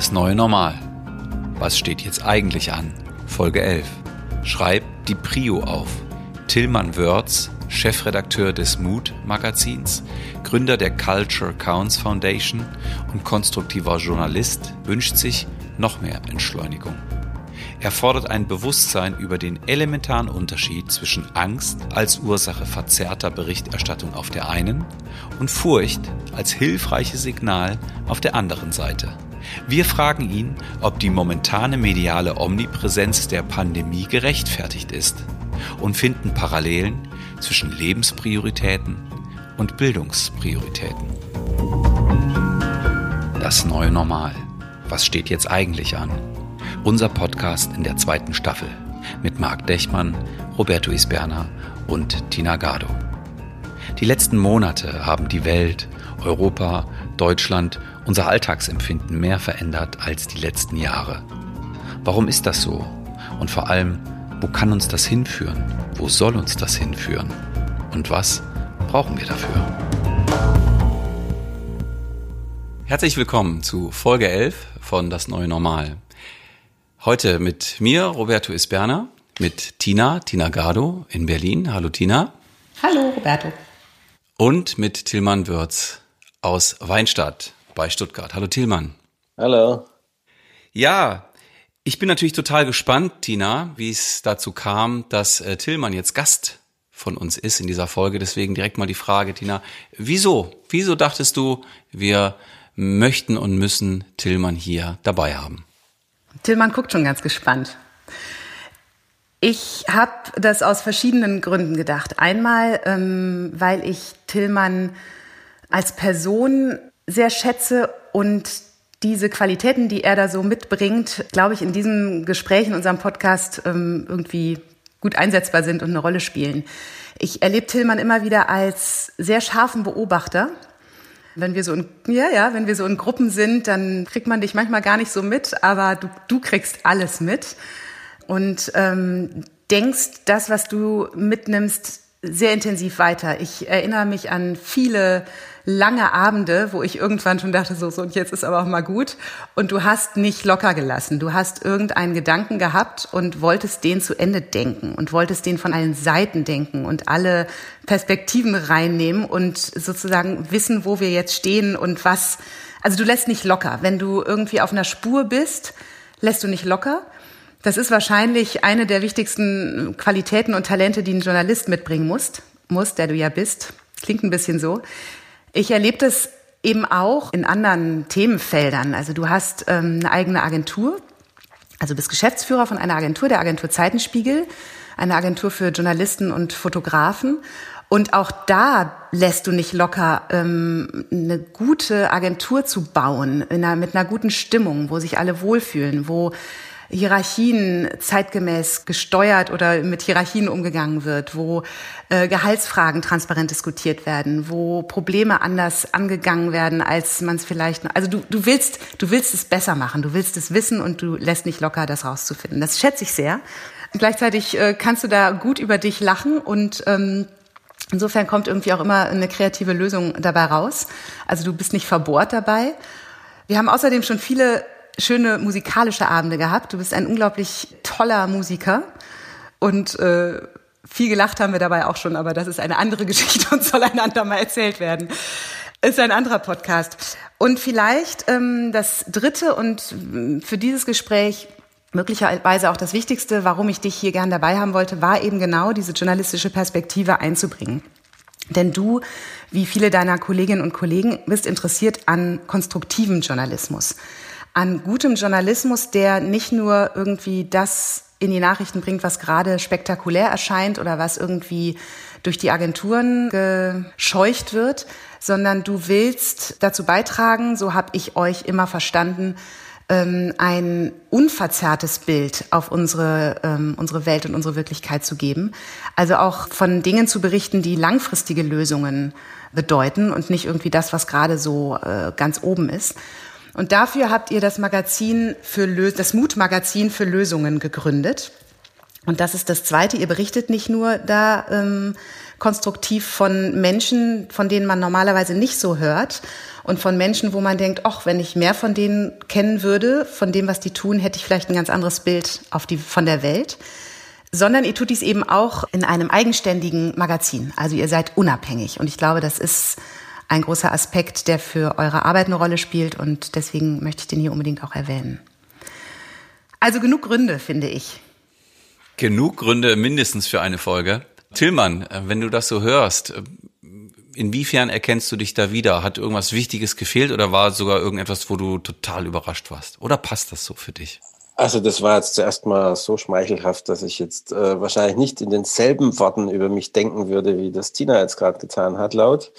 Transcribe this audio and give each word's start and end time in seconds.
Das 0.00 0.12
neue 0.12 0.34
Normal. 0.34 0.78
Was 1.58 1.76
steht 1.76 2.00
jetzt 2.00 2.24
eigentlich 2.24 2.72
an? 2.72 2.90
Folge 3.26 3.60
11. 3.60 3.86
Schreibt 4.44 4.86
die 5.10 5.14
Prio 5.14 5.62
auf. 5.62 5.88
Tillmann 6.48 6.96
Wörz, 6.96 7.50
Chefredakteur 7.68 8.54
des 8.54 8.78
Mood 8.78 9.12
Magazins, 9.26 10.02
Gründer 10.42 10.78
der 10.78 10.96
Culture 10.96 11.52
Counts 11.52 11.98
Foundation 11.98 12.64
und 13.12 13.24
konstruktiver 13.24 13.98
Journalist, 13.98 14.72
wünscht 14.84 15.16
sich 15.16 15.46
noch 15.76 16.00
mehr 16.00 16.22
Entschleunigung. 16.30 16.94
Er 17.80 17.90
fordert 17.90 18.30
ein 18.30 18.48
Bewusstsein 18.48 19.18
über 19.18 19.36
den 19.36 19.58
elementaren 19.66 20.30
Unterschied 20.30 20.90
zwischen 20.90 21.26
Angst 21.36 21.78
als 21.94 22.20
Ursache 22.20 22.64
verzerrter 22.64 23.30
Berichterstattung 23.30 24.14
auf 24.14 24.30
der 24.30 24.48
einen 24.48 24.82
und 25.40 25.50
Furcht 25.50 26.00
als 26.34 26.50
hilfreiches 26.50 27.22
Signal 27.22 27.76
auf 28.08 28.22
der 28.22 28.34
anderen 28.34 28.72
Seite. 28.72 29.14
Wir 29.68 29.84
fragen 29.84 30.30
ihn, 30.30 30.54
ob 30.80 30.98
die 30.98 31.10
momentane 31.10 31.76
mediale 31.76 32.36
Omnipräsenz 32.36 33.28
der 33.28 33.42
Pandemie 33.42 34.06
gerechtfertigt 34.06 34.92
ist 34.92 35.24
und 35.80 35.96
finden 35.96 36.34
Parallelen 36.34 37.08
zwischen 37.40 37.72
Lebensprioritäten 37.72 38.96
und 39.56 39.76
Bildungsprioritäten. 39.76 41.06
Das 43.40 43.64
neue 43.64 43.90
Normal. 43.90 44.34
Was 44.88 45.04
steht 45.04 45.30
jetzt 45.30 45.50
eigentlich 45.50 45.96
an? 45.96 46.10
Unser 46.84 47.08
Podcast 47.08 47.72
in 47.76 47.82
der 47.82 47.96
zweiten 47.96 48.34
Staffel 48.34 48.68
mit 49.22 49.38
Marc 49.40 49.66
Dechmann, 49.66 50.14
Roberto 50.58 50.90
Isberna 50.90 51.46
und 51.86 52.30
Tina 52.30 52.56
Gado. 52.56 52.86
Die 53.98 54.04
letzten 54.04 54.38
Monate 54.38 55.04
haben 55.04 55.28
die 55.28 55.44
Welt, 55.44 55.88
Europa, 56.24 56.86
Deutschland, 57.16 57.80
unser 58.06 58.28
Alltagsempfinden 58.28 59.18
mehr 59.18 59.38
verändert 59.38 59.98
als 60.00 60.26
die 60.26 60.38
letzten 60.38 60.76
Jahre. 60.76 61.22
Warum 62.02 62.28
ist 62.28 62.46
das 62.46 62.62
so? 62.62 62.84
Und 63.38 63.50
vor 63.50 63.68
allem, 63.68 63.98
wo 64.40 64.48
kann 64.48 64.72
uns 64.72 64.88
das 64.88 65.04
hinführen? 65.04 65.62
Wo 65.96 66.08
soll 66.08 66.36
uns 66.36 66.56
das 66.56 66.76
hinführen? 66.76 67.30
Und 67.92 68.10
was 68.10 68.42
brauchen 68.88 69.18
wir 69.18 69.26
dafür? 69.26 69.66
Herzlich 72.86 73.16
willkommen 73.16 73.62
zu 73.62 73.90
Folge 73.90 74.28
11 74.28 74.66
von 74.80 75.10
Das 75.10 75.28
neue 75.28 75.46
Normal. 75.46 75.96
Heute 77.04 77.38
mit 77.38 77.80
mir, 77.80 78.04
Roberto 78.04 78.52
Isberna, 78.52 79.08
mit 79.38 79.78
Tina, 79.78 80.20
Tina 80.20 80.48
Gado 80.48 81.06
in 81.08 81.26
Berlin. 81.26 81.72
Hallo 81.72 81.88
Tina. 81.88 82.32
Hallo 82.82 83.10
Roberto. 83.14 83.52
Und 84.36 84.78
mit 84.78 85.04
Tillmann 85.04 85.46
Würz 85.46 86.00
aus 86.42 86.76
Weinstadt 86.80 87.52
bei 87.74 87.90
Stuttgart. 87.90 88.34
Hallo 88.34 88.46
Tillmann. 88.46 88.94
Hallo. 89.36 89.86
Ja, 90.72 91.30
ich 91.82 91.98
bin 91.98 92.08
natürlich 92.08 92.34
total 92.34 92.66
gespannt, 92.66 93.22
Tina, 93.22 93.70
wie 93.76 93.90
es 93.90 94.22
dazu 94.22 94.52
kam, 94.52 95.06
dass 95.08 95.40
äh, 95.40 95.56
Tillmann 95.56 95.92
jetzt 95.92 96.14
Gast 96.14 96.58
von 96.90 97.16
uns 97.16 97.38
ist 97.38 97.60
in 97.60 97.66
dieser 97.66 97.86
Folge. 97.86 98.18
Deswegen 98.18 98.54
direkt 98.54 98.76
mal 98.76 98.86
die 98.86 98.94
Frage, 98.94 99.32
Tina, 99.32 99.62
wieso? 99.96 100.62
Wieso 100.68 100.94
dachtest 100.94 101.36
du, 101.36 101.64
wir 101.90 102.36
möchten 102.74 103.36
und 103.36 103.56
müssen 103.56 104.04
Tillmann 104.18 104.56
hier 104.56 104.98
dabei 105.02 105.36
haben? 105.36 105.64
Tillmann 106.42 106.72
guckt 106.72 106.92
schon 106.92 107.04
ganz 107.04 107.22
gespannt. 107.22 107.76
Ich 109.40 109.86
habe 109.88 110.12
das 110.36 110.62
aus 110.62 110.82
verschiedenen 110.82 111.40
Gründen 111.40 111.76
gedacht. 111.76 112.18
Einmal, 112.18 112.80
ähm, 112.84 113.52
weil 113.54 113.88
ich 113.88 114.12
Tillmann 114.26 114.94
als 115.70 115.96
Person 115.96 116.78
sehr 117.06 117.30
schätze 117.30 117.92
und 118.12 118.50
diese 119.02 119.30
Qualitäten, 119.30 119.88
die 119.88 120.04
er 120.04 120.16
da 120.16 120.28
so 120.28 120.42
mitbringt, 120.42 121.24
glaube 121.32 121.54
ich, 121.54 121.62
in 121.62 121.72
diesem 121.72 122.26
Gespräch, 122.26 122.66
in 122.66 122.74
unserem 122.74 122.98
Podcast 122.98 123.62
ähm, 123.64 124.06
irgendwie 124.08 124.58
gut 125.00 125.16
einsetzbar 125.16 125.62
sind 125.62 125.82
und 125.82 125.90
eine 125.90 125.98
Rolle 125.98 126.20
spielen. 126.20 126.64
Ich 127.18 127.42
erlebe 127.42 127.66
Tillmann 127.66 127.98
immer 127.98 128.22
wieder 128.22 128.50
als 128.50 129.12
sehr 129.16 129.40
scharfen 129.40 129.82
Beobachter 129.82 130.50
wenn 131.36 131.54
wir 131.54 131.64
so 131.64 131.72
in, 131.72 131.88
ja, 132.06 132.28
ja, 132.32 132.54
wenn 132.54 132.66
wir 132.66 132.76
so 132.76 132.84
in 132.86 132.96
Gruppen 132.96 133.30
sind, 133.30 133.68
dann 133.68 134.04
kriegt 134.04 134.26
man 134.26 134.40
dich 134.40 134.54
manchmal 134.54 134.82
gar 134.82 134.96
nicht 134.96 135.10
so 135.10 135.22
mit, 135.22 135.62
aber 135.62 135.96
du, 135.96 136.08
du 136.28 136.40
kriegst 136.40 136.80
alles 136.84 137.20
mit 137.20 137.56
und 138.26 138.72
ähm, 138.74 139.44
denkst 139.70 140.24
das, 140.24 140.50
was 140.50 140.68
du 140.68 141.08
mitnimmst, 141.14 142.02
sehr 142.22 142.52
intensiv 142.52 142.98
weiter. 142.98 143.40
Ich 143.40 143.68
erinnere 143.68 144.04
mich 144.04 144.30
an 144.30 144.56
viele 144.56 145.24
lange 145.78 146.12
Abende, 146.12 146.72
wo 146.72 146.82
ich 146.82 146.98
irgendwann 146.98 147.38
schon 147.38 147.52
dachte, 147.52 147.74
so, 147.74 147.90
so, 147.90 148.02
und 148.02 148.14
jetzt 148.14 148.32
ist 148.32 148.44
aber 148.44 148.60
auch 148.60 148.66
mal 148.66 148.80
gut. 148.80 149.16
Und 149.54 149.72
du 149.72 149.82
hast 149.82 150.16
nicht 150.16 150.44
locker 150.44 150.74
gelassen. 150.74 151.18
Du 151.18 151.32
hast 151.32 151.64
irgendeinen 151.64 152.14
Gedanken 152.14 152.58
gehabt 152.58 153.08
und 153.12 153.40
wolltest 153.40 153.84
den 153.84 154.00
zu 154.00 154.18
Ende 154.18 154.40
denken 154.40 154.94
und 154.94 155.12
wolltest 155.12 155.46
den 155.46 155.58
von 155.58 155.72
allen 155.72 155.94
Seiten 155.94 156.44
denken 156.44 156.84
und 156.84 157.08
alle 157.08 157.46
Perspektiven 157.86 158.54
reinnehmen 158.54 159.24
und 159.24 159.58
sozusagen 159.58 160.50
wissen, 160.50 160.84
wo 160.84 161.00
wir 161.00 161.10
jetzt 161.10 161.34
stehen 161.34 161.76
und 161.76 162.04
was. 162.04 162.38
Also 162.82 162.96
du 162.96 163.04
lässt 163.04 163.28
nicht 163.28 163.44
locker. 163.44 163.78
Wenn 163.82 163.98
du 163.98 164.22
irgendwie 164.22 164.60
auf 164.60 164.72
einer 164.72 164.84
Spur 164.84 165.24
bist, 165.24 165.74
lässt 166.20 166.42
du 166.42 166.48
nicht 166.48 166.64
locker. 166.64 167.02
Das 167.62 167.76
ist 167.76 167.90
wahrscheinlich 167.90 168.64
eine 168.64 168.86
der 168.86 169.02
wichtigsten 169.02 169.94
Qualitäten 169.98 170.54
und 170.54 170.66
Talente, 170.66 171.02
die 171.02 171.12
ein 171.12 171.20
Journalist 171.20 171.68
mitbringen 171.68 172.06
muss, 172.06 172.32
muss, 172.68 172.94
der 172.94 173.06
du 173.06 173.14
ja 173.14 173.28
bist. 173.28 173.74
Klingt 174.02 174.22
ein 174.22 174.30
bisschen 174.30 174.58
so. 174.58 174.80
Ich 175.52 175.70
erlebe 175.70 175.98
das 175.98 176.30
eben 176.62 176.84
auch 176.84 177.32
in 177.32 177.44
anderen 177.44 178.06
Themenfeldern. 178.08 178.94
Also 178.94 179.12
du 179.12 179.28
hast 179.28 179.64
ähm, 179.68 180.00
eine 180.00 180.12
eigene 180.12 180.42
Agentur, 180.42 181.00
also 181.78 181.94
bist 181.94 182.08
Geschäftsführer 182.08 182.66
von 182.66 182.78
einer 182.78 182.94
Agentur, 182.94 183.28
der 183.28 183.40
Agentur 183.40 183.70
Zeitenspiegel, 183.70 184.46
eine 184.96 185.14
Agentur 185.14 185.50
für 185.50 185.68
Journalisten 185.68 186.30
und 186.30 186.52
Fotografen. 186.52 187.38
Und 187.88 188.12
auch 188.12 188.30
da 188.30 189.08
lässt 189.10 189.48
du 189.48 189.52
nicht 189.52 189.72
locker, 189.72 190.22
ähm, 190.30 191.06
eine 191.10 191.40
gute 191.40 192.12
Agentur 192.12 192.64
zu 192.64 192.84
bauen, 192.84 193.44
einer, 193.50 193.74
mit 193.74 193.96
einer 193.96 194.04
guten 194.04 194.30
Stimmung, 194.30 194.90
wo 194.90 195.00
sich 195.00 195.18
alle 195.18 195.40
wohlfühlen, 195.40 196.06
wo 196.06 196.32
Hierarchien 196.90 197.88
zeitgemäß 198.00 198.84
gesteuert 198.84 199.50
oder 199.50 199.82
mit 199.82 200.02
Hierarchien 200.02 200.48
umgegangen 200.48 201.04
wird, 201.04 201.36
wo 201.36 201.62
äh, 202.08 202.26
Gehaltsfragen 202.26 203.00
transparent 203.00 203.50
diskutiert 203.50 204.06
werden, 204.06 204.50
wo 204.50 204.82
Probleme 204.82 205.40
anders 205.40 205.94
angegangen 205.94 206.52
werden, 206.52 206.82
als 206.82 207.20
man 207.20 207.36
es 207.36 207.44
vielleicht. 207.44 207.84
Also 207.96 208.08
du, 208.08 208.22
du 208.28 208.44
willst, 208.44 208.80
du 208.98 209.10
willst 209.10 209.34
es 209.34 209.44
besser 209.44 209.76
machen, 209.76 210.02
du 210.02 210.12
willst 210.14 210.36
es 210.36 210.52
wissen 210.52 210.80
und 210.80 211.00
du 211.00 211.16
lässt 211.16 211.46
nicht 211.46 211.60
locker, 211.60 211.86
das 211.86 212.04
rauszufinden. 212.04 212.60
Das 212.60 212.78
schätze 212.78 213.04
ich 213.04 213.12
sehr. 213.12 213.40
Gleichzeitig 213.92 214.58
äh, 214.58 214.74
kannst 214.74 215.04
du 215.04 215.08
da 215.08 215.30
gut 215.30 215.58
über 215.58 215.78
dich 215.78 216.00
lachen 216.00 216.38
und 216.38 216.82
ähm, 216.86 217.26
Insofern 217.92 218.28
kommt 218.28 218.46
irgendwie 218.46 218.72
auch 218.72 218.80
immer 218.80 219.08
eine 219.08 219.26
kreative 219.26 219.72
Lösung 219.72 220.14
dabei 220.20 220.44
raus. 220.44 220.86
Also 221.26 221.44
du 221.44 221.52
bist 221.52 221.72
nicht 221.72 221.86
verbohrt 221.86 222.32
dabei. 222.32 222.74
Wir 223.48 223.58
haben 223.58 223.68
außerdem 223.68 224.04
schon 224.04 224.20
viele 224.20 224.64
schöne 224.98 225.38
musikalische 225.38 226.08
Abende 226.08 226.38
gehabt. 226.38 226.72
Du 226.72 226.78
bist 226.78 226.94
ein 226.94 227.06
unglaublich 227.06 227.68
toller 227.82 228.26
Musiker 228.26 228.82
und 229.58 229.98
äh, 229.98 230.40
viel 230.84 231.08
gelacht 231.08 231.40
haben 231.40 231.52
wir 231.52 231.60
dabei 231.60 231.86
auch 231.86 231.96
schon, 231.96 232.16
aber 232.16 232.34
das 232.34 232.46
ist 232.46 232.60
eine 232.60 232.78
andere 232.78 233.06
Geschichte 233.06 233.54
und 233.54 233.64
soll 233.64 233.82
einander 233.82 234.24
mal 234.24 234.38
erzählt 234.38 234.80
werden. 234.80 235.08
Ist 235.82 235.98
ein 235.98 236.10
anderer 236.10 236.40
Podcast. 236.40 237.16
Und 237.38 237.58
vielleicht 237.58 238.26
ähm, 238.28 238.70
das 238.72 239.04
dritte 239.08 239.54
und 239.54 239.82
mm, 239.92 240.40
für 240.40 240.58
dieses 240.58 240.84
Gespräch 240.84 241.48
möglicherweise 241.92 242.70
auch 242.70 242.76
das 242.76 242.92
Wichtigste, 242.92 243.44
warum 243.44 243.68
ich 243.68 243.80
dich 243.80 243.94
hier 243.94 244.12
gern 244.12 244.30
dabei 244.30 244.58
haben 244.58 244.74
wollte, 244.74 245.00
war 245.00 245.22
eben 245.22 245.38
genau 245.38 245.72
diese 245.72 245.92
journalistische 245.92 246.50
Perspektive 246.50 247.20
einzubringen. 247.20 247.82
Denn 248.50 248.72
du, 248.72 249.00
wie 249.50 249.64
viele 249.64 249.90
deiner 249.90 250.18
Kolleginnen 250.18 250.60
und 250.60 250.72
Kollegen, 250.72 251.20
bist 251.26 251.46
interessiert 251.46 252.00
an 252.06 252.40
konstruktivem 252.46 253.20
Journalismus 253.20 253.96
an 254.54 254.82
gutem 254.82 255.14
Journalismus, 255.14 255.90
der 255.90 256.20
nicht 256.20 256.52
nur 256.52 256.90
irgendwie 256.94 257.44
das 257.48 258.04
in 258.18 258.30
die 258.30 258.40
Nachrichten 258.40 258.80
bringt, 258.82 259.02
was 259.02 259.18
gerade 259.18 259.58
spektakulär 259.58 260.28
erscheint 260.28 260.78
oder 260.78 260.98
was 260.98 261.16
irgendwie 261.16 261.78
durch 262.22 262.36
die 262.36 262.50
Agenturen 262.50 263.30
gescheucht 263.30 264.52
wird, 264.52 264.86
sondern 265.20 265.64
du 265.64 265.88
willst 265.88 266.62
dazu 266.62 266.84
beitragen, 266.84 267.56
so 267.56 267.72
habe 267.72 267.88
ich 267.92 268.16
euch 268.16 268.42
immer 268.42 268.66
verstanden, 268.66 269.36
ähm, 269.90 270.34
ein 270.38 270.92
unverzerrtes 271.10 271.98
Bild 271.98 272.44
auf 272.50 272.70
unsere, 272.70 273.40
ähm, 273.42 273.74
unsere 273.76 274.06
Welt 274.06 274.24
und 274.24 274.34
unsere 274.34 274.54
Wirklichkeit 274.54 275.04
zu 275.04 275.16
geben. 275.16 275.52
Also 275.96 276.16
auch 276.16 276.48
von 276.48 276.82
Dingen 276.82 277.08
zu 277.08 277.20
berichten, 277.20 277.60
die 277.60 277.74
langfristige 277.74 278.42
Lösungen 278.42 279.12
bedeuten 279.52 280.12
und 280.12 280.30
nicht 280.30 280.44
irgendwie 280.44 280.70
das, 280.70 280.92
was 280.92 281.08
gerade 281.08 281.38
so 281.38 281.76
äh, 281.76 282.12
ganz 282.16 282.40
oben 282.42 282.68
ist. 282.68 282.94
Und 283.54 283.72
dafür 283.72 284.10
habt 284.10 284.30
ihr 284.30 284.40
das 284.40 284.58
Magazin 284.58 285.34
für 285.42 285.66
Lö 285.66 285.90
das 285.92 286.14
Mutmagazin 286.14 286.90
für 286.90 287.04
Lösungen 287.04 287.58
gegründet. 287.58 288.32
Und 289.06 289.20
das 289.20 289.34
ist 289.34 289.48
das 289.48 289.64
Zweite. 289.64 289.96
Ihr 289.96 290.06
berichtet 290.06 290.50
nicht 290.50 290.68
nur 290.68 290.98
da 290.98 291.46
ähm, 291.50 291.94
konstruktiv 292.38 293.06
von 293.06 293.60
Menschen, 293.60 294.28
von 294.30 294.48
denen 294.48 294.66
man 294.66 294.78
normalerweise 294.78 295.34
nicht 295.34 295.58
so 295.58 295.78
hört 295.78 296.22
und 296.64 296.78
von 296.78 296.96
Menschen, 296.96 297.32
wo 297.32 297.40
man 297.40 297.58
denkt, 297.58 297.82
ach, 297.84 298.06
wenn 298.06 298.20
ich 298.20 298.36
mehr 298.36 298.54
von 298.54 298.74
denen 298.74 299.12
kennen 299.28 299.62
würde, 299.62 300.04
von 300.04 300.32
dem, 300.32 300.46
was 300.46 300.60
die 300.60 300.72
tun, 300.72 300.98
hätte 300.98 301.18
ich 301.18 301.24
vielleicht 301.24 301.48
ein 301.48 301.54
ganz 301.54 301.70
anderes 301.70 302.00
Bild 302.00 302.40
auf 302.50 302.66
die, 302.66 302.76
von 302.76 303.06
der 303.06 303.22
Welt. 303.22 303.58
Sondern 304.32 304.62
ihr 304.64 304.74
tut 304.74 304.90
dies 304.90 305.02
eben 305.02 305.24
auch 305.24 305.64
in 305.72 305.82
einem 305.82 306.08
eigenständigen 306.08 306.92
Magazin. 306.96 307.52
Also 307.56 307.74
ihr 307.74 307.88
seid 307.88 308.16
unabhängig. 308.16 308.78
Und 308.78 308.86
ich 308.86 308.96
glaube, 308.96 309.20
das 309.20 309.40
ist 309.40 309.76
ein 310.30 310.42
großer 310.42 310.72
Aspekt, 310.72 311.28
der 311.28 311.38
für 311.38 311.76
eure 311.78 312.04
Arbeit 312.04 312.26
eine 312.26 312.36
Rolle 312.36 312.56
spielt. 312.56 312.98
Und 312.98 313.34
deswegen 313.34 313.82
möchte 313.82 314.02
ich 314.02 314.06
den 314.06 314.20
hier 314.20 314.32
unbedingt 314.32 314.62
auch 314.62 314.74
erwähnen. 314.74 315.20
Also 316.60 316.80
genug 316.80 317.02
Gründe, 317.02 317.38
finde 317.38 317.68
ich. 317.68 318.00
Genug 318.96 319.38
Gründe 319.38 319.76
mindestens 319.76 320.26
für 320.26 320.40
eine 320.40 320.58
Folge. 320.58 321.04
Tillmann, 321.34 321.82
äh, 321.82 322.02
wenn 322.06 322.20
du 322.20 322.28
das 322.28 322.48
so 322.48 322.62
hörst, 322.62 323.10
äh, 323.10 323.22
inwiefern 324.14 324.68
erkennst 324.68 325.10
du 325.10 325.16
dich 325.16 325.34
da 325.34 325.52
wieder? 325.52 325.82
Hat 325.82 325.98
irgendwas 325.98 326.32
Wichtiges 326.32 326.76
gefehlt 326.76 327.10
oder 327.10 327.32
war 327.32 327.50
sogar 327.50 327.80
irgendetwas, 327.80 328.30
wo 328.30 328.36
du 328.36 328.58
total 328.58 329.06
überrascht 329.06 329.50
warst? 329.50 329.80
Oder 329.80 329.96
passt 329.96 330.30
das 330.30 330.44
so 330.44 330.54
für 330.54 330.72
dich? 330.72 331.00
Also 331.34 331.58
das 331.58 331.80
war 331.80 331.96
jetzt 331.96 332.14
zuerst 332.14 332.44
mal 332.46 332.76
so 332.76 332.98
schmeichelhaft, 332.98 333.68
dass 333.68 333.82
ich 333.82 333.98
jetzt 333.98 334.30
äh, 334.30 334.60
wahrscheinlich 334.60 334.96
nicht 334.96 335.20
in 335.22 335.30
denselben 335.30 335.98
Worten 335.98 336.28
über 336.28 336.50
mich 336.50 336.72
denken 336.72 337.08
würde, 337.08 337.38
wie 337.38 337.50
das 337.50 337.72
Tina 337.72 337.98
jetzt 337.98 338.16
gerade 338.16 338.38
getan 338.38 338.76
hat, 338.78 338.94
laut. 338.94 339.32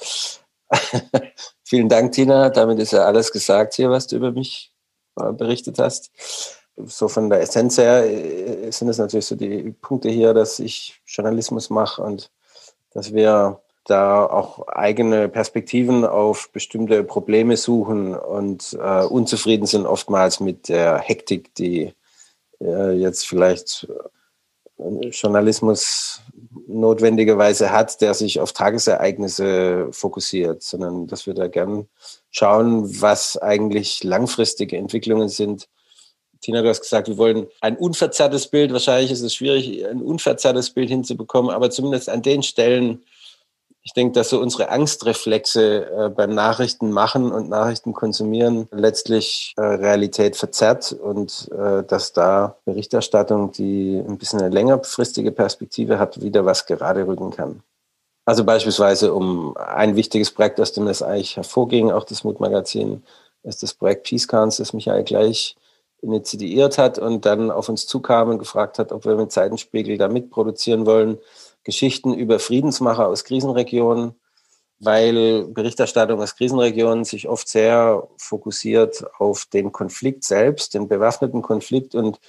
Vielen 1.64 1.90
Dank, 1.90 2.12
Tina. 2.14 2.50
Damit 2.50 2.80
ist 2.80 2.92
ja 2.94 3.06
alles 3.06 3.32
gesagt 3.32 3.76
hier, 3.76 3.90
was 3.90 4.08
du 4.08 4.16
über 4.18 4.32
mich 4.32 4.72
äh, 5.20 5.32
berichtet 5.32 5.80
hast 5.80 6.12
so 6.86 7.08
von 7.08 7.30
der 7.30 7.42
Essenz 7.42 7.78
her 7.78 8.06
äh, 8.06 8.72
sind 8.72 8.90
es 8.90 8.98
natürlich 8.98 9.26
so 9.26 9.36
die 9.36 9.76
Punkte 9.82 10.10
hier, 10.10 10.34
dass 10.34 10.60
ich 10.60 11.02
Journalismus 11.06 11.70
mache 11.70 12.02
und 12.02 12.32
dass 12.94 13.14
wir 13.14 13.62
da 13.86 14.26
auch 14.26 14.68
eigene 14.68 15.28
Perspektiven 15.28 16.06
auf 16.06 16.52
bestimmte 16.52 17.04
Probleme 17.04 17.58
suchen 17.58 18.16
und 18.16 18.78
äh, 18.80 19.04
unzufrieden 19.04 19.66
sind 19.66 19.86
oftmals 19.86 20.40
mit 20.40 20.70
der 20.70 21.00
Hektik, 21.00 21.56
die 21.56 21.94
äh, 22.62 22.92
jetzt 22.92 23.28
vielleicht 23.28 23.88
äh, 24.78 25.10
Journalismus 25.10 26.22
notwendigerweise 26.68 27.72
hat, 27.72 28.02
der 28.02 28.14
sich 28.14 28.40
auf 28.40 28.54
Tagesereignisse 28.54 29.88
fokussiert, 29.92 30.64
sondern 30.64 31.08
dass 31.08 31.26
wir 31.26 31.34
da 31.34 31.48
gern 31.48 31.88
schauen, 32.30 33.02
was 33.02 33.38
eigentlich 33.38 34.04
langfristige 34.04 34.78
Entwicklungen 34.78 35.30
sind, 35.30 35.68
Tina, 36.42 36.64
du 36.64 36.70
hast 36.70 36.82
gesagt, 36.82 37.08
wir 37.08 37.20
wollen 37.20 37.46
ein 37.62 37.78
unverzerrtes 37.78 38.48
Bild. 38.48 38.74
Wahrscheinlich 38.74 39.12
ist 39.12 39.22
es 39.22 39.36
schwierig, 39.36 39.86
ein 39.86 40.02
unverzerrtes 40.02 40.72
Bild 40.72 40.90
hinzubekommen, 40.90 41.52
aber 41.52 41.70
zumindest 41.70 42.10
an 42.10 42.24
den 42.24 42.42
Stellen, 42.42 43.04
ich 43.84 43.94
denke, 43.94 44.14
dass 44.14 44.30
so 44.30 44.40
unsere 44.40 44.70
Angstreflexe 44.70 45.90
äh, 45.90 46.10
beim 46.10 46.36
Nachrichten 46.36 46.92
machen 46.92 47.32
und 47.32 47.50
Nachrichten 47.50 47.94
konsumieren 47.94 48.68
letztlich 48.72 49.54
äh, 49.58 49.62
Realität 49.62 50.36
verzerrt 50.36 50.92
und 50.94 51.50
äh, 51.52 51.84
dass 51.84 52.14
da 52.14 52.58
Berichterstattung, 52.66 53.52
die 53.52 54.04
ein 54.08 54.18
bisschen 54.18 54.40
eine 54.40 54.50
längerfristige 54.50 55.32
Perspektive 55.32 55.98
hat, 55.98 56.22
wieder 56.22 56.46
was 56.46 56.68
gerade 56.68 57.08
rücken 57.08 57.32
kann. 57.32 57.64
Also 58.26 58.44
beispielsweise 58.44 59.14
um 59.14 59.58
ein 59.58 59.96
wichtiges 59.96 60.32
Projekt, 60.32 60.60
aus 60.60 60.74
dem 60.74 60.86
das 60.86 61.02
eigentlich 61.02 61.38
hervorging, 61.38 61.92
auch 61.92 62.04
das 62.04 62.24
Mutmagazin, 62.24 63.04
ist 63.44 63.64
das 63.64 63.74
Projekt 63.74 64.08
Peace 64.08 64.28
Cans, 64.28 64.58
das 64.58 64.74
Michael 64.74 65.04
gleich 65.04 65.56
initiiert 66.04 66.78
hat 66.78 67.00
und 67.00 67.26
dann 67.26 67.52
auf 67.52 67.70
uns 67.70 67.88
zukam 67.88 68.30
und 68.30 68.40
gefragt 68.40 68.80
hat, 68.80 68.92
ob 68.92 69.06
wir 69.06 69.16
mit 69.16 69.32
Zeitenspiegel 69.32 69.98
da 69.98 70.08
mitproduzieren 70.08 70.86
wollen. 70.86 71.18
Geschichten 71.64 72.14
über 72.14 72.40
Friedensmacher 72.40 73.08
aus 73.08 73.24
Krisenregionen, 73.24 74.14
weil 74.80 75.46
Berichterstattung 75.46 76.22
aus 76.22 76.36
Krisenregionen 76.36 77.06
sich 77.06 77.28
oft 77.28 77.48
sehr 77.48 78.08
fokussiert 78.18 79.04
auf 79.20 79.46
den 79.46 79.72
Konflikt 79.72 80.24
selbst, 80.24 80.74
den 80.74 80.88
bewaffneten 80.88 81.42
Konflikt 81.42 81.94
und 81.94 82.20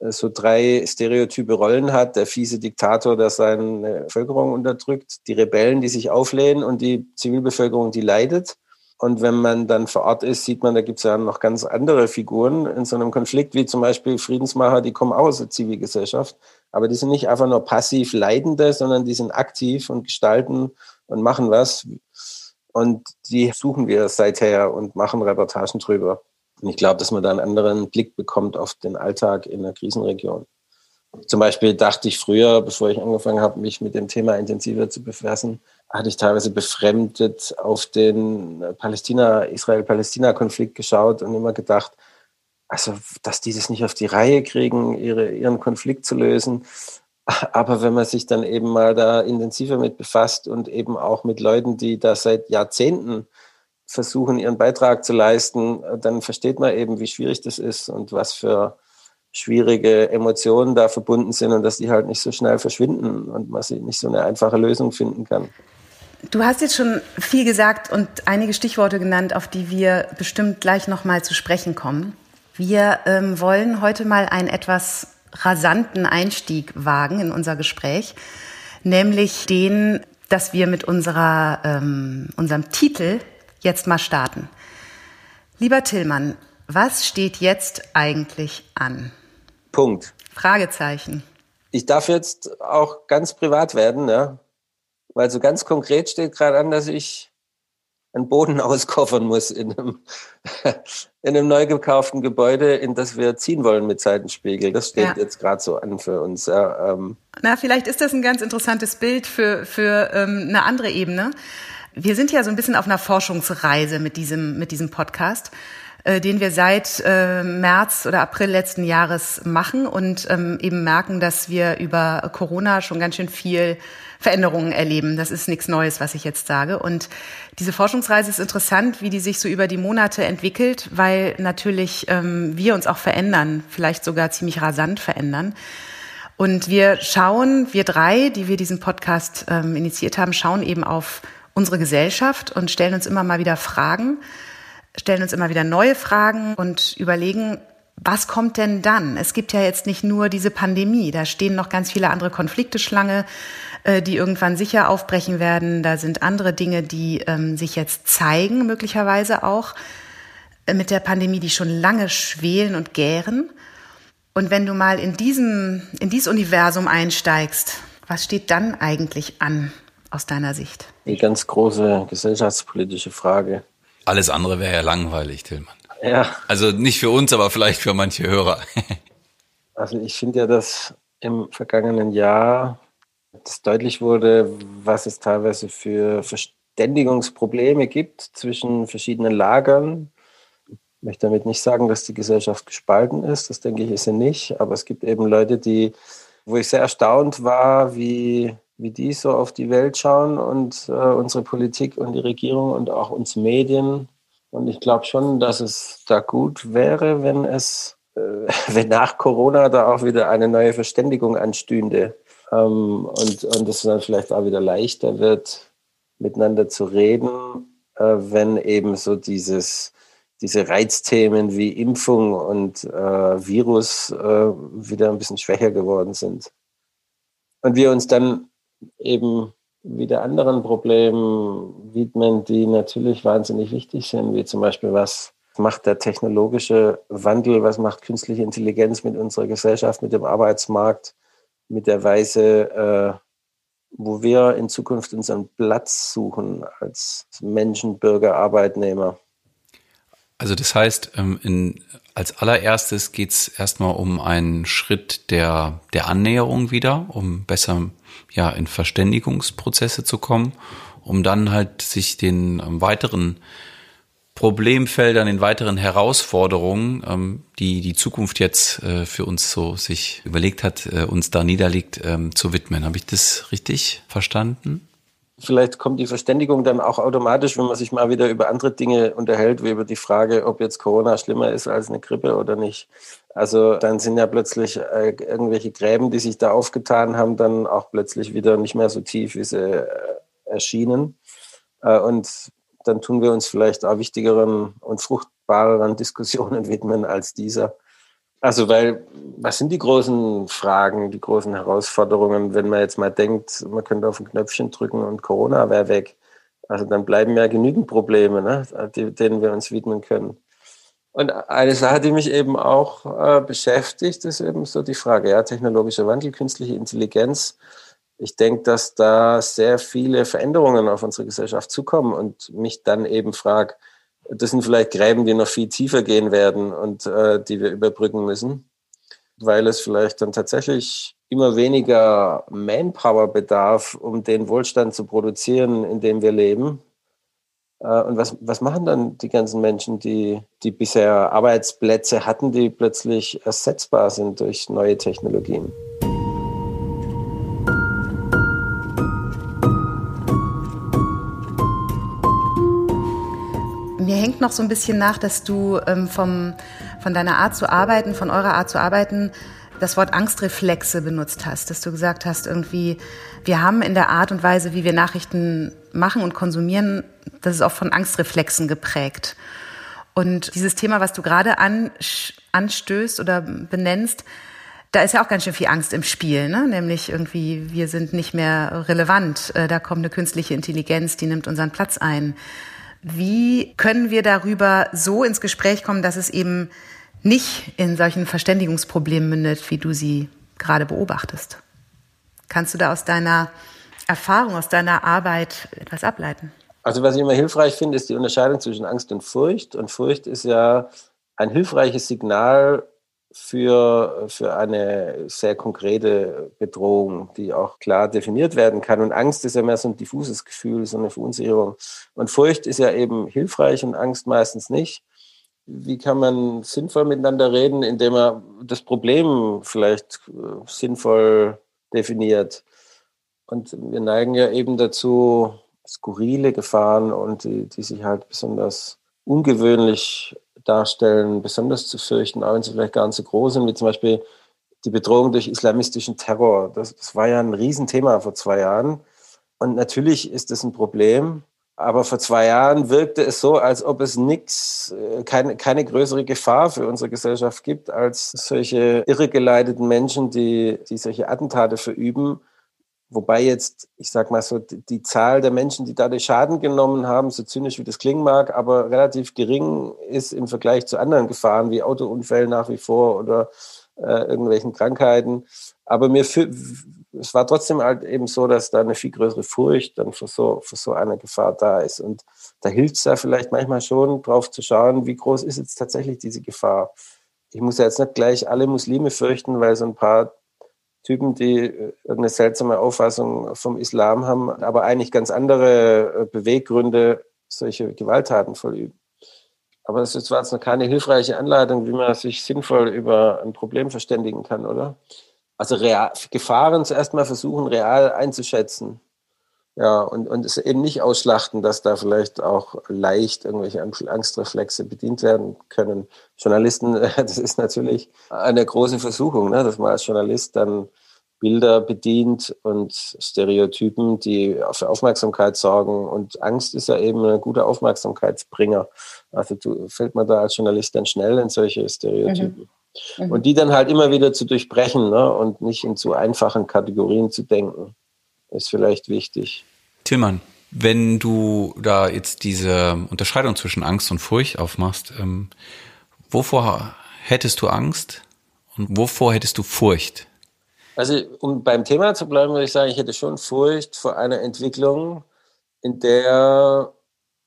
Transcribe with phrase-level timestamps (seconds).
[0.00, 2.16] äh, so drei stereotype Rollen hat.
[2.16, 7.90] Der fiese Diktator, der seine Bevölkerung unterdrückt, die Rebellen, die sich auflehnen und die Zivilbevölkerung,
[7.90, 8.56] die leidet.
[9.00, 11.64] Und wenn man dann vor Ort ist, sieht man, da gibt es ja noch ganz
[11.64, 15.50] andere Figuren in so einem Konflikt, wie zum Beispiel Friedensmacher, die kommen auch aus der
[15.50, 16.36] Zivilgesellschaft.
[16.70, 20.72] Aber die sind nicht einfach nur passiv Leidende, sondern die sind aktiv und gestalten
[21.06, 21.86] und machen was.
[22.72, 26.22] Und die suchen wir seither und machen Reportagen drüber.
[26.60, 29.72] Und ich glaube, dass man da einen anderen Blick bekommt auf den Alltag in einer
[29.72, 30.46] Krisenregion.
[31.26, 35.02] Zum Beispiel dachte ich früher, bevor ich angefangen habe, mich mit dem Thema intensiver zu
[35.02, 41.92] befassen, hatte ich teilweise befremdet auf den Palästina, Israel-Palästina-Konflikt geschaut und immer gedacht,
[42.68, 46.64] also, dass die das nicht auf die Reihe kriegen, ihre, ihren Konflikt zu lösen.
[47.24, 51.40] Aber wenn man sich dann eben mal da intensiver mit befasst und eben auch mit
[51.40, 53.26] Leuten, die da seit Jahrzehnten
[53.86, 58.34] versuchen, ihren Beitrag zu leisten, dann versteht man eben, wie schwierig das ist und was
[58.34, 58.78] für
[59.32, 63.62] schwierige Emotionen da verbunden sind und dass die halt nicht so schnell verschwinden und man
[63.68, 65.48] nicht so eine einfache Lösung finden kann.
[66.30, 70.88] Du hast jetzt schon viel gesagt und einige Stichworte genannt, auf die wir bestimmt gleich
[70.88, 72.16] nochmal zu sprechen kommen.
[72.58, 78.16] Wir ähm, wollen heute mal einen etwas rasanten Einstieg wagen in unser Gespräch,
[78.82, 83.20] nämlich den, dass wir mit unserer, ähm, unserem Titel
[83.60, 84.50] jetzt mal starten.
[85.60, 89.12] Lieber Tillmann, was steht jetzt eigentlich an?
[89.70, 90.12] Punkt.
[90.34, 91.22] Fragezeichen.
[91.70, 94.40] Ich darf jetzt auch ganz privat werden, ja.
[95.14, 97.30] Weil so ganz konkret steht gerade an, dass ich
[98.12, 99.98] einen Boden auskoffern muss in einem,
[101.22, 104.72] in einem neu gekauften Gebäude, in das wir ziehen wollen mit Seitenspiegel.
[104.72, 105.14] Das steht ja.
[105.16, 106.46] jetzt gerade so an für uns.
[106.46, 107.16] Ja, ähm.
[107.42, 111.30] Na, vielleicht ist das ein ganz interessantes Bild für, für ähm, eine andere Ebene.
[111.94, 115.50] Wir sind ja so ein bisschen auf einer Forschungsreise mit diesem, mit diesem Podcast
[116.08, 121.20] äh, den wir seit äh, März oder April letzten Jahres machen und ähm, eben merken,
[121.20, 123.76] dass wir über Corona schon ganz schön viel
[124.18, 125.18] Veränderungen erleben.
[125.18, 126.78] Das ist nichts Neues, was ich jetzt sage.
[126.78, 127.10] Und
[127.58, 132.56] diese Forschungsreise ist interessant, wie die sich so über die Monate entwickelt, weil natürlich ähm,
[132.56, 135.54] wir uns auch verändern, vielleicht sogar ziemlich rasant verändern.
[136.38, 141.20] Und wir schauen, wir drei, die wir diesen Podcast ähm, initiiert haben, schauen eben auf
[141.52, 144.16] unsere Gesellschaft und stellen uns immer mal wieder Fragen
[144.98, 147.58] stellen uns immer wieder neue Fragen und überlegen,
[148.04, 149.16] was kommt denn dann?
[149.16, 152.78] Es gibt ja jetzt nicht nur diese Pandemie, da stehen noch ganz viele andere Konflikte
[152.78, 153.24] Schlange,
[153.84, 155.82] äh, die irgendwann sicher aufbrechen werden.
[155.82, 159.74] Da sind andere Dinge, die ähm, sich jetzt zeigen, möglicherweise auch
[160.66, 163.50] äh, mit der Pandemie, die schon lange schwelen und gären.
[164.34, 169.72] Und wenn du mal in diesem, in dieses Universum einsteigst, was steht dann eigentlich an
[170.10, 170.86] aus deiner Sicht?
[171.06, 173.64] Die ganz große gesellschaftspolitische Frage.
[174.08, 175.76] Alles andere wäre ja langweilig, Tillmann.
[176.02, 176.34] Ja.
[176.48, 178.58] Also nicht für uns, aber vielleicht für manche Hörer.
[179.74, 182.80] also ich finde ja, dass im vergangenen Jahr
[183.44, 184.50] das deutlich wurde,
[184.82, 190.10] was es teilweise für Verständigungsprobleme gibt zwischen verschiedenen Lagern.
[190.70, 193.50] Ich möchte damit nicht sagen, dass die Gesellschaft gespalten ist.
[193.50, 194.58] Das denke ich, ist sie nicht.
[194.58, 195.92] Aber es gibt eben Leute, die,
[196.46, 200.92] wo ich sehr erstaunt war, wie, wie die so auf die Welt schauen und äh,
[200.92, 204.08] unsere Politik und die Regierung und auch uns Medien.
[204.50, 208.20] Und ich glaube schon, dass es da gut wäre, wenn es, äh,
[208.68, 212.16] wenn nach Corona da auch wieder eine neue Verständigung anstünde
[212.52, 215.72] ähm, und, und es dann vielleicht auch wieder leichter wird,
[216.20, 217.28] miteinander zu reden,
[217.96, 219.92] äh, wenn eben so dieses,
[220.40, 226.52] diese Reizthemen wie Impfung und äh, Virus äh, wieder ein bisschen schwächer geworden sind.
[227.60, 228.47] Und wir uns dann
[228.98, 235.86] eben wieder anderen Problemen widmen, die natürlich wahnsinnig wichtig sind, wie zum Beispiel was macht
[235.86, 241.14] der technologische Wandel, was macht künstliche Intelligenz mit unserer Gesellschaft, mit dem Arbeitsmarkt,
[241.68, 243.18] mit der Weise, äh,
[243.90, 249.18] wo wir in Zukunft unseren Platz suchen als Menschen, Bürger, Arbeitnehmer.
[250.38, 256.06] Also das heißt, ähm, in, als allererstes geht es erstmal um einen Schritt der, der
[256.06, 257.90] Annäherung wieder, um besser
[258.32, 260.52] ja, in Verständigungsprozesse zu kommen,
[261.02, 263.38] um dann halt sich den ähm, weiteren
[264.34, 270.62] Problemfeldern, den weiteren Herausforderungen, ähm, die die Zukunft jetzt äh, für uns so sich überlegt
[270.62, 272.84] hat, äh, uns da niederliegt, ähm, zu widmen.
[272.84, 274.86] Habe ich das richtig verstanden?
[275.40, 279.14] Vielleicht kommt die Verständigung dann auch automatisch, wenn man sich mal wieder über andere Dinge
[279.14, 282.88] unterhält, wie über die Frage, ob jetzt Corona schlimmer ist als eine Grippe oder nicht.
[283.38, 287.92] Also dann sind ja plötzlich äh, irgendwelche Gräben, die sich da aufgetan haben, dann auch
[287.92, 289.86] plötzlich wieder nicht mehr so tief, wie sie äh,
[290.44, 291.16] erschienen.
[291.80, 292.50] Äh, und
[292.84, 297.76] dann tun wir uns vielleicht auch wichtigeren und fruchtbareren Diskussionen widmen als dieser.
[298.40, 303.64] Also, weil, was sind die großen Fragen, die großen Herausforderungen, wenn man jetzt mal denkt,
[303.70, 306.16] man könnte auf ein Knöpfchen drücken und Corona wäre weg.
[306.68, 308.66] Also dann bleiben ja genügend Probleme, ne,
[308.96, 310.36] denen wir uns widmen können.
[311.18, 315.42] Und eine Sache, die mich eben auch äh, beschäftigt, ist eben so die Frage, ja,
[315.42, 317.58] technologischer Wandel, künstliche Intelligenz
[318.18, 323.32] ich denke, dass da sehr viele Veränderungen auf unsere Gesellschaft zukommen und mich dann eben
[323.32, 323.74] frage,
[324.28, 328.24] das sind vielleicht Gräben, die noch viel tiefer gehen werden und äh, die wir überbrücken
[328.24, 328.68] müssen,
[329.38, 336.00] weil es vielleicht dann tatsächlich immer weniger Manpower bedarf, um den Wohlstand zu produzieren, in
[336.00, 336.82] dem wir leben.
[337.80, 342.70] Äh, und was, was machen dann die ganzen Menschen, die, die bisher Arbeitsplätze hatten, die
[342.70, 345.72] plötzlich ersetzbar sind durch neue Technologien?
[354.08, 356.54] mir hängt noch so ein bisschen nach, dass du ähm, vom,
[357.00, 359.32] von deiner Art zu arbeiten, von eurer Art zu arbeiten,
[359.80, 362.98] das Wort Angstreflexe benutzt hast, dass du gesagt hast, irgendwie,
[363.44, 367.04] wir haben in der Art und Weise, wie wir Nachrichten machen und konsumieren,
[367.40, 369.36] das ist auch von Angstreflexen geprägt.
[370.14, 371.90] Und dieses Thema, was du gerade an,
[372.52, 374.24] anstößt oder benennst,
[374.90, 376.66] da ist ja auch ganz schön viel Angst im Spiel, ne?
[376.66, 381.46] nämlich irgendwie, wir sind nicht mehr relevant, äh, da kommt eine künstliche Intelligenz, die nimmt
[381.46, 382.34] unseren Platz ein.
[383.02, 386.70] Wie können wir darüber so ins Gespräch kommen, dass es eben
[387.22, 391.58] nicht in solchen Verständigungsproblemen mündet, wie du sie gerade beobachtest?
[392.48, 393.50] Kannst du da aus deiner
[394.06, 396.52] Erfahrung, aus deiner Arbeit etwas ableiten?
[396.82, 399.76] Also was ich immer hilfreich finde, ist die Unterscheidung zwischen Angst und Furcht.
[399.76, 400.88] Und Furcht ist ja
[401.36, 402.84] ein hilfreiches Signal
[403.30, 409.02] für, für eine sehr konkrete Bedrohung, die auch klar definiert werden kann.
[409.02, 411.76] Und Angst ist ja mehr so ein diffuses Gefühl, so eine Verunsicherung.
[412.14, 415.04] Und Furcht ist ja eben hilfreich und Angst meistens nicht.
[415.70, 421.58] Wie kann man sinnvoll miteinander reden, indem man das Problem vielleicht äh, sinnvoll
[421.92, 422.64] definiert?
[423.46, 425.52] Und wir neigen ja eben dazu,
[425.86, 432.62] skurrile Gefahren und die, die sich halt besonders ungewöhnlich darstellen, besonders zu fürchten, auch wenn
[432.62, 434.22] sie vielleicht gar nicht so groß sind, wie zum Beispiel
[434.84, 436.70] die Bedrohung durch islamistischen Terror.
[436.74, 439.00] Das, das war ja ein Riesenthema vor zwei Jahren.
[439.58, 441.42] Und natürlich ist das ein Problem.
[441.78, 446.24] Aber vor zwei Jahren wirkte es so, als ob es nichts, äh, keine, keine größere
[446.24, 452.40] Gefahr für unsere Gesellschaft gibt, als solche irregeleiteten Menschen, die, die solche Attentate verüben
[453.10, 457.30] Wobei jetzt, ich sag mal so, die Zahl der Menschen, die dadurch Schaden genommen haben,
[457.30, 461.70] so zynisch wie das klingen mag, aber relativ gering ist im Vergleich zu anderen Gefahren
[461.70, 463.50] wie Autounfällen nach wie vor oder
[463.96, 465.46] äh, irgendwelchen Krankheiten.
[465.86, 466.24] Aber mir
[467.12, 470.60] es war trotzdem halt eben so, dass da eine viel größere Furcht dann für so,
[470.62, 472.00] für so eine Gefahr da ist.
[472.00, 472.22] Und
[472.60, 476.18] da hilft es da vielleicht manchmal schon, drauf zu schauen, wie groß ist jetzt tatsächlich
[476.18, 476.92] diese Gefahr.
[477.52, 480.34] Ich muss ja jetzt nicht gleich alle Muslime fürchten, weil so ein paar
[481.02, 487.24] Typen, die äh, irgendeine seltsame Auffassung vom Islam haben, aber eigentlich ganz andere äh, Beweggründe
[487.48, 488.98] solche Gewalttaten vollüben.
[489.84, 493.90] Aber das war jetzt noch keine hilfreiche Anleitung, wie man sich sinnvoll über ein Problem
[493.90, 494.96] verständigen kann, oder?
[495.58, 499.00] Also real, Gefahren zuerst mal versuchen, real einzuschätzen.
[499.74, 505.22] Ja, und, und es eben nicht ausschlachten, dass da vielleicht auch leicht irgendwelche Angstreflexe bedient
[505.22, 506.08] werden können.
[506.36, 510.88] Journalisten, das ist natürlich eine große Versuchung, ne, dass man als Journalist dann
[511.40, 516.08] Bilder bedient und Stereotypen, die für Aufmerksamkeit sorgen.
[516.08, 518.88] Und Angst ist ja eben ein guter Aufmerksamkeitsbringer.
[519.30, 522.62] Also du, fällt man da als Journalist dann schnell in solche Stereotypen.
[522.62, 522.68] Mhm.
[523.16, 523.30] Mhm.
[523.30, 525.32] Und die dann halt immer wieder zu durchbrechen ne?
[525.32, 527.94] und nicht in zu einfachen Kategorien zu denken,
[528.50, 529.64] ist vielleicht wichtig.
[530.04, 530.40] Tillmann,
[530.70, 535.48] wenn du da jetzt diese Unterscheidung zwischen Angst und Furcht aufmachst, ähm,
[536.30, 538.22] wovor hättest du Angst
[538.76, 540.26] und wovor hättest du Furcht?
[540.96, 544.40] Also, um beim Thema zu bleiben, würde ich sagen, ich hätte schon Furcht vor einer
[544.40, 545.22] Entwicklung,
[545.80, 546.92] in der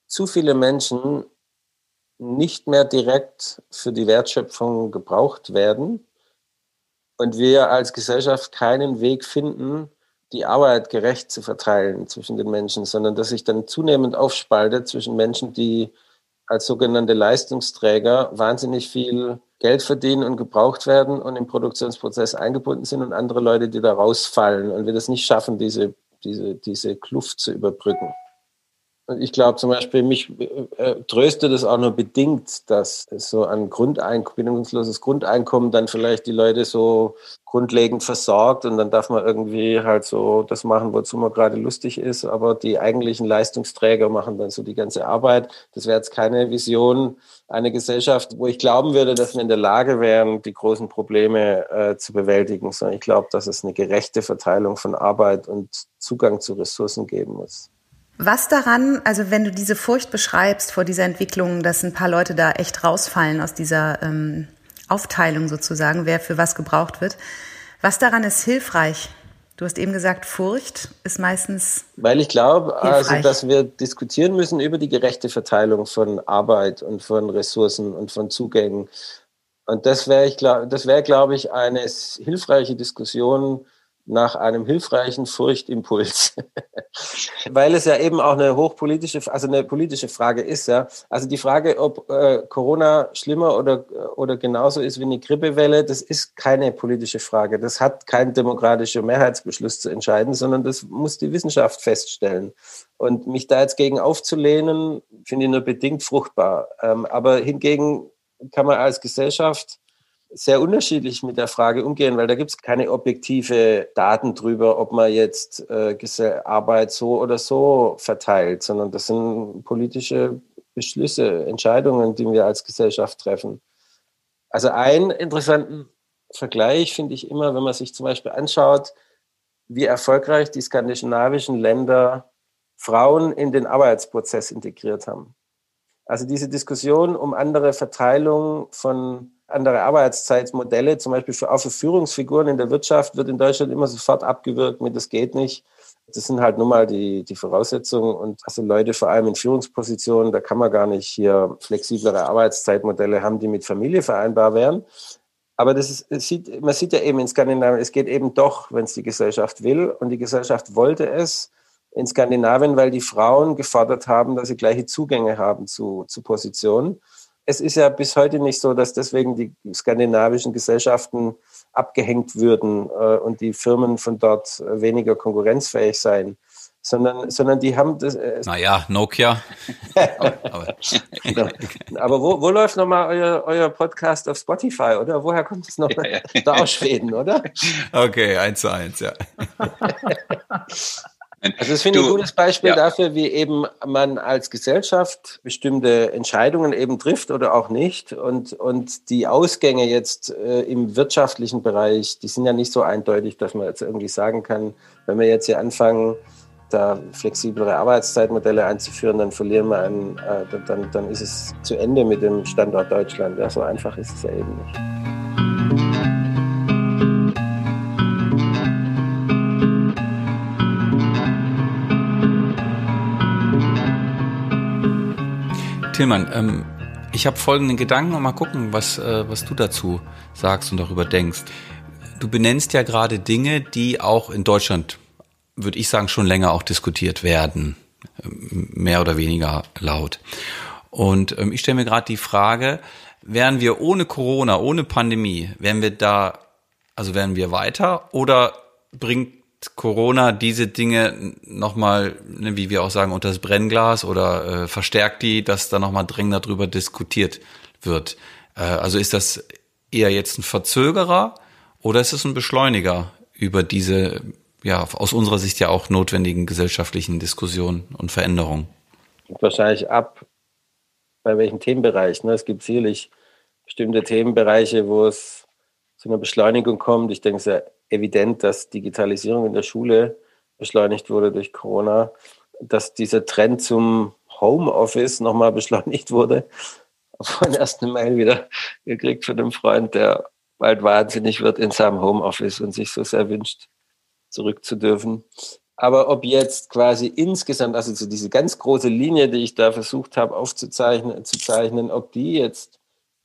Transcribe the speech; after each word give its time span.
zu 0.07 0.25
viele 0.25 0.53
Menschen 0.53 1.25
nicht 2.21 2.67
mehr 2.67 2.85
direkt 2.85 3.63
für 3.71 3.91
die 3.91 4.05
Wertschöpfung 4.05 4.91
gebraucht 4.91 5.55
werden 5.55 6.05
und 7.17 7.37
wir 7.37 7.71
als 7.71 7.93
Gesellschaft 7.93 8.51
keinen 8.51 9.01
Weg 9.01 9.25
finden, 9.25 9.89
die 10.31 10.45
Arbeit 10.45 10.91
gerecht 10.91 11.31
zu 11.31 11.41
verteilen 11.41 12.07
zwischen 12.07 12.37
den 12.37 12.49
Menschen, 12.49 12.85
sondern 12.85 13.15
dass 13.15 13.29
sich 13.29 13.43
dann 13.43 13.67
zunehmend 13.67 14.15
aufspaltet 14.15 14.87
zwischen 14.87 15.15
Menschen, 15.15 15.53
die 15.53 15.91
als 16.45 16.67
sogenannte 16.67 17.13
Leistungsträger 17.13 18.29
wahnsinnig 18.33 18.89
viel 18.89 19.39
Geld 19.57 19.81
verdienen 19.81 20.23
und 20.23 20.37
gebraucht 20.37 20.85
werden 20.85 21.21
und 21.21 21.35
im 21.37 21.47
Produktionsprozess 21.47 22.35
eingebunden 22.35 22.85
sind 22.85 23.01
und 23.01 23.13
andere 23.13 23.39
Leute, 23.39 23.67
die 23.67 23.81
da 23.81 23.93
rausfallen 23.93 24.69
und 24.69 24.85
wir 24.85 24.93
das 24.93 25.07
nicht 25.07 25.25
schaffen, 25.25 25.57
diese, 25.57 25.95
diese, 26.23 26.53
diese 26.53 26.95
Kluft 26.95 27.39
zu 27.39 27.51
überbrücken. 27.51 28.13
Und 29.07 29.21
ich 29.21 29.31
glaube 29.31 29.57
zum 29.57 29.71
Beispiel, 29.71 30.03
mich 30.03 30.31
äh, 30.77 30.95
tröstet 31.07 31.51
es 31.51 31.63
auch 31.63 31.77
nur 31.77 31.91
bedingt, 31.91 32.69
dass 32.69 33.07
so 33.17 33.45
ein 33.45 33.69
Grundeinkommen, 33.69 34.35
bindungsloses 34.35 35.01
Grundeinkommen 35.01 35.71
dann 35.71 35.87
vielleicht 35.87 36.27
die 36.27 36.31
Leute 36.31 36.65
so 36.65 37.15
grundlegend 37.45 38.03
versorgt 38.03 38.63
und 38.63 38.77
dann 38.77 38.91
darf 38.91 39.09
man 39.09 39.25
irgendwie 39.25 39.81
halt 39.81 40.05
so 40.05 40.43
das 40.43 40.63
machen, 40.63 40.93
wozu 40.93 41.17
man 41.17 41.33
gerade 41.33 41.57
lustig 41.57 41.99
ist, 41.99 42.23
aber 42.23 42.55
die 42.55 42.79
eigentlichen 42.79 43.25
Leistungsträger 43.25 44.07
machen 44.07 44.37
dann 44.37 44.51
so 44.51 44.63
die 44.63 44.75
ganze 44.75 45.05
Arbeit. 45.05 45.49
Das 45.73 45.85
wäre 45.85 45.97
jetzt 45.97 46.11
keine 46.11 46.49
Vision 46.49 47.17
einer 47.49 47.71
Gesellschaft, 47.71 48.37
wo 48.37 48.47
ich 48.47 48.59
glauben 48.59 48.93
würde, 48.93 49.15
dass 49.15 49.33
wir 49.33 49.41
in 49.41 49.49
der 49.49 49.57
Lage 49.57 49.99
wären, 49.99 50.41
die 50.41 50.53
großen 50.53 50.87
Probleme 50.87 51.69
äh, 51.69 51.97
zu 51.97 52.13
bewältigen, 52.13 52.71
sondern 52.71 52.95
ich 52.95 53.01
glaube, 53.01 53.27
dass 53.31 53.47
es 53.47 53.65
eine 53.65 53.73
gerechte 53.73 54.21
Verteilung 54.21 54.77
von 54.77 54.95
Arbeit 54.95 55.49
und 55.49 55.69
Zugang 55.97 56.39
zu 56.39 56.53
Ressourcen 56.53 57.07
geben 57.07 57.33
muss. 57.33 57.69
Was 58.23 58.47
daran, 58.47 59.01
also 59.03 59.31
wenn 59.31 59.45
du 59.45 59.51
diese 59.51 59.75
Furcht 59.75 60.11
beschreibst 60.11 60.71
vor 60.71 60.85
dieser 60.85 61.05
Entwicklung, 61.05 61.63
dass 61.63 61.81
ein 61.81 61.91
paar 61.91 62.07
Leute 62.07 62.35
da 62.35 62.51
echt 62.51 62.83
rausfallen 62.83 63.41
aus 63.41 63.55
dieser 63.55 64.03
ähm, 64.03 64.47
Aufteilung 64.87 65.47
sozusagen, 65.47 66.05
wer 66.05 66.19
für 66.19 66.37
was 66.37 66.53
gebraucht 66.53 67.01
wird, 67.01 67.17
was 67.81 67.97
daran 67.97 68.23
ist 68.23 68.43
hilfreich? 68.43 69.09
Du 69.57 69.65
hast 69.65 69.79
eben 69.79 69.91
gesagt, 69.91 70.27
Furcht 70.27 70.89
ist 71.03 71.17
meistens. 71.17 71.85
Weil 71.95 72.21
ich 72.21 72.29
glaube, 72.29 72.79
also, 72.83 73.15
dass 73.23 73.47
wir 73.47 73.63
diskutieren 73.63 74.35
müssen 74.35 74.59
über 74.59 74.77
die 74.77 74.89
gerechte 74.89 75.29
Verteilung 75.29 75.87
von 75.87 76.19
Arbeit 76.19 76.83
und 76.83 77.01
von 77.01 77.27
Ressourcen 77.31 77.91
und 77.91 78.11
von 78.11 78.29
Zugängen. 78.29 78.87
Und 79.65 79.87
das 79.87 80.07
wäre, 80.07 80.27
ich 80.27 80.37
glaube, 80.37 80.67
das 80.67 80.85
wäre, 80.85 81.01
glaube 81.01 81.33
ich, 81.33 81.51
eine 81.51 81.79
hilfreiche 81.79 82.75
Diskussion, 82.75 83.65
nach 84.11 84.35
einem 84.35 84.65
hilfreichen 84.65 85.25
Furchtimpuls, 85.25 86.35
weil 87.49 87.73
es 87.73 87.85
ja 87.85 87.97
eben 87.97 88.19
auch 88.19 88.33
eine 88.33 88.55
hochpolitische, 88.55 89.21
also 89.31 89.47
eine 89.47 89.63
politische 89.63 90.07
Frage 90.07 90.41
ist, 90.41 90.67
ja. 90.67 90.87
Also 91.09 91.27
die 91.27 91.37
Frage, 91.37 91.79
ob 91.79 92.09
äh, 92.09 92.43
Corona 92.49 93.09
schlimmer 93.13 93.57
oder, 93.57 93.85
oder 94.17 94.37
genauso 94.37 94.81
ist 94.81 94.99
wie 94.99 95.03
eine 95.03 95.19
Grippewelle, 95.19 95.83
das 95.83 96.01
ist 96.01 96.35
keine 96.35 96.71
politische 96.71 97.19
Frage. 97.19 97.57
Das 97.59 97.79
hat 97.79 98.05
kein 98.05 98.33
demokratischer 98.33 99.01
Mehrheitsbeschluss 99.01 99.79
zu 99.79 99.89
entscheiden, 99.89 100.33
sondern 100.33 100.63
das 100.63 100.83
muss 100.83 101.17
die 101.17 101.31
Wissenschaft 101.31 101.81
feststellen. 101.81 102.53
Und 102.97 103.27
mich 103.27 103.47
da 103.47 103.61
jetzt 103.61 103.77
gegen 103.77 103.99
aufzulehnen, 103.99 105.01
finde 105.25 105.45
ich 105.45 105.51
nur 105.51 105.61
bedingt 105.61 106.03
fruchtbar. 106.03 106.67
Ähm, 106.81 107.05
aber 107.05 107.37
hingegen 107.37 108.11
kann 108.51 108.65
man 108.65 108.77
als 108.77 109.01
Gesellschaft 109.01 109.80
sehr 110.33 110.61
unterschiedlich 110.61 111.23
mit 111.23 111.37
der 111.37 111.47
Frage 111.47 111.85
umgehen, 111.85 112.17
weil 112.17 112.27
da 112.27 112.35
gibt 112.35 112.51
es 112.51 112.57
keine 112.57 112.91
objektive 112.91 113.89
Daten 113.95 114.33
drüber, 114.33 114.79
ob 114.79 114.91
man 114.91 115.11
jetzt 115.11 115.69
äh, 115.69 115.95
Arbeit 116.45 116.91
so 116.91 117.19
oder 117.19 117.37
so 117.37 117.95
verteilt, 117.99 118.63
sondern 118.63 118.91
das 118.91 119.07
sind 119.07 119.63
politische 119.63 120.41
Beschlüsse, 120.73 121.45
Entscheidungen, 121.45 122.15
die 122.15 122.25
wir 122.25 122.45
als 122.45 122.63
Gesellschaft 122.63 123.19
treffen. 123.19 123.61
Also 124.49 124.69
einen 124.69 125.11
interessanten 125.11 125.89
Vergleich 126.33 126.95
finde 126.95 127.13
ich 127.13 127.29
immer, 127.29 127.53
wenn 127.53 127.63
man 127.63 127.73
sich 127.73 127.93
zum 127.93 128.05
Beispiel 128.05 128.31
anschaut, 128.31 128.93
wie 129.67 129.85
erfolgreich 129.85 130.51
die 130.51 130.61
skandinavischen 130.61 131.59
Länder 131.59 132.31
Frauen 132.77 133.33
in 133.33 133.51
den 133.51 133.65
Arbeitsprozess 133.65 134.51
integriert 134.51 135.07
haben. 135.07 135.35
Also 136.05 136.25
diese 136.25 136.49
Diskussion 136.49 137.15
um 137.15 137.33
andere 137.33 137.73
Verteilung 137.73 138.67
von 138.71 139.31
andere 139.53 139.81
Arbeitszeitmodelle, 139.81 140.97
zum 140.97 141.11
Beispiel 141.11 141.33
für, 141.33 141.51
auch 141.51 141.59
für 141.59 141.69
Führungsfiguren 141.69 142.47
in 142.47 142.57
der 142.57 142.69
Wirtschaft, 142.69 143.15
wird 143.15 143.29
in 143.29 143.37
Deutschland 143.37 143.71
immer 143.71 143.87
sofort 143.87 144.23
abgewirkt 144.23 144.81
mit, 144.81 144.95
das 144.95 145.09
geht 145.09 145.35
nicht. 145.35 145.65
Das 146.13 146.25
sind 146.25 146.41
halt 146.41 146.57
nun 146.57 146.67
mal 146.67 146.87
die, 146.87 147.23
die 147.23 147.35
Voraussetzungen 147.35 148.15
und 148.15 148.41
also 148.43 148.61
Leute 148.61 148.93
vor 148.93 149.09
allem 149.09 149.27
in 149.27 149.35
Führungspositionen, 149.35 150.31
da 150.31 150.41
kann 150.41 150.57
man 150.57 150.71
gar 150.71 150.87
nicht 150.87 151.07
hier 151.07 151.55
flexiblere 151.59 152.25
Arbeitszeitmodelle 152.25 153.21
haben, 153.21 153.39
die 153.39 153.47
mit 153.47 153.63
Familie 153.63 154.01
vereinbar 154.01 154.53
wären. 154.53 154.83
Aber 155.55 155.73
das 155.73 155.89
ist, 155.89 156.07
es 156.09 156.27
sieht, 156.27 156.61
man 156.61 156.73
sieht 156.73 156.91
ja 156.91 157.01
eben 157.01 157.19
in 157.19 157.27
Skandinavien, 157.27 157.79
es 157.79 157.91
geht 157.91 158.07
eben 158.07 158.33
doch, 158.33 158.71
wenn 158.71 158.85
es 158.85 158.93
die 158.93 159.03
Gesellschaft 159.03 159.63
will. 159.63 159.89
Und 159.91 160.09
die 160.09 160.17
Gesellschaft 160.17 160.75
wollte 160.75 161.09
es 161.09 161.51
in 161.91 162.07
Skandinavien, 162.07 162.75
weil 162.77 162.89
die 162.89 163.01
Frauen 163.01 163.55
gefordert 163.55 164.07
haben, 164.07 164.35
dass 164.35 164.47
sie 164.47 164.57
gleiche 164.57 164.85
Zugänge 164.85 165.37
haben 165.37 165.67
zu, 165.67 166.05
zu 166.07 166.23
Positionen 166.23 166.99
es 167.45 167.59
ist 167.59 167.75
ja 167.75 167.89
bis 167.89 168.15
heute 168.15 168.39
nicht 168.39 168.61
so, 168.61 168.73
dass 168.73 168.93
deswegen 168.93 169.35
die 169.35 169.53
skandinavischen 169.73 170.53
Gesellschaften 170.53 171.35
abgehängt 171.73 172.35
würden 172.35 172.89
äh, 172.89 173.17
und 173.17 173.41
die 173.41 173.53
Firmen 173.53 173.97
von 173.97 174.19
dort 174.19 174.61
weniger 174.65 175.15
konkurrenzfähig 175.15 175.99
seien. 175.99 176.37
Sondern, 176.83 177.29
sondern 177.29 177.59
die 177.59 177.77
haben 177.77 177.99
das. 177.99 178.15
Äh, 178.15 178.41
naja, 178.43 178.85
Nokia. 178.87 179.43
aber, 179.95 180.75
aber 181.95 182.21
wo, 182.21 182.41
wo 182.41 182.49
läuft 182.49 182.75
nochmal 182.75 183.15
euer, 183.15 183.43
euer 183.45 183.69
Podcast 183.69 184.27
auf 184.27 184.37
Spotify, 184.37 184.95
oder? 184.99 185.23
Woher 185.23 185.43
kommt 185.43 185.69
es 185.69 185.77
noch? 185.77 185.91
Ja, 185.91 186.07
ja. 186.07 186.21
Da 186.43 186.53
aus 186.53 186.71
Schweden, 186.71 187.13
oder? 187.13 187.43
Okay, 187.91 188.35
eins 188.35 188.61
zu 188.61 188.69
eins, 188.69 188.99
ja. 188.99 189.13
Also 191.57 191.71
das 191.71 191.81
finde 191.81 191.99
ich 191.99 192.05
ein 192.05 192.11
gutes 192.11 192.33
Beispiel 192.33 192.69
ja. 192.69 192.75
dafür, 192.75 193.15
wie 193.15 193.27
eben 193.27 193.65
man 193.85 194.19
als 194.19 194.51
Gesellschaft 194.51 195.39
bestimmte 195.41 196.13
Entscheidungen 196.13 196.71
eben 196.71 196.99
trifft 196.99 197.31
oder 197.31 197.55
auch 197.55 197.69
nicht. 197.69 198.13
Und, 198.13 198.53
und 198.53 199.09
die 199.09 199.25
Ausgänge 199.25 199.85
jetzt 199.85 200.35
äh, 200.35 200.61
im 200.61 200.95
wirtschaftlichen 200.95 201.63
Bereich, 201.63 202.19
die 202.19 202.27
sind 202.27 202.45
ja 202.45 202.53
nicht 202.53 202.71
so 202.71 202.83
eindeutig, 202.83 203.37
dass 203.37 203.55
man 203.55 203.65
jetzt 203.65 203.81
irgendwie 203.81 204.07
sagen 204.07 204.43
kann, 204.43 204.75
wenn 205.07 205.17
wir 205.19 205.27
jetzt 205.27 205.47
hier 205.47 205.57
anfangen, 205.57 206.15
da 206.69 206.99
flexiblere 207.11 207.75
Arbeitszeitmodelle 207.75 208.63
einzuführen, 208.63 209.17
dann 209.17 209.31
verlieren 209.31 209.67
wir 209.67 209.79
einen, 209.79 210.17
äh, 210.19 210.45
dann, 210.67 210.89
dann 210.91 211.09
ist 211.09 211.21
es 211.21 211.53
zu 211.63 211.75
Ende 211.75 212.05
mit 212.05 212.21
dem 212.21 212.45
Standort 212.45 212.91
Deutschland. 212.91 213.37
Ja, 213.39 213.49
so 213.49 213.61
einfach 213.61 213.97
ist 213.97 214.13
es 214.15 214.23
ja 214.23 214.29
eben 214.29 214.57
nicht. 214.57 215.00
Tillmann, 226.01 226.31
ähm, 226.33 226.65
ich 227.13 227.27
habe 227.27 227.37
folgenden 227.37 227.77
Gedanken 227.77 228.15
und 228.15 228.23
mal 228.23 228.31
gucken, 228.31 228.73
was, 228.73 228.97
äh, 228.97 229.29
was 229.29 229.45
du 229.45 229.53
dazu 229.53 230.01
sagst 230.33 230.71
und 230.71 230.79
darüber 230.79 231.05
denkst. 231.05 231.43
Du 232.19 232.27
benennst 232.27 232.73
ja 232.73 232.81
gerade 232.81 233.19
Dinge, 233.19 233.61
die 233.61 234.01
auch 234.01 234.31
in 234.31 234.43
Deutschland, 234.43 234.97
würde 235.55 235.77
ich 235.77 235.89
sagen, 235.89 236.07
schon 236.07 236.25
länger 236.25 236.53
auch 236.53 236.63
diskutiert 236.63 237.21
werden, 237.21 237.75
ähm, 238.23 238.69
mehr 238.73 238.99
oder 238.99 239.15
weniger 239.15 239.61
laut. 239.79 240.19
Und 240.89 241.37
ähm, 241.37 241.51
ich 241.51 241.59
stelle 241.59 241.75
mir 241.75 241.85
gerade 241.85 242.07
die 242.07 242.17
Frage, 242.17 242.79
wären 243.21 243.59
wir 243.59 243.79
ohne 243.79 244.05
Corona, 244.05 244.57
ohne 244.57 244.83
Pandemie, 244.83 245.51
wären 245.59 245.83
wir 245.83 245.91
da, 245.91 246.39
also 246.95 247.13
wären 247.13 247.35
wir 247.35 247.51
weiter 247.51 248.09
oder 248.11 248.53
bringt 248.91 249.33
Corona 249.75 250.31
diese 250.31 250.67
Dinge 250.67 251.35
nochmal, 251.43 252.15
ne, 252.27 252.57
wie 252.57 252.69
wir 252.69 252.83
auch 252.83 252.89
sagen, 252.89 253.11
unter 253.11 253.29
das 253.29 253.39
Brennglas 253.39 254.03
oder 254.03 254.63
äh, 254.63 254.67
verstärkt 254.67 255.21
die, 255.21 255.43
dass 255.43 255.69
da 255.69 255.77
nochmal 255.79 256.05
dringender 256.05 256.39
drüber 256.39 256.67
diskutiert 256.67 257.39
wird? 257.81 258.17
Äh, 258.55 258.61
also 258.61 258.97
ist 258.97 259.13
das 259.13 259.47
eher 259.91 260.09
jetzt 260.09 260.39
ein 260.39 260.43
Verzögerer 260.43 261.35
oder 261.79 262.01
ist 262.01 262.13
es 262.13 262.25
ein 262.25 262.33
Beschleuniger 262.33 263.11
über 263.33 263.61
diese, 263.63 264.21
ja, 264.63 264.87
aus 264.93 265.13
unserer 265.13 265.37
Sicht 265.37 265.59
ja 265.59 265.69
auch 265.69 265.89
notwendigen 265.89 266.45
gesellschaftlichen 266.45 267.19
Diskussionen 267.19 267.87
und 267.97 268.11
Veränderungen? 268.11 268.67
Wahrscheinlich 269.39 269.89
ab, 269.89 270.25
bei 271.23 271.37
welchem 271.37 271.59
Themenbereich. 271.59 272.23
Ne? 272.23 272.33
Es 272.33 272.45
gibt 272.45 272.63
sicherlich 272.63 273.11
bestimmte 273.63 274.03
Themenbereiche, 274.03 274.87
wo 274.87 275.05
es 275.05 275.47
zu 275.97 276.09
einer 276.09 276.17
Beschleunigung 276.17 276.79
kommt. 276.79 277.11
Ich 277.11 277.21
denke, 277.21 277.63
evident, 277.91 278.43
dass 278.43 278.69
Digitalisierung 278.69 279.45
in 279.45 279.53
der 279.53 279.63
Schule 279.63 280.17
beschleunigt 280.57 281.09
wurde 281.09 281.31
durch 281.31 281.53
Corona, 281.53 282.11
dass 282.59 282.93
dieser 282.93 283.25
Trend 283.25 283.61
zum 283.61 284.13
Homeoffice 284.39 285.19
nochmal 285.19 285.51
beschleunigt 285.53 286.11
wurde. 286.11 286.47
Auf 287.17 287.41
meinen 287.41 287.55
ersten 287.55 287.91
Mail 287.91 288.17
wieder 288.17 288.49
gekriegt 288.85 289.25
von 289.25 289.39
einem 289.39 289.51
Freund, 289.51 289.93
der 289.93 290.29
bald 290.57 290.83
wahnsinnig 290.83 291.41
wird 291.41 291.59
in 291.59 291.71
seinem 291.71 292.01
Homeoffice 292.01 292.61
und 292.61 292.71
sich 292.73 292.91
so 292.91 293.03
sehr 293.03 293.29
wünscht, 293.29 293.67
zurück 294.29 294.63
zu 294.63 294.75
dürfen. 294.75 295.23
Aber 295.75 296.09
ob 296.09 296.23
jetzt 296.23 296.69
quasi 296.69 297.07
insgesamt, 297.07 297.75
also 297.75 297.93
so 297.95 298.05
diese 298.05 298.29
ganz 298.29 298.59
große 298.59 298.87
Linie, 298.87 299.29
die 299.29 299.43
ich 299.43 299.55
da 299.55 299.71
versucht 299.71 300.17
habe 300.17 300.35
aufzuzeichnen, 300.35 301.25
zu 301.25 301.39
zeichnen, 301.39 301.89
ob 301.89 302.11
die 302.11 302.33
jetzt 302.33 302.80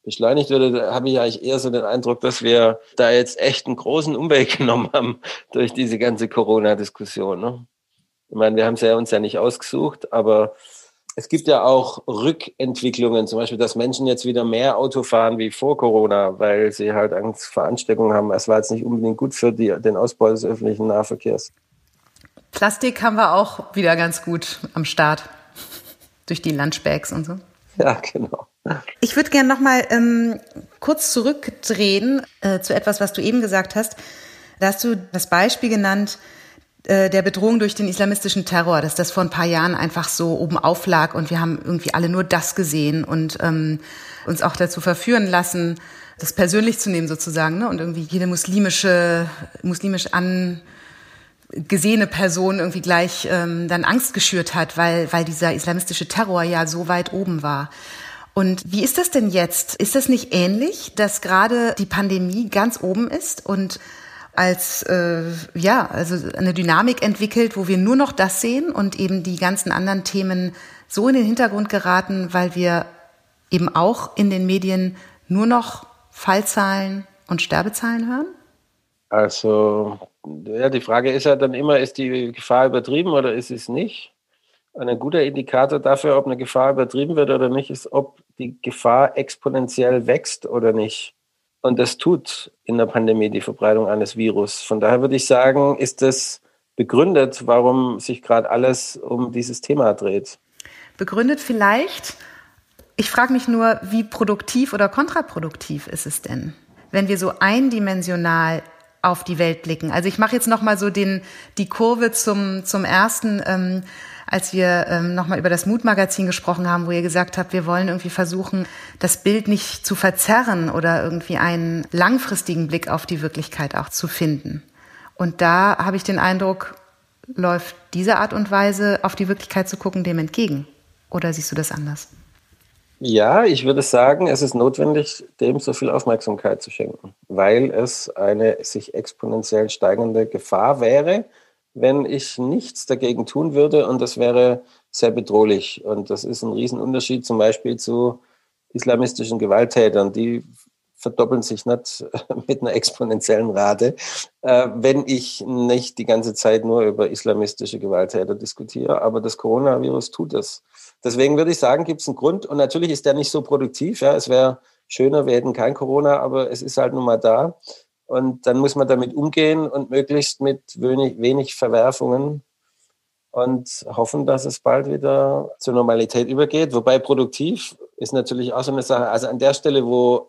beschleunigt 0.06 0.50
würde, 0.50 0.94
habe 0.94 1.10
ich 1.10 1.18
eigentlich 1.18 1.42
eher 1.42 1.58
so 1.58 1.68
den 1.68 1.84
Eindruck, 1.84 2.20
dass 2.20 2.40
wir 2.40 2.78
da 2.94 3.10
jetzt 3.10 3.40
echt 3.40 3.66
einen 3.66 3.76
großen 3.76 4.16
Umweg 4.16 4.56
genommen 4.58 4.88
haben 4.94 5.20
durch 5.52 5.74
diese 5.74 5.98
ganze 5.98 6.28
Corona-Diskussion. 6.28 7.40
Ne? 7.40 7.66
Ich 8.28 8.36
meine, 8.36 8.56
wir 8.56 8.64
haben 8.64 8.74
es 8.74 8.80
ja 8.80 8.96
uns 8.96 9.10
ja 9.10 9.18
nicht 9.18 9.38
ausgesucht, 9.38 10.12
aber 10.12 10.54
es 11.16 11.28
gibt 11.28 11.48
ja 11.48 11.64
auch 11.64 12.06
Rückentwicklungen, 12.06 13.26
zum 13.26 13.40
Beispiel, 13.40 13.58
dass 13.58 13.74
Menschen 13.74 14.06
jetzt 14.06 14.24
wieder 14.24 14.44
mehr 14.44 14.78
Auto 14.78 15.02
fahren 15.02 15.38
wie 15.38 15.50
vor 15.50 15.76
Corona, 15.76 16.38
weil 16.38 16.70
sie 16.70 16.92
halt 16.92 17.12
Angst 17.12 17.46
vor 17.46 17.64
Ansteckung 17.64 18.12
haben. 18.12 18.30
Es 18.30 18.46
war 18.46 18.58
jetzt 18.58 18.70
nicht 18.70 18.84
unbedingt 18.84 19.16
gut 19.16 19.34
für 19.34 19.52
die, 19.52 19.74
den 19.80 19.96
Ausbau 19.96 20.30
des 20.30 20.44
öffentlichen 20.44 20.86
Nahverkehrs. 20.86 21.52
Plastik 22.52 23.02
haben 23.02 23.16
wir 23.16 23.34
auch 23.34 23.74
wieder 23.74 23.96
ganz 23.96 24.22
gut 24.22 24.60
am 24.74 24.84
Start 24.84 25.28
durch 26.26 26.42
die 26.42 26.52
Lunchbags 26.52 27.12
und 27.12 27.26
so. 27.26 27.36
Ja, 27.78 28.00
genau. 28.12 28.46
Ich 29.00 29.16
würde 29.16 29.30
gerne 29.30 29.48
noch 29.48 29.60
mal 29.60 29.86
ähm, 29.90 30.40
kurz 30.80 31.12
zurückdrehen 31.12 32.22
äh, 32.40 32.60
zu 32.60 32.74
etwas, 32.74 33.00
was 33.00 33.12
du 33.12 33.20
eben 33.22 33.40
gesagt 33.40 33.74
hast. 33.74 33.96
Da 34.58 34.68
hast 34.68 34.82
du 34.82 34.96
das 35.12 35.28
Beispiel 35.28 35.68
genannt, 35.68 36.18
äh, 36.84 37.10
der 37.10 37.22
Bedrohung 37.22 37.58
durch 37.58 37.74
den 37.74 37.88
islamistischen 37.88 38.44
Terror, 38.44 38.80
dass 38.80 38.94
das 38.94 39.10
vor 39.10 39.22
ein 39.22 39.30
paar 39.30 39.44
Jahren 39.44 39.74
einfach 39.74 40.08
so 40.08 40.38
oben 40.38 40.56
auflag 40.56 41.14
und 41.14 41.30
wir 41.30 41.40
haben 41.40 41.58
irgendwie 41.62 41.94
alle 41.94 42.08
nur 42.08 42.22
das 42.22 42.54
gesehen 42.54 43.02
und 43.02 43.38
ähm, 43.40 43.80
uns 44.24 44.40
auch 44.42 44.54
dazu 44.54 44.80
verführen 44.80 45.26
lassen, 45.26 45.80
das 46.18 46.32
persönlich 46.32 46.78
zu 46.78 46.90
nehmen 46.90 47.08
sozusagen 47.08 47.58
ne? 47.58 47.68
und 47.68 47.80
irgendwie 47.80 48.06
jede 48.08 48.28
muslimische, 48.28 49.28
muslimisch 49.62 50.06
angesehene 50.12 52.06
Person 52.06 52.60
irgendwie 52.60 52.82
gleich 52.82 53.26
ähm, 53.30 53.66
dann 53.68 53.84
Angst 53.84 54.14
geschürt 54.14 54.54
hat, 54.54 54.76
weil, 54.76 55.12
weil 55.12 55.24
dieser 55.24 55.52
islamistische 55.54 56.06
Terror 56.06 56.44
ja 56.44 56.66
so 56.66 56.88
weit 56.88 57.12
oben 57.12 57.42
war. 57.42 57.68
Und 58.38 58.70
wie 58.70 58.84
ist 58.84 58.98
das 58.98 59.10
denn 59.10 59.30
jetzt? 59.30 59.76
Ist 59.76 59.94
das 59.94 60.10
nicht 60.10 60.34
ähnlich, 60.34 60.92
dass 60.94 61.22
gerade 61.22 61.74
die 61.78 61.86
Pandemie 61.86 62.50
ganz 62.50 62.82
oben 62.82 63.08
ist 63.08 63.46
und 63.46 63.80
als 64.34 64.82
äh, 64.82 65.22
ja 65.54 65.86
also 65.86 66.28
eine 66.36 66.52
Dynamik 66.52 67.02
entwickelt, 67.02 67.56
wo 67.56 67.66
wir 67.66 67.78
nur 67.78 67.96
noch 67.96 68.12
das 68.12 68.42
sehen 68.42 68.70
und 68.70 69.00
eben 69.00 69.22
die 69.22 69.36
ganzen 69.36 69.72
anderen 69.72 70.04
Themen 70.04 70.54
so 70.86 71.08
in 71.08 71.14
den 71.14 71.24
Hintergrund 71.24 71.70
geraten, 71.70 72.28
weil 72.32 72.54
wir 72.54 72.84
eben 73.50 73.74
auch 73.74 74.18
in 74.18 74.28
den 74.28 74.44
Medien 74.44 74.98
nur 75.28 75.46
noch 75.46 75.86
Fallzahlen 76.10 77.06
und 77.28 77.40
Sterbezahlen 77.40 78.06
hören? 78.06 78.26
Also 79.08 79.98
ja, 80.44 80.68
die 80.68 80.82
Frage 80.82 81.10
ist 81.10 81.24
ja 81.24 81.36
dann 81.36 81.54
immer, 81.54 81.78
ist 81.78 81.96
die 81.96 82.32
Gefahr 82.32 82.66
übertrieben 82.66 83.12
oder 83.12 83.32
ist 83.32 83.50
es 83.50 83.70
nicht? 83.70 84.12
Ein 84.78 84.98
guter 84.98 85.22
Indikator 85.22 85.78
dafür, 85.78 86.16
ob 86.18 86.26
eine 86.26 86.36
Gefahr 86.36 86.72
übertrieben 86.72 87.16
wird 87.16 87.30
oder 87.30 87.48
nicht, 87.48 87.70
ist, 87.70 87.92
ob 87.92 88.20
die 88.38 88.60
Gefahr 88.60 89.16
exponentiell 89.16 90.06
wächst 90.06 90.46
oder 90.46 90.72
nicht. 90.72 91.14
Und 91.62 91.78
das 91.78 91.96
tut 91.96 92.52
in 92.64 92.76
der 92.78 92.86
Pandemie 92.86 93.30
die 93.30 93.40
Verbreitung 93.40 93.88
eines 93.88 94.16
Virus. 94.16 94.62
Von 94.62 94.78
daher 94.78 95.00
würde 95.00 95.16
ich 95.16 95.26
sagen, 95.26 95.78
ist 95.78 96.02
es 96.02 96.42
begründet, 96.76 97.46
warum 97.46 98.00
sich 98.00 98.22
gerade 98.22 98.50
alles 98.50 98.96
um 98.96 99.32
dieses 99.32 99.62
Thema 99.62 99.94
dreht. 99.94 100.38
Begründet 100.98 101.40
vielleicht. 101.40 102.16
Ich 102.96 103.10
frage 103.10 103.32
mich 103.32 103.48
nur, 103.48 103.80
wie 103.82 104.04
produktiv 104.04 104.72
oder 104.72 104.88
kontraproduktiv 104.88 105.86
ist 105.86 106.06
es 106.06 106.22
denn, 106.22 106.54
wenn 106.90 107.08
wir 107.08 107.18
so 107.18 107.32
eindimensional 107.40 108.62
auf 109.02 109.24
die 109.24 109.38
Welt 109.38 109.62
blicken? 109.62 109.90
Also 109.90 110.08
ich 110.08 110.18
mache 110.18 110.34
jetzt 110.34 110.48
noch 110.48 110.62
mal 110.62 110.78
so 110.78 110.90
den 110.90 111.22
die 111.58 111.68
Kurve 111.68 112.12
zum 112.12 112.64
zum 112.64 112.84
ersten. 112.84 113.42
Ähm, 113.46 113.82
als 114.26 114.52
wir 114.52 114.86
ähm, 114.88 115.14
nochmal 115.14 115.38
über 115.38 115.48
das 115.48 115.66
Mutmagazin 115.66 116.26
gesprochen 116.26 116.68
haben, 116.68 116.86
wo 116.86 116.90
ihr 116.90 117.02
gesagt 117.02 117.38
habt, 117.38 117.52
wir 117.52 117.64
wollen 117.64 117.88
irgendwie 117.88 118.10
versuchen, 118.10 118.66
das 118.98 119.22
Bild 119.22 119.46
nicht 119.46 119.86
zu 119.86 119.94
verzerren 119.94 120.68
oder 120.68 121.02
irgendwie 121.04 121.36
einen 121.36 121.86
langfristigen 121.92 122.66
Blick 122.66 122.88
auf 122.88 123.06
die 123.06 123.22
Wirklichkeit 123.22 123.76
auch 123.76 123.88
zu 123.88 124.08
finden. 124.08 124.62
Und 125.14 125.40
da 125.40 125.78
habe 125.78 125.96
ich 125.96 126.02
den 126.02 126.18
Eindruck, 126.18 126.74
läuft 127.26 127.76
diese 127.94 128.16
Art 128.16 128.32
und 128.32 128.50
Weise, 128.50 129.00
auf 129.02 129.14
die 129.14 129.28
Wirklichkeit 129.28 129.68
zu 129.68 129.76
gucken, 129.76 130.04
dem 130.04 130.18
entgegen. 130.18 130.66
Oder 131.08 131.32
siehst 131.32 131.50
du 131.52 131.56
das 131.56 131.72
anders? 131.72 132.08
Ja, 132.98 133.44
ich 133.44 133.66
würde 133.66 133.82
sagen, 133.82 134.26
es 134.26 134.40
ist 134.40 134.54
notwendig, 134.54 135.24
dem 135.38 135.60
so 135.60 135.74
viel 135.74 135.90
Aufmerksamkeit 135.90 136.62
zu 136.62 136.70
schenken, 136.70 137.14
weil 137.28 137.70
es 137.70 138.08
eine 138.16 138.56
sich 138.62 138.94
exponentiell 138.94 139.68
steigende 139.68 140.26
Gefahr 140.26 140.80
wäre, 140.80 141.26
wenn 141.76 142.06
ich 142.06 142.38
nichts 142.38 142.86
dagegen 142.86 143.26
tun 143.26 143.54
würde 143.54 143.86
und 143.86 144.00
das 144.00 144.16
wäre 144.16 144.62
sehr 144.90 145.10
bedrohlich. 145.10 145.84
Und 145.84 146.08
das 146.08 146.24
ist 146.24 146.42
ein 146.42 146.52
Riesenunterschied 146.52 147.24
zum 147.24 147.36
Beispiel 147.36 147.76
zu 147.76 148.20
islamistischen 148.72 149.38
Gewalttätern. 149.38 150.12
Die 150.12 150.42
verdoppeln 150.96 151.42
sich 151.42 151.66
nicht 151.66 152.04
mit 152.48 152.62
einer 152.62 152.72
exponentiellen 152.72 153.50
Rate, 153.50 153.94
äh, 154.40 154.68
wenn 154.74 155.04
ich 155.06 155.44
nicht 155.46 155.98
die 155.98 156.06
ganze 156.06 156.32
Zeit 156.32 156.64
nur 156.64 156.80
über 156.80 157.10
islamistische 157.10 157.78
Gewalttäter 157.78 158.34
diskutiere. 158.34 159.02
Aber 159.02 159.20
das 159.20 159.36
Coronavirus 159.36 160.10
tut 160.10 160.32
das. 160.32 160.62
Deswegen 161.04 161.36
würde 161.36 161.50
ich 161.50 161.58
sagen, 161.58 161.84
gibt 161.84 162.00
es 162.00 162.08
einen 162.08 162.16
Grund. 162.16 162.46
Und 162.46 162.56
natürlich 162.56 162.90
ist 162.90 163.04
der 163.04 163.12
nicht 163.12 163.30
so 163.30 163.42
produktiv. 163.42 164.00
Ja, 164.00 164.16
es 164.16 164.30
wäre 164.30 164.60
schöner, 164.88 165.26
wir 165.26 165.34
hätten 165.34 165.52
kein 165.52 165.74
Corona, 165.74 166.20
aber 166.20 166.50
es 166.50 166.62
ist 166.62 166.78
halt 166.78 166.94
nun 166.94 167.04
mal 167.04 167.18
da. 167.18 167.58
Und 168.06 168.46
dann 168.46 168.58
muss 168.58 168.76
man 168.76 168.88
damit 168.88 169.14
umgehen 169.14 169.68
und 169.68 169.90
möglichst 169.90 170.40
mit 170.40 170.62
wenig, 170.76 171.18
wenig 171.18 171.54
Verwerfungen 171.54 172.42
und 173.32 173.68
hoffen, 173.88 174.26
dass 174.26 174.44
es 174.44 174.60
bald 174.60 174.90
wieder 174.90 175.50
zur 175.58 175.74
Normalität 175.74 176.28
übergeht. 176.28 176.72
Wobei 176.72 176.98
produktiv 176.98 177.76
ist 177.96 178.12
natürlich 178.12 178.52
auch 178.52 178.62
so 178.62 178.72
eine 178.72 178.82
Sache. 178.82 179.08
Also 179.08 179.26
an 179.26 179.38
der 179.38 179.54
Stelle, 179.54 179.84
wo 179.84 180.28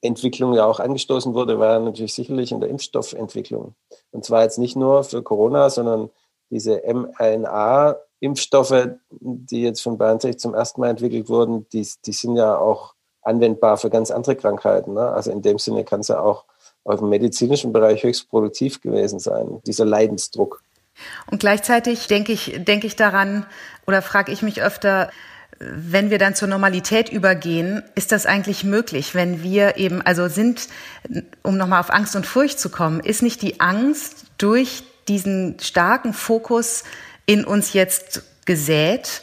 Entwicklung 0.00 0.54
ja 0.54 0.64
auch 0.64 0.80
angestoßen 0.80 1.34
wurde, 1.34 1.58
war 1.58 1.78
natürlich 1.80 2.14
sicherlich 2.14 2.52
in 2.52 2.60
der 2.60 2.70
Impfstoffentwicklung. 2.70 3.74
Und 4.12 4.24
zwar 4.24 4.42
jetzt 4.42 4.58
nicht 4.58 4.76
nur 4.76 5.04
für 5.04 5.22
Corona, 5.22 5.68
sondern 5.68 6.10
diese 6.50 6.82
mRNA-Impfstoffe, 6.86 8.88
die 9.10 9.62
jetzt 9.62 9.82
von 9.82 9.98
BioNTech 9.98 10.38
zum 10.38 10.54
ersten 10.54 10.80
Mal 10.80 10.90
entwickelt 10.90 11.28
wurden, 11.28 11.68
die, 11.70 11.86
die 12.04 12.12
sind 12.12 12.36
ja 12.36 12.56
auch 12.56 12.94
anwendbar 13.22 13.76
für 13.76 13.90
ganz 13.90 14.10
andere 14.10 14.36
Krankheiten. 14.36 14.94
Ne? 14.94 15.08
Also 15.08 15.32
in 15.32 15.42
dem 15.42 15.58
Sinne 15.58 15.84
kann 15.84 16.00
es 16.00 16.08
ja 16.08 16.20
auch 16.20 16.44
auf 16.86 17.00
dem 17.00 17.08
medizinischen 17.08 17.72
Bereich 17.72 18.02
höchst 18.02 18.28
produktiv 18.30 18.80
gewesen 18.80 19.18
sein, 19.18 19.60
dieser 19.66 19.84
Leidensdruck. 19.84 20.62
Und 21.30 21.40
gleichzeitig 21.40 22.06
denke 22.06 22.32
ich, 22.32 22.58
denke 22.58 22.86
ich 22.86 22.96
daran 22.96 23.44
oder 23.86 24.02
frage 24.02 24.32
ich 24.32 24.42
mich 24.42 24.62
öfter, 24.62 25.10
wenn 25.58 26.10
wir 26.10 26.18
dann 26.18 26.34
zur 26.34 26.48
Normalität 26.48 27.08
übergehen, 27.08 27.82
ist 27.94 28.12
das 28.12 28.26
eigentlich 28.26 28.64
möglich, 28.64 29.14
wenn 29.14 29.42
wir 29.42 29.78
eben, 29.78 30.02
also 30.02 30.28
sind, 30.28 30.68
um 31.42 31.56
nochmal 31.56 31.80
auf 31.80 31.92
Angst 31.92 32.14
und 32.14 32.26
Furcht 32.26 32.60
zu 32.60 32.68
kommen, 32.68 33.00
ist 33.00 33.22
nicht 33.22 33.42
die 33.42 33.60
Angst 33.60 34.26
durch 34.38 34.84
diesen 35.08 35.58
starken 35.60 36.12
Fokus 36.12 36.84
in 37.26 37.44
uns 37.44 37.72
jetzt 37.72 38.22
gesät 38.44 39.22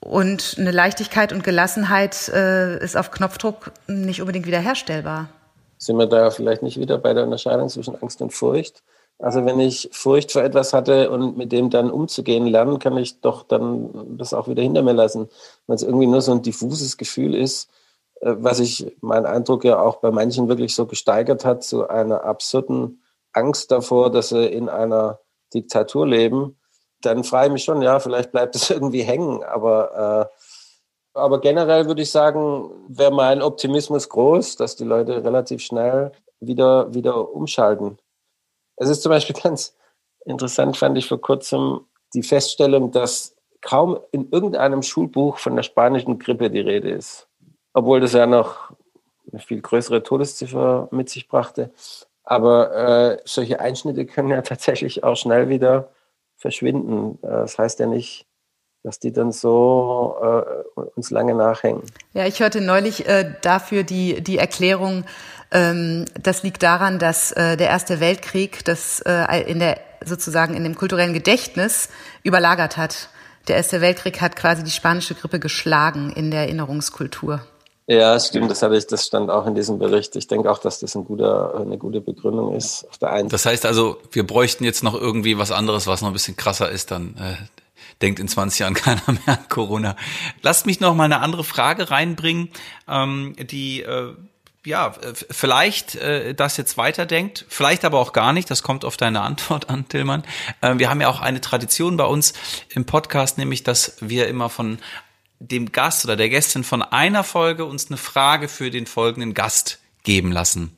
Und 0.00 0.56
eine 0.58 0.70
Leichtigkeit 0.70 1.32
und 1.32 1.42
Gelassenheit 1.42 2.28
äh, 2.28 2.82
ist 2.82 2.96
auf 2.96 3.10
Knopfdruck 3.10 3.72
nicht 3.88 4.20
unbedingt 4.20 4.46
wiederherstellbar. 4.46 5.28
Sind 5.78 5.96
wir 5.96 6.06
da 6.06 6.30
vielleicht 6.30 6.62
nicht 6.62 6.78
wieder 6.78 6.98
bei 6.98 7.14
der 7.14 7.24
Unterscheidung 7.24 7.68
zwischen 7.68 8.00
Angst 8.02 8.20
und 8.20 8.32
Furcht? 8.32 8.82
Also 9.18 9.44
wenn 9.44 9.58
ich 9.58 9.88
Furcht 9.92 10.30
vor 10.32 10.42
etwas 10.42 10.72
hatte 10.72 11.10
und 11.10 11.36
mit 11.36 11.50
dem 11.50 11.70
dann 11.70 11.90
umzugehen 11.90 12.46
lernen, 12.46 12.78
kann 12.78 12.96
ich 12.96 13.20
doch 13.20 13.42
dann 13.42 14.16
das 14.16 14.32
auch 14.32 14.46
wieder 14.48 14.62
hinter 14.62 14.82
mir 14.82 14.92
lassen. 14.92 15.28
Wenn 15.66 15.74
es 15.74 15.82
irgendwie 15.82 16.06
nur 16.06 16.20
so 16.20 16.32
ein 16.32 16.42
diffuses 16.42 16.96
Gefühl 16.96 17.34
ist, 17.34 17.68
äh, 18.20 18.34
was 18.38 18.60
ich, 18.60 18.96
mein 19.00 19.26
Eindruck 19.26 19.64
ja 19.64 19.80
auch 19.80 19.96
bei 19.96 20.10
manchen 20.10 20.48
wirklich 20.48 20.74
so 20.74 20.86
gesteigert 20.86 21.44
hat, 21.44 21.64
zu 21.64 21.88
einer 21.88 22.24
absurden 22.24 23.02
Angst 23.32 23.70
davor, 23.70 24.10
dass 24.10 24.30
sie 24.30 24.46
in 24.46 24.68
einer 24.68 25.20
Diktatur 25.54 26.06
leben, 26.06 26.56
dann 27.00 27.24
frage 27.24 27.46
ich 27.48 27.52
mich 27.52 27.64
schon, 27.64 27.82
ja, 27.82 28.00
vielleicht 28.00 28.32
bleibt 28.32 28.56
es 28.56 28.70
irgendwie 28.70 29.02
hängen. 29.02 29.42
Aber, 29.42 30.30
äh, 30.30 30.47
aber 31.18 31.40
generell 31.40 31.86
würde 31.86 32.02
ich 32.02 32.10
sagen, 32.10 32.70
wäre 32.88 33.12
mein 33.12 33.42
Optimismus 33.42 34.08
groß, 34.08 34.56
dass 34.56 34.76
die 34.76 34.84
Leute 34.84 35.24
relativ 35.24 35.62
schnell 35.62 36.12
wieder, 36.40 36.92
wieder 36.94 37.32
umschalten. 37.32 37.98
Es 38.76 38.88
ist 38.88 39.02
zum 39.02 39.10
Beispiel 39.10 39.36
ganz 39.42 39.76
interessant, 40.24 40.76
fand 40.76 40.96
ich 40.98 41.08
vor 41.08 41.20
kurzem 41.20 41.80
die 42.14 42.22
Feststellung, 42.22 42.90
dass 42.90 43.34
kaum 43.60 43.98
in 44.12 44.30
irgendeinem 44.30 44.82
Schulbuch 44.82 45.38
von 45.38 45.56
der 45.56 45.62
spanischen 45.62 46.18
Grippe 46.18 46.50
die 46.50 46.60
Rede 46.60 46.90
ist. 46.90 47.28
Obwohl 47.72 48.00
das 48.00 48.12
ja 48.12 48.26
noch 48.26 48.72
eine 49.30 49.40
viel 49.40 49.60
größere 49.60 50.02
Todesziffer 50.02 50.88
mit 50.90 51.10
sich 51.10 51.28
brachte. 51.28 51.72
Aber 52.24 52.74
äh, 52.74 53.18
solche 53.24 53.60
Einschnitte 53.60 54.06
können 54.06 54.30
ja 54.30 54.42
tatsächlich 54.42 55.04
auch 55.04 55.16
schnell 55.16 55.48
wieder 55.48 55.90
verschwinden. 56.36 57.18
Äh, 57.22 57.28
das 57.28 57.58
heißt 57.58 57.80
ja 57.80 57.86
nicht, 57.86 58.27
dass 58.82 58.98
die 58.98 59.12
dann 59.12 59.32
so 59.32 60.16
äh, 60.22 60.80
uns 60.94 61.10
lange 61.10 61.34
nachhängen. 61.34 61.82
Ja, 62.14 62.26
ich 62.26 62.40
hörte 62.40 62.60
neulich 62.60 63.08
äh, 63.08 63.34
dafür 63.42 63.82
die, 63.82 64.20
die 64.22 64.38
Erklärung, 64.38 65.04
ähm, 65.50 66.04
das 66.20 66.42
liegt 66.42 66.62
daran, 66.62 66.98
dass 66.98 67.32
äh, 67.32 67.56
der 67.56 67.68
Erste 67.68 68.00
Weltkrieg 68.00 68.64
das 68.64 69.00
äh, 69.00 69.42
in 69.42 69.58
der 69.58 69.78
sozusagen 70.04 70.54
in 70.54 70.62
dem 70.62 70.76
kulturellen 70.76 71.12
Gedächtnis 71.12 71.88
überlagert 72.22 72.76
hat. 72.76 73.08
Der 73.48 73.56
Erste 73.56 73.80
Weltkrieg 73.80 74.20
hat 74.20 74.36
quasi 74.36 74.62
die 74.62 74.70
spanische 74.70 75.14
Grippe 75.14 75.40
geschlagen 75.40 76.12
in 76.14 76.30
der 76.30 76.42
Erinnerungskultur. 76.42 77.40
Ja, 77.86 78.20
stimmt, 78.20 78.50
das 78.50 78.60
hatte 78.60 78.76
ich, 78.76 78.86
das 78.86 79.06
stand 79.06 79.30
auch 79.30 79.46
in 79.46 79.54
diesem 79.54 79.78
Bericht. 79.78 80.14
Ich 80.14 80.26
denke 80.26 80.50
auch, 80.50 80.58
dass 80.58 80.80
das 80.80 80.94
ein 80.94 81.06
guter, 81.06 81.54
eine 81.58 81.78
gute 81.78 82.02
Begründung 82.02 82.54
ist. 82.54 82.86
Auf 82.90 82.98
der 82.98 83.12
einen 83.12 83.30
das 83.30 83.46
heißt 83.46 83.64
also, 83.64 83.96
wir 84.12 84.26
bräuchten 84.26 84.64
jetzt 84.64 84.84
noch 84.84 84.94
irgendwie 84.94 85.38
was 85.38 85.50
anderes, 85.50 85.86
was 85.86 86.02
noch 86.02 86.08
ein 86.08 86.12
bisschen 86.12 86.36
krasser 86.36 86.70
ist, 86.70 86.90
dann 86.90 87.14
äh, 87.16 87.57
denkt 88.02 88.20
in 88.20 88.28
20 88.28 88.60
Jahren 88.60 88.74
keiner 88.74 89.02
mehr 89.06 89.38
an 89.38 89.48
Corona. 89.48 89.96
Lasst 90.42 90.66
mich 90.66 90.80
noch 90.80 90.94
mal 90.94 91.04
eine 91.04 91.20
andere 91.20 91.44
Frage 91.44 91.90
reinbringen, 91.90 92.50
ähm, 92.88 93.34
die 93.38 93.82
äh, 93.82 94.14
ja, 94.64 94.92
vielleicht 95.30 95.94
äh, 95.94 96.34
das 96.34 96.56
jetzt 96.56 96.76
weiterdenkt, 96.76 97.46
vielleicht 97.48 97.84
aber 97.84 97.98
auch 97.98 98.12
gar 98.12 98.32
nicht, 98.32 98.50
das 98.50 98.62
kommt 98.62 98.84
auf 98.84 98.96
deine 98.96 99.22
Antwort 99.22 99.70
an, 99.70 99.88
Tillmann. 99.88 100.24
Äh, 100.60 100.78
wir 100.78 100.90
haben 100.90 101.00
ja 101.00 101.08
auch 101.08 101.20
eine 101.20 101.40
Tradition 101.40 101.96
bei 101.96 102.04
uns 102.04 102.34
im 102.70 102.84
Podcast, 102.84 103.38
nämlich, 103.38 103.62
dass 103.62 103.96
wir 104.00 104.28
immer 104.28 104.50
von 104.50 104.78
dem 105.40 105.72
Gast 105.72 106.04
oder 106.04 106.16
der 106.16 106.28
Gästin 106.28 106.64
von 106.64 106.82
einer 106.82 107.24
Folge 107.24 107.64
uns 107.64 107.88
eine 107.88 107.96
Frage 107.96 108.48
für 108.48 108.70
den 108.70 108.86
folgenden 108.86 109.34
Gast 109.34 109.78
geben 110.02 110.32
lassen. 110.32 110.76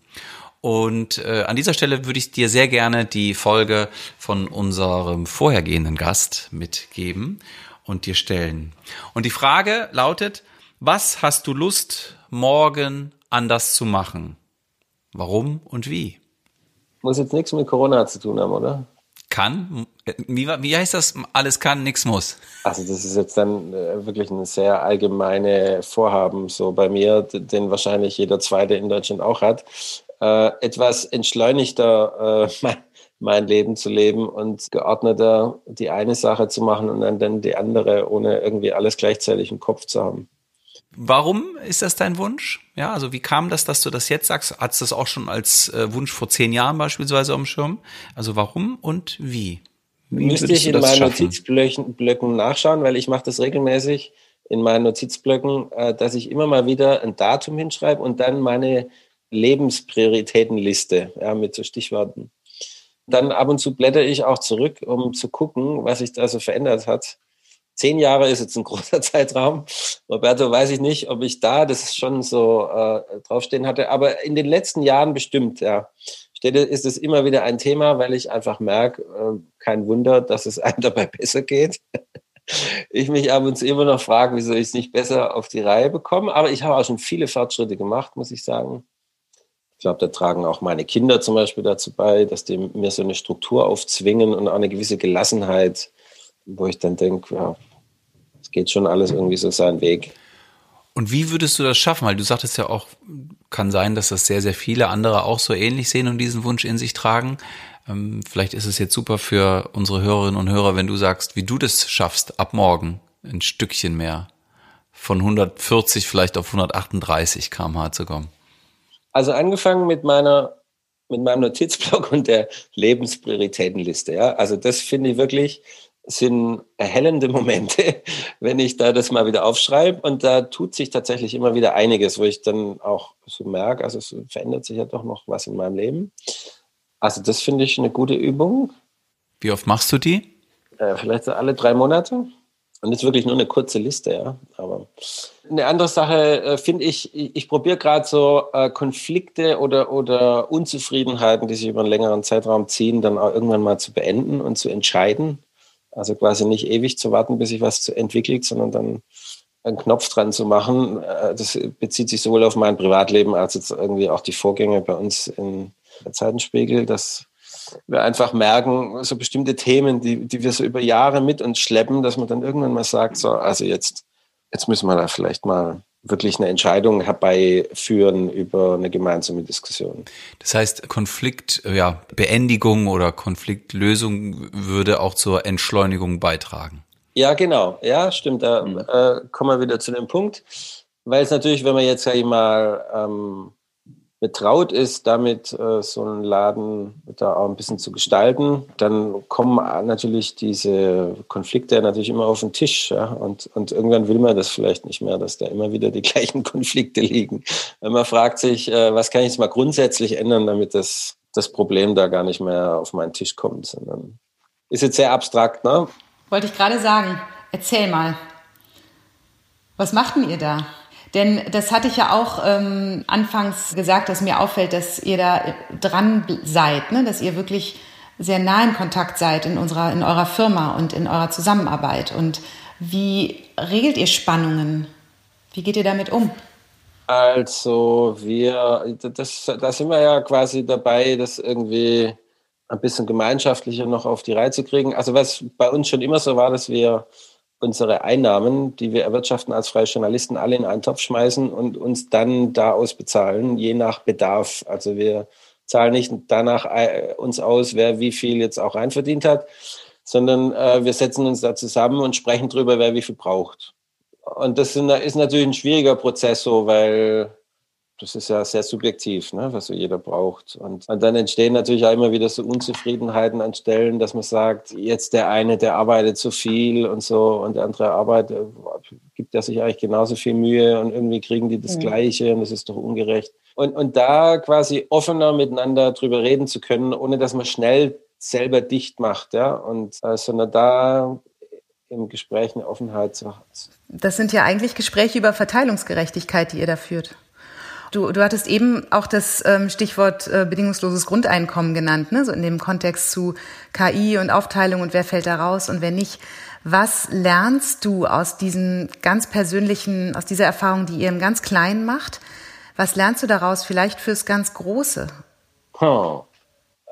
Und 0.60 1.18
äh, 1.18 1.44
an 1.46 1.56
dieser 1.56 1.72
Stelle 1.72 2.04
würde 2.04 2.18
ich 2.18 2.32
dir 2.32 2.48
sehr 2.48 2.68
gerne 2.68 3.06
die 3.06 3.34
Folge 3.34 3.88
von 4.18 4.46
unserem 4.46 5.26
vorhergehenden 5.26 5.96
Gast 5.96 6.48
mitgeben 6.50 7.38
und 7.84 8.06
dir 8.06 8.14
stellen. 8.14 8.72
Und 9.14 9.24
die 9.24 9.30
Frage 9.30 9.88
lautet, 9.92 10.44
was 10.78 11.22
hast 11.22 11.46
du 11.46 11.54
Lust, 11.54 12.16
morgen 12.28 13.12
anders 13.30 13.74
zu 13.74 13.84
machen? 13.84 14.36
Warum 15.12 15.60
und 15.64 15.88
wie? 15.88 16.18
Muss 17.02 17.18
jetzt 17.18 17.32
nichts 17.32 17.52
mit 17.52 17.66
Corona 17.66 18.06
zu 18.06 18.18
tun 18.18 18.38
haben, 18.38 18.52
oder? 18.52 18.86
kann? 19.30 19.86
Wie, 20.26 20.48
wie 20.48 20.76
heißt 20.76 20.92
das? 20.92 21.14
Alles 21.32 21.60
kann, 21.60 21.82
nichts 21.84 22.04
muss. 22.04 22.36
Also 22.64 22.82
das 22.82 23.04
ist 23.04 23.16
jetzt 23.16 23.36
dann 23.36 23.72
äh, 23.72 24.04
wirklich 24.04 24.30
ein 24.30 24.44
sehr 24.44 24.82
allgemeine 24.82 25.82
Vorhaben, 25.82 26.48
so 26.48 26.72
bei 26.72 26.88
mir, 26.88 27.22
den 27.22 27.70
wahrscheinlich 27.70 28.18
jeder 28.18 28.40
Zweite 28.40 28.74
in 28.74 28.88
Deutschland 28.88 29.22
auch 29.22 29.40
hat, 29.40 29.64
äh, 30.20 30.50
etwas 30.60 31.04
entschleunigter 31.04 32.48
äh, 32.62 32.74
mein, 33.18 33.46
Leben 33.46 33.76
zu 33.76 33.88
leben 33.90 34.28
und 34.28 34.70
geordneter 34.70 35.60
die 35.66 35.90
eine 35.90 36.14
Sache 36.14 36.48
zu 36.48 36.62
machen 36.62 36.88
und 36.88 37.00
dann, 37.00 37.18
dann 37.18 37.40
die 37.40 37.56
andere, 37.56 38.10
ohne 38.10 38.40
irgendwie 38.40 38.72
alles 38.72 38.96
gleichzeitig 38.96 39.50
im 39.50 39.60
Kopf 39.60 39.86
zu 39.86 40.02
haben. 40.02 40.28
Warum 40.96 41.56
ist 41.66 41.82
das 41.82 41.94
dein 41.94 42.18
Wunsch? 42.18 42.60
Ja, 42.74 42.92
also 42.92 43.12
wie 43.12 43.20
kam 43.20 43.48
das, 43.48 43.64
dass 43.64 43.80
du 43.82 43.90
das 43.90 44.08
jetzt 44.08 44.26
sagst? 44.26 44.56
Hattest 44.58 44.80
du 44.80 44.84
das 44.84 44.92
auch 44.92 45.06
schon 45.06 45.28
als 45.28 45.68
äh, 45.68 45.92
Wunsch 45.94 46.10
vor 46.10 46.28
zehn 46.28 46.52
Jahren 46.52 46.78
beispielsweise 46.78 47.32
am 47.32 47.46
Schirm? 47.46 47.78
Also 48.16 48.34
warum 48.34 48.76
und 48.80 49.16
wie? 49.20 49.60
wie 50.10 50.26
Müsste 50.26 50.52
ich 50.52 50.66
in 50.66 50.80
meinen 50.80 50.96
schaffen? 50.96 51.26
Notizblöcken 51.26 52.36
nachschauen, 52.36 52.82
weil 52.82 52.96
ich 52.96 53.06
mache 53.06 53.22
das 53.24 53.38
regelmäßig 53.40 54.12
in 54.48 54.62
meinen 54.62 54.82
Notizblöcken, 54.82 55.70
äh, 55.72 55.94
dass 55.94 56.14
ich 56.14 56.30
immer 56.30 56.48
mal 56.48 56.66
wieder 56.66 57.02
ein 57.02 57.14
Datum 57.14 57.56
hinschreibe 57.56 58.02
und 58.02 58.18
dann 58.18 58.40
meine 58.40 58.88
Lebensprioritätenliste 59.30 61.12
ja, 61.20 61.34
mit 61.34 61.54
so 61.54 61.62
Stichworten. 61.62 62.30
Dann 63.06 63.32
ab 63.32 63.48
und 63.48 63.58
zu 63.58 63.74
blätter 63.74 64.02
ich 64.02 64.24
auch 64.24 64.38
zurück, 64.38 64.78
um 64.84 65.14
zu 65.14 65.28
gucken, 65.28 65.84
was 65.84 65.98
sich 65.98 66.12
da 66.12 66.28
so 66.28 66.38
verändert 66.38 66.86
hat 66.86 67.18
zehn 67.80 67.98
Jahre 67.98 68.28
ist 68.28 68.40
jetzt 68.40 68.56
ein 68.56 68.64
großer 68.70 69.00
Zeitraum. 69.00 69.64
Roberto, 70.08 70.50
weiß 70.50 70.70
ich 70.70 70.80
nicht, 70.80 71.08
ob 71.08 71.22
ich 71.22 71.40
da 71.40 71.64
das 71.64 71.96
schon 71.96 72.22
so 72.22 72.68
äh, 72.68 73.02
draufstehen 73.26 73.66
hatte, 73.66 73.88
aber 73.88 74.22
in 74.24 74.34
den 74.34 74.46
letzten 74.46 74.82
Jahren 74.82 75.14
bestimmt, 75.14 75.60
ja. 75.60 75.88
Ist 76.42 76.86
es 76.86 76.96
immer 76.96 77.26
wieder 77.26 77.42
ein 77.42 77.58
Thema, 77.58 77.98
weil 77.98 78.14
ich 78.14 78.30
einfach 78.30 78.60
merke, 78.60 79.02
äh, 79.02 79.38
kein 79.58 79.86
Wunder, 79.86 80.22
dass 80.22 80.46
es 80.46 80.58
einem 80.58 80.80
dabei 80.80 81.06
besser 81.06 81.42
geht. 81.42 81.80
ich 82.90 83.08
mich 83.08 83.30
ab 83.30 83.44
und 83.44 83.56
zu 83.56 83.66
immer 83.66 83.84
noch 83.84 84.00
frage, 84.00 84.36
wieso 84.36 84.54
ich 84.54 84.68
es 84.68 84.74
nicht 84.74 84.92
besser 84.92 85.36
auf 85.36 85.48
die 85.48 85.60
Reihe 85.60 85.90
bekomme. 85.90 86.34
Aber 86.34 86.50
ich 86.50 86.62
habe 86.62 86.76
auch 86.76 86.84
schon 86.84 86.98
viele 86.98 87.28
Fortschritte 87.28 87.76
gemacht, 87.76 88.16
muss 88.16 88.30
ich 88.30 88.42
sagen. 88.42 88.84
Ich 89.80 89.82
glaube, 89.82 89.98
da 89.98 90.08
tragen 90.08 90.44
auch 90.44 90.60
meine 90.60 90.84
Kinder 90.84 91.22
zum 91.22 91.34
Beispiel 91.34 91.64
dazu 91.64 91.90
bei, 91.90 92.26
dass 92.26 92.44
die 92.44 92.58
mir 92.58 92.90
so 92.90 93.00
eine 93.00 93.14
Struktur 93.14 93.66
aufzwingen 93.66 94.34
und 94.34 94.46
auch 94.46 94.52
eine 94.52 94.68
gewisse 94.68 94.98
Gelassenheit, 94.98 95.90
wo 96.44 96.66
ich 96.66 96.78
dann 96.78 96.96
denke, 96.96 97.34
ja, 97.34 97.56
geht 98.52 98.68
schon 98.68 98.86
alles 98.86 99.10
irgendwie 99.10 99.38
so 99.38 99.50
seinen 99.50 99.80
Weg. 99.80 100.12
Und 100.92 101.10
wie 101.10 101.30
würdest 101.30 101.58
du 101.58 101.62
das 101.62 101.78
schaffen? 101.78 102.06
Weil 102.06 102.14
du 102.14 102.22
sagtest 102.22 102.58
ja 102.58 102.68
auch, 102.68 102.88
kann 103.48 103.70
sein, 103.70 103.94
dass 103.94 104.10
das 104.10 104.26
sehr, 104.26 104.42
sehr 104.42 104.52
viele 104.52 104.88
andere 104.88 105.24
auch 105.24 105.38
so 105.38 105.54
ähnlich 105.54 105.88
sehen 105.88 106.08
und 106.08 106.18
diesen 106.18 106.44
Wunsch 106.44 106.66
in 106.66 106.76
sich 106.76 106.92
tragen. 106.92 107.38
Ähm, 107.88 108.20
vielleicht 108.28 108.52
ist 108.52 108.66
es 108.66 108.76
jetzt 108.76 108.92
super 108.92 109.16
für 109.16 109.70
unsere 109.72 110.02
Hörerinnen 110.02 110.38
und 110.38 110.50
Hörer, 110.50 110.76
wenn 110.76 110.88
du 110.88 110.96
sagst, 110.96 111.36
wie 111.36 111.42
du 111.44 111.56
das 111.56 111.88
schaffst, 111.88 112.38
ab 112.38 112.52
morgen 112.52 113.00
ein 113.22 113.40
Stückchen 113.40 113.96
mehr 113.96 114.28
von 114.92 115.20
140 115.20 116.06
vielleicht 116.06 116.36
auf 116.36 116.48
138 116.48 117.50
kmh 117.50 117.92
zu 117.92 118.04
kommen. 118.04 118.28
Also 119.12 119.32
angefangen 119.32 119.86
mit 119.86 120.04
meiner 120.04 120.56
mit 121.08 121.22
meinem 121.22 121.40
Notizblock 121.40 122.12
und 122.12 122.28
der 122.28 122.48
Lebensprioritätenliste. 122.74 124.12
Ja, 124.12 124.34
also 124.34 124.56
das 124.56 124.80
finde 124.80 125.10
ich 125.10 125.16
wirklich 125.16 125.62
sind 126.04 126.62
erhellende 126.76 127.28
Momente, 127.28 128.02
wenn 128.40 128.58
ich 128.58 128.76
da 128.76 128.92
das 128.92 129.10
mal 129.10 129.26
wieder 129.26 129.44
aufschreibe. 129.44 130.00
Und 130.02 130.24
da 130.24 130.42
tut 130.42 130.74
sich 130.74 130.90
tatsächlich 130.90 131.34
immer 131.34 131.54
wieder 131.54 131.74
einiges, 131.74 132.18
wo 132.18 132.24
ich 132.24 132.42
dann 132.42 132.80
auch 132.80 133.14
so 133.26 133.44
merke, 133.44 133.84
also 133.84 133.98
es 133.98 134.14
verändert 134.28 134.64
sich 134.64 134.76
ja 134.76 134.84
doch 134.84 135.04
noch 135.04 135.24
was 135.26 135.46
in 135.46 135.56
meinem 135.56 135.76
Leben. 135.76 136.12
Also 137.00 137.22
das 137.22 137.40
finde 137.40 137.64
ich 137.64 137.78
eine 137.78 137.90
gute 137.90 138.14
Übung. 138.14 138.72
Wie 139.40 139.52
oft 139.52 139.66
machst 139.66 139.92
du 139.92 139.98
die? 139.98 140.36
Äh, 140.78 140.96
vielleicht 140.96 141.24
so 141.24 141.32
alle 141.32 141.54
drei 141.54 141.74
Monate. 141.74 142.26
Und 142.82 142.90
das 142.90 143.00
ist 143.00 143.04
wirklich 143.04 143.26
nur 143.26 143.34
eine 143.34 143.46
kurze 143.46 143.78
Liste, 143.78 144.12
ja. 144.12 144.36
Aber 144.56 144.86
eine 145.50 145.66
andere 145.66 145.88
Sache 145.88 146.42
äh, 146.42 146.58
finde 146.58 146.84
ich, 146.84 147.14
ich, 147.14 147.36
ich 147.36 147.48
probiere 147.48 147.76
gerade 147.76 148.06
so 148.06 148.44
äh, 148.54 148.70
Konflikte 148.70 149.58
oder, 149.58 149.92
oder 149.92 150.50
Unzufriedenheiten, 150.50 151.46
die 151.46 151.56
sich 151.56 151.68
über 151.68 151.80
einen 151.80 151.90
längeren 151.90 152.22
Zeitraum 152.22 152.68
ziehen, 152.68 153.02
dann 153.02 153.18
auch 153.18 153.34
irgendwann 153.34 153.62
mal 153.62 153.78
zu 153.78 153.92
beenden 153.92 154.40
und 154.40 154.56
zu 154.56 154.70
entscheiden. 154.70 155.40
Also 155.92 156.14
quasi 156.14 156.46
nicht 156.46 156.68
ewig 156.68 156.96
zu 156.96 157.10
warten, 157.10 157.38
bis 157.38 157.50
sich 157.50 157.60
was 157.60 157.88
entwickelt, 157.88 158.44
sondern 158.44 158.72
dann 158.72 159.02
einen 159.62 159.76
Knopf 159.76 160.08
dran 160.08 160.32
zu 160.32 160.46
machen. 160.46 161.02
Äh, 161.02 161.34
das 161.34 161.58
bezieht 161.78 162.08
sich 162.08 162.22
sowohl 162.22 162.44
auf 162.44 162.56
mein 162.56 162.78
Privatleben 162.78 163.34
als 163.34 163.54
jetzt 163.54 163.70
irgendwie 163.70 164.08
auch 164.08 164.20
die 164.20 164.32
Vorgänge 164.32 164.80
bei 164.80 164.94
uns 164.94 165.26
in 165.26 165.72
der 166.04 166.12
Zeitenspiegel, 166.12 166.86
dass 166.86 167.26
wir 167.86 168.02
einfach 168.02 168.32
merken, 168.32 169.02
so 169.04 169.16
bestimmte 169.16 169.56
Themen, 169.56 170.00
die, 170.00 170.26
die 170.26 170.42
wir 170.42 170.52
so 170.52 170.64
über 170.64 170.80
Jahre 170.80 171.20
mit 171.20 171.42
uns 171.42 171.58
schleppen, 171.58 172.02
dass 172.02 172.16
man 172.16 172.28
dann 172.28 172.42
irgendwann 172.42 172.72
mal 172.72 172.84
sagt, 172.84 173.16
so, 173.16 173.32
also 173.32 173.64
jetzt, 173.64 174.04
jetzt 174.52 174.68
müssen 174.68 174.86
wir 174.86 174.96
da 174.96 175.08
vielleicht 175.08 175.46
mal 175.46 175.82
wirklich 176.02 176.38
eine 176.38 176.48
Entscheidung 176.48 177.02
herbeiführen 177.02 178.30
über 178.30 178.74
eine 178.74 178.88
gemeinsame 178.88 179.42
Diskussion. 179.42 180.04
Das 180.38 180.54
heißt, 180.54 180.88
Konflikt, 180.88 181.62
ja, 181.64 182.00
Beendigung 182.16 182.86
oder 182.86 183.12
Konfliktlösung 183.12 184.48
würde 184.52 185.00
auch 185.00 185.14
zur 185.14 185.44
Entschleunigung 185.44 186.20
beitragen. 186.20 186.84
Ja, 187.14 187.34
genau. 187.34 187.78
Ja, 187.82 188.12
stimmt. 188.12 188.42
Da 188.42 188.64
mhm. 188.64 188.78
äh, 188.78 189.28
kommen 189.30 189.50
wir 189.50 189.60
wieder 189.60 189.78
zu 189.78 189.92
dem 189.92 190.06
Punkt. 190.06 190.42
Weil 191.04 191.22
es 191.22 191.30
natürlich, 191.30 191.64
wenn 191.64 191.74
man 191.74 191.84
jetzt, 191.84 192.04
sag 192.04 192.14
ich 192.14 192.24
mal, 192.24 192.84
ähm, 192.94 193.52
betraut 194.20 194.70
ist, 194.70 195.06
damit 195.06 195.52
äh, 195.54 195.82
so 195.82 196.02
einen 196.02 196.22
Laden 196.22 197.02
da 197.16 197.32
auch 197.32 197.48
ein 197.48 197.56
bisschen 197.56 197.78
zu 197.78 197.90
gestalten, 197.90 198.66
dann 198.76 199.26
kommen 199.28 199.56
natürlich 199.86 200.36
diese 200.36 201.16
Konflikte 201.28 201.80
natürlich 201.80 202.10
immer 202.10 202.26
auf 202.26 202.40
den 202.40 202.52
Tisch. 202.52 202.90
Ja? 202.90 203.06
Und, 203.06 203.48
und 203.54 203.72
irgendwann 203.72 204.08
will 204.08 204.18
man 204.18 204.36
das 204.36 204.48
vielleicht 204.48 204.84
nicht 204.84 205.00
mehr, 205.00 205.16
dass 205.16 205.38
da 205.38 205.46
immer 205.46 205.72
wieder 205.72 205.90
die 205.90 206.02
gleichen 206.02 206.42
Konflikte 206.42 207.00
liegen. 207.00 207.42
Wenn 207.80 207.92
man 207.92 208.04
fragt 208.04 208.38
sich, 208.38 208.70
äh, 208.70 208.94
was 208.94 209.10
kann 209.10 209.22
ich 209.22 209.28
jetzt 209.28 209.38
mal 209.38 209.48
grundsätzlich 209.48 210.18
ändern, 210.18 210.46
damit 210.46 210.74
das, 210.74 211.16
das 211.32 211.50
Problem 211.50 211.94
da 211.94 212.08
gar 212.08 212.22
nicht 212.22 212.40
mehr 212.40 212.76
auf 212.76 212.92
meinen 212.92 213.14
Tisch 213.14 213.36
kommt, 213.36 213.66
sondern 213.66 214.18
ist 214.68 214.82
jetzt 214.82 214.96
sehr 214.96 215.12
abstrakt, 215.12 215.64
ne? 215.64 215.88
Wollte 216.28 216.46
ich 216.46 216.54
gerade 216.54 216.78
sagen. 216.78 217.20
Erzähl 217.52 217.88
mal. 217.88 218.16
Was 219.76 219.92
machten 219.92 220.28
ihr 220.28 220.36
da? 220.36 220.66
Denn 221.14 221.40
das 221.50 221.72
hatte 221.72 221.88
ich 221.88 221.96
ja 221.96 222.12
auch 222.12 222.42
ähm, 222.44 223.04
anfangs 223.06 223.74
gesagt, 223.74 224.08
dass 224.08 224.20
mir 224.20 224.40
auffällt, 224.40 224.72
dass 224.72 225.00
ihr 225.00 225.16
da 225.16 225.54
dran 225.80 226.24
seid, 226.44 226.92
ne? 226.92 227.04
dass 227.04 227.20
ihr 227.20 227.34
wirklich 227.34 227.80
sehr 228.18 228.38
nah 228.38 228.62
in 228.62 228.74
Kontakt 228.74 229.18
seid 229.18 229.46
in 229.46 229.58
unserer, 229.58 229.92
in 229.92 230.02
eurer 230.02 230.26
Firma 230.26 230.76
und 230.76 230.92
in 230.92 231.08
eurer 231.08 231.30
Zusammenarbeit. 231.30 232.14
Und 232.16 232.40
wie 232.78 233.44
regelt 233.58 233.96
ihr 233.96 234.06
Spannungen? 234.06 234.86
Wie 235.52 235.62
geht 235.62 235.76
ihr 235.76 235.84
damit 235.84 236.10
um? 236.10 236.30
Also 237.06 238.16
wir, 238.20 238.96
das, 239.02 239.50
da 239.60 239.72
sind 239.72 239.88
wir 239.88 240.00
ja 240.00 240.20
quasi 240.20 240.64
dabei, 240.64 241.16
das 241.16 241.40
irgendwie 241.40 242.14
ein 242.68 242.80
bisschen 242.80 243.04
gemeinschaftlicher 243.04 243.86
noch 243.86 244.06
auf 244.06 244.22
die 244.22 244.32
Reihe 244.32 244.52
zu 244.52 244.62
kriegen. 244.62 244.94
Also 244.94 245.12
was 245.12 245.44
bei 245.58 245.68
uns 245.68 245.88
schon 245.88 246.02
immer 246.02 246.20
so 246.20 246.36
war, 246.36 246.52
dass 246.52 246.68
wir 246.68 247.06
unsere 247.60 248.04
Einnahmen, 248.04 248.74
die 248.76 248.92
wir 248.92 249.04
erwirtschaften 249.04 249.52
als 249.52 249.68
freie 249.68 249.84
Journalisten, 249.84 250.36
alle 250.36 250.56
in 250.56 250.64
einen 250.64 250.82
Topf 250.82 251.00
schmeißen 251.00 251.50
und 251.50 251.76
uns 251.76 252.08
dann 252.08 252.52
da 252.52 252.72
ausbezahlen, 252.72 253.58
je 253.58 253.74
nach 253.74 254.00
Bedarf. 254.00 254.64
Also 254.66 254.96
wir 254.96 255.28
zahlen 255.66 255.92
nicht 255.92 256.12
danach 256.28 256.64
äh, 256.64 257.14
uns 257.16 257.38
aus, 257.38 257.74
wer 257.74 258.00
wie 258.00 258.12
viel 258.12 258.38
jetzt 258.38 258.58
auch 258.58 258.74
reinverdient 258.74 259.24
hat, 259.24 259.46
sondern 260.04 260.52
äh, 260.52 260.84
wir 260.84 260.92
setzen 260.92 261.26
uns 261.26 261.42
da 261.42 261.54
zusammen 261.54 262.00
und 262.00 262.16
sprechen 262.16 262.48
drüber, 262.48 262.78
wer 262.78 262.94
wie 262.94 263.02
viel 263.02 263.14
braucht. 263.14 263.74
Und 264.22 264.58
das 264.58 264.76
ist 264.76 265.16
natürlich 265.16 265.46
ein 265.46 265.54
schwieriger 265.54 265.96
Prozess 265.96 266.42
so, 266.42 266.66
weil 266.66 267.30
das 268.00 268.14
ist 268.14 268.28
ja 268.28 268.44
sehr 268.44 268.62
subjektiv, 268.62 269.32
ne, 269.32 269.52
was 269.52 269.66
so 269.66 269.74
jeder 269.74 269.98
braucht. 269.98 270.56
Und, 270.56 270.88
und 270.88 271.02
dann 271.02 271.16
entstehen 271.16 271.52
natürlich 271.52 271.84
auch 271.84 271.92
immer 271.92 272.10
wieder 272.10 272.28
so 272.28 272.42
Unzufriedenheiten 272.42 273.40
an 273.40 273.52
Stellen, 273.52 273.98
dass 273.98 274.14
man 274.14 274.22
sagt, 274.22 274.72
jetzt 274.72 275.12
der 275.12 275.28
eine, 275.28 275.58
der 275.58 275.76
arbeitet 275.76 276.16
zu 276.16 276.30
viel 276.30 276.86
und 276.86 277.02
so 277.02 277.42
und 277.42 277.56
der 277.56 277.64
andere 277.64 277.90
arbeitet, 277.90 278.46
gibt 279.14 279.34
ja 279.34 279.42
sich 279.42 279.60
eigentlich 279.60 279.78
genauso 279.78 280.16
viel 280.16 280.34
Mühe 280.34 280.80
und 280.80 280.92
irgendwie 280.92 281.20
kriegen 281.20 281.48
die 281.48 281.60
das 281.60 281.76
mhm. 281.76 281.80
Gleiche 281.80 282.34
und 282.34 282.40
das 282.40 282.50
ist 282.50 282.68
doch 282.68 282.76
ungerecht. 282.76 283.32
Und, 283.54 283.76
und 283.76 283.96
da 283.96 284.38
quasi 284.38 284.86
offener 284.88 285.32
miteinander 285.32 285.92
drüber 285.92 286.22
reden 286.22 286.46
zu 286.46 286.60
können, 286.60 286.94
ohne 286.94 287.18
dass 287.18 287.34
man 287.34 287.44
schnell 287.44 287.98
selber 288.18 288.62
dicht 288.62 289.00
macht, 289.00 289.34
ja, 289.34 289.52
und 289.52 289.98
äh, 290.02 290.16
sondern 290.16 290.50
da 290.50 291.20
im 291.90 292.08
Gespräch 292.08 292.54
eine 292.54 292.66
Offenheit 292.66 293.16
zu. 293.16 293.34
Das 293.88 294.16
sind 294.16 294.32
ja 294.32 294.44
eigentlich 294.44 294.74
Gespräche 294.74 295.18
über 295.18 295.32
Verteilungsgerechtigkeit, 295.32 296.52
die 296.52 296.60
ihr 296.60 296.66
da 296.66 296.76
führt. 296.76 297.16
Du, 297.90 298.12
du 298.12 298.22
hattest 298.22 298.46
eben 298.46 298.86
auch 298.90 299.08
das 299.08 299.42
ähm, 299.44 299.68
Stichwort 299.68 300.28
äh, 300.28 300.46
bedingungsloses 300.48 301.06
Grundeinkommen 301.06 301.74
genannt, 301.74 302.12
ne? 302.12 302.24
so 302.24 302.32
in 302.32 302.42
dem 302.42 302.58
Kontext 302.58 303.10
zu 303.10 303.34
KI 303.72 304.18
und 304.18 304.30
Aufteilung 304.30 304.80
und 304.80 304.94
wer 304.94 305.02
fällt 305.02 305.26
da 305.26 305.36
raus 305.36 305.68
und 305.68 305.80
wer 305.80 305.90
nicht. 305.90 306.20
Was 306.62 307.08
lernst 307.10 307.84
du 307.84 308.06
aus 308.06 308.36
diesen 308.36 308.90
ganz 309.02 309.28
persönlichen, 309.28 310.14
aus 310.14 310.24
dieser 310.24 310.44
Erfahrung, 310.44 310.86
die 310.86 310.98
ihr 310.98 311.08
im 311.08 311.18
ganz 311.18 311.42
Kleinen 311.42 311.84
macht? 311.84 312.20
Was 312.76 312.96
lernst 312.96 313.22
du 313.22 313.26
daraus 313.26 313.64
vielleicht 313.64 314.00
fürs 314.00 314.24
ganz 314.24 314.54
Große? 314.54 315.08
Oh. 315.80 316.24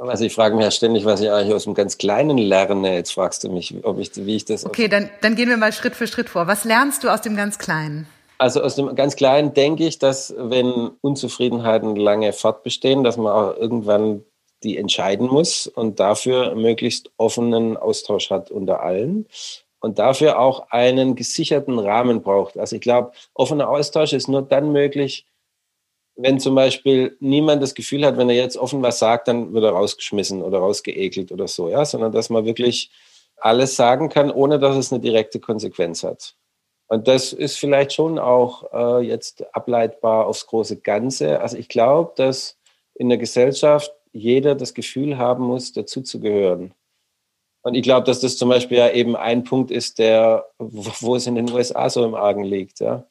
Also 0.00 0.24
ich 0.24 0.34
frage 0.34 0.54
mich 0.54 0.64
ja 0.64 0.70
ständig, 0.70 1.04
was 1.04 1.20
ich 1.20 1.30
eigentlich 1.30 1.54
aus 1.54 1.64
dem 1.64 1.74
ganz 1.74 1.98
Kleinen 1.98 2.38
lerne. 2.38 2.94
Jetzt 2.94 3.12
fragst 3.12 3.44
du 3.44 3.50
mich, 3.50 3.74
ob 3.82 3.98
ich, 3.98 4.12
wie 4.14 4.36
ich 4.36 4.44
das. 4.44 4.64
Okay, 4.64 4.88
dann, 4.88 5.10
dann 5.20 5.34
gehen 5.34 5.48
wir 5.48 5.56
mal 5.56 5.72
Schritt 5.72 5.96
für 5.96 6.06
Schritt 6.06 6.28
vor. 6.28 6.46
Was 6.46 6.64
lernst 6.64 7.04
du 7.04 7.08
aus 7.08 7.20
dem 7.20 7.36
ganz 7.36 7.58
Kleinen? 7.58 8.06
Also 8.38 8.62
aus 8.62 8.76
dem 8.76 8.94
ganz 8.94 9.16
Kleinen 9.16 9.52
denke 9.52 9.84
ich, 9.84 9.98
dass 9.98 10.32
wenn 10.38 10.92
Unzufriedenheiten 11.00 11.96
lange 11.96 12.32
fortbestehen, 12.32 13.02
dass 13.02 13.16
man 13.16 13.32
auch 13.32 13.56
irgendwann 13.56 14.24
die 14.62 14.76
entscheiden 14.76 15.26
muss 15.26 15.66
und 15.66 16.00
dafür 16.00 16.54
möglichst 16.54 17.10
offenen 17.16 17.76
Austausch 17.76 18.30
hat 18.30 18.50
unter 18.50 18.80
allen 18.82 19.26
und 19.80 19.98
dafür 19.98 20.38
auch 20.38 20.70
einen 20.70 21.16
gesicherten 21.16 21.78
Rahmen 21.78 22.22
braucht. 22.22 22.58
Also 22.58 22.76
ich 22.76 22.82
glaube, 22.82 23.12
offener 23.34 23.68
Austausch 23.68 24.12
ist 24.12 24.28
nur 24.28 24.42
dann 24.42 24.72
möglich, 24.72 25.26
wenn 26.16 26.40
zum 26.40 26.56
Beispiel 26.56 27.16
niemand 27.20 27.62
das 27.62 27.74
Gefühl 27.74 28.04
hat, 28.04 28.16
wenn 28.16 28.28
er 28.28 28.34
jetzt 28.34 28.56
offen 28.56 28.82
was 28.82 28.98
sagt, 28.98 29.28
dann 29.28 29.52
wird 29.52 29.64
er 29.64 29.70
rausgeschmissen 29.70 30.42
oder 30.42 30.58
rausgeekelt 30.58 31.30
oder 31.30 31.46
so, 31.46 31.68
ja, 31.68 31.84
sondern 31.84 32.10
dass 32.10 32.28
man 32.28 32.44
wirklich 32.44 32.90
alles 33.36 33.76
sagen 33.76 34.08
kann, 34.08 34.32
ohne 34.32 34.58
dass 34.58 34.76
es 34.76 34.92
eine 34.92 35.00
direkte 35.00 35.38
Konsequenz 35.38 36.02
hat. 36.02 36.34
Und 36.88 37.06
das 37.06 37.34
ist 37.34 37.58
vielleicht 37.58 37.92
schon 37.92 38.18
auch 38.18 38.72
äh, 38.72 39.06
jetzt 39.06 39.44
ableitbar 39.54 40.26
aufs 40.26 40.46
große 40.46 40.78
Ganze. 40.78 41.40
Also 41.40 41.56
ich 41.58 41.68
glaube, 41.68 42.12
dass 42.16 42.58
in 42.94 43.10
der 43.10 43.18
Gesellschaft 43.18 43.92
jeder 44.12 44.54
das 44.54 44.72
Gefühl 44.74 45.18
haben 45.18 45.44
muss, 45.44 45.72
dazuzugehören. 45.72 46.72
Und 47.62 47.74
ich 47.74 47.82
glaube, 47.82 48.06
dass 48.06 48.20
das 48.20 48.38
zum 48.38 48.48
Beispiel 48.48 48.78
ja 48.78 48.90
eben 48.90 49.16
ein 49.16 49.44
Punkt 49.44 49.70
ist, 49.70 49.98
der, 49.98 50.46
wo 50.58 51.16
es 51.16 51.26
in 51.26 51.34
den 51.34 51.52
USA 51.52 51.90
so 51.90 52.04
im 52.04 52.14
Argen 52.14 52.44
liegt. 52.44 52.80
Ja? 52.80 53.04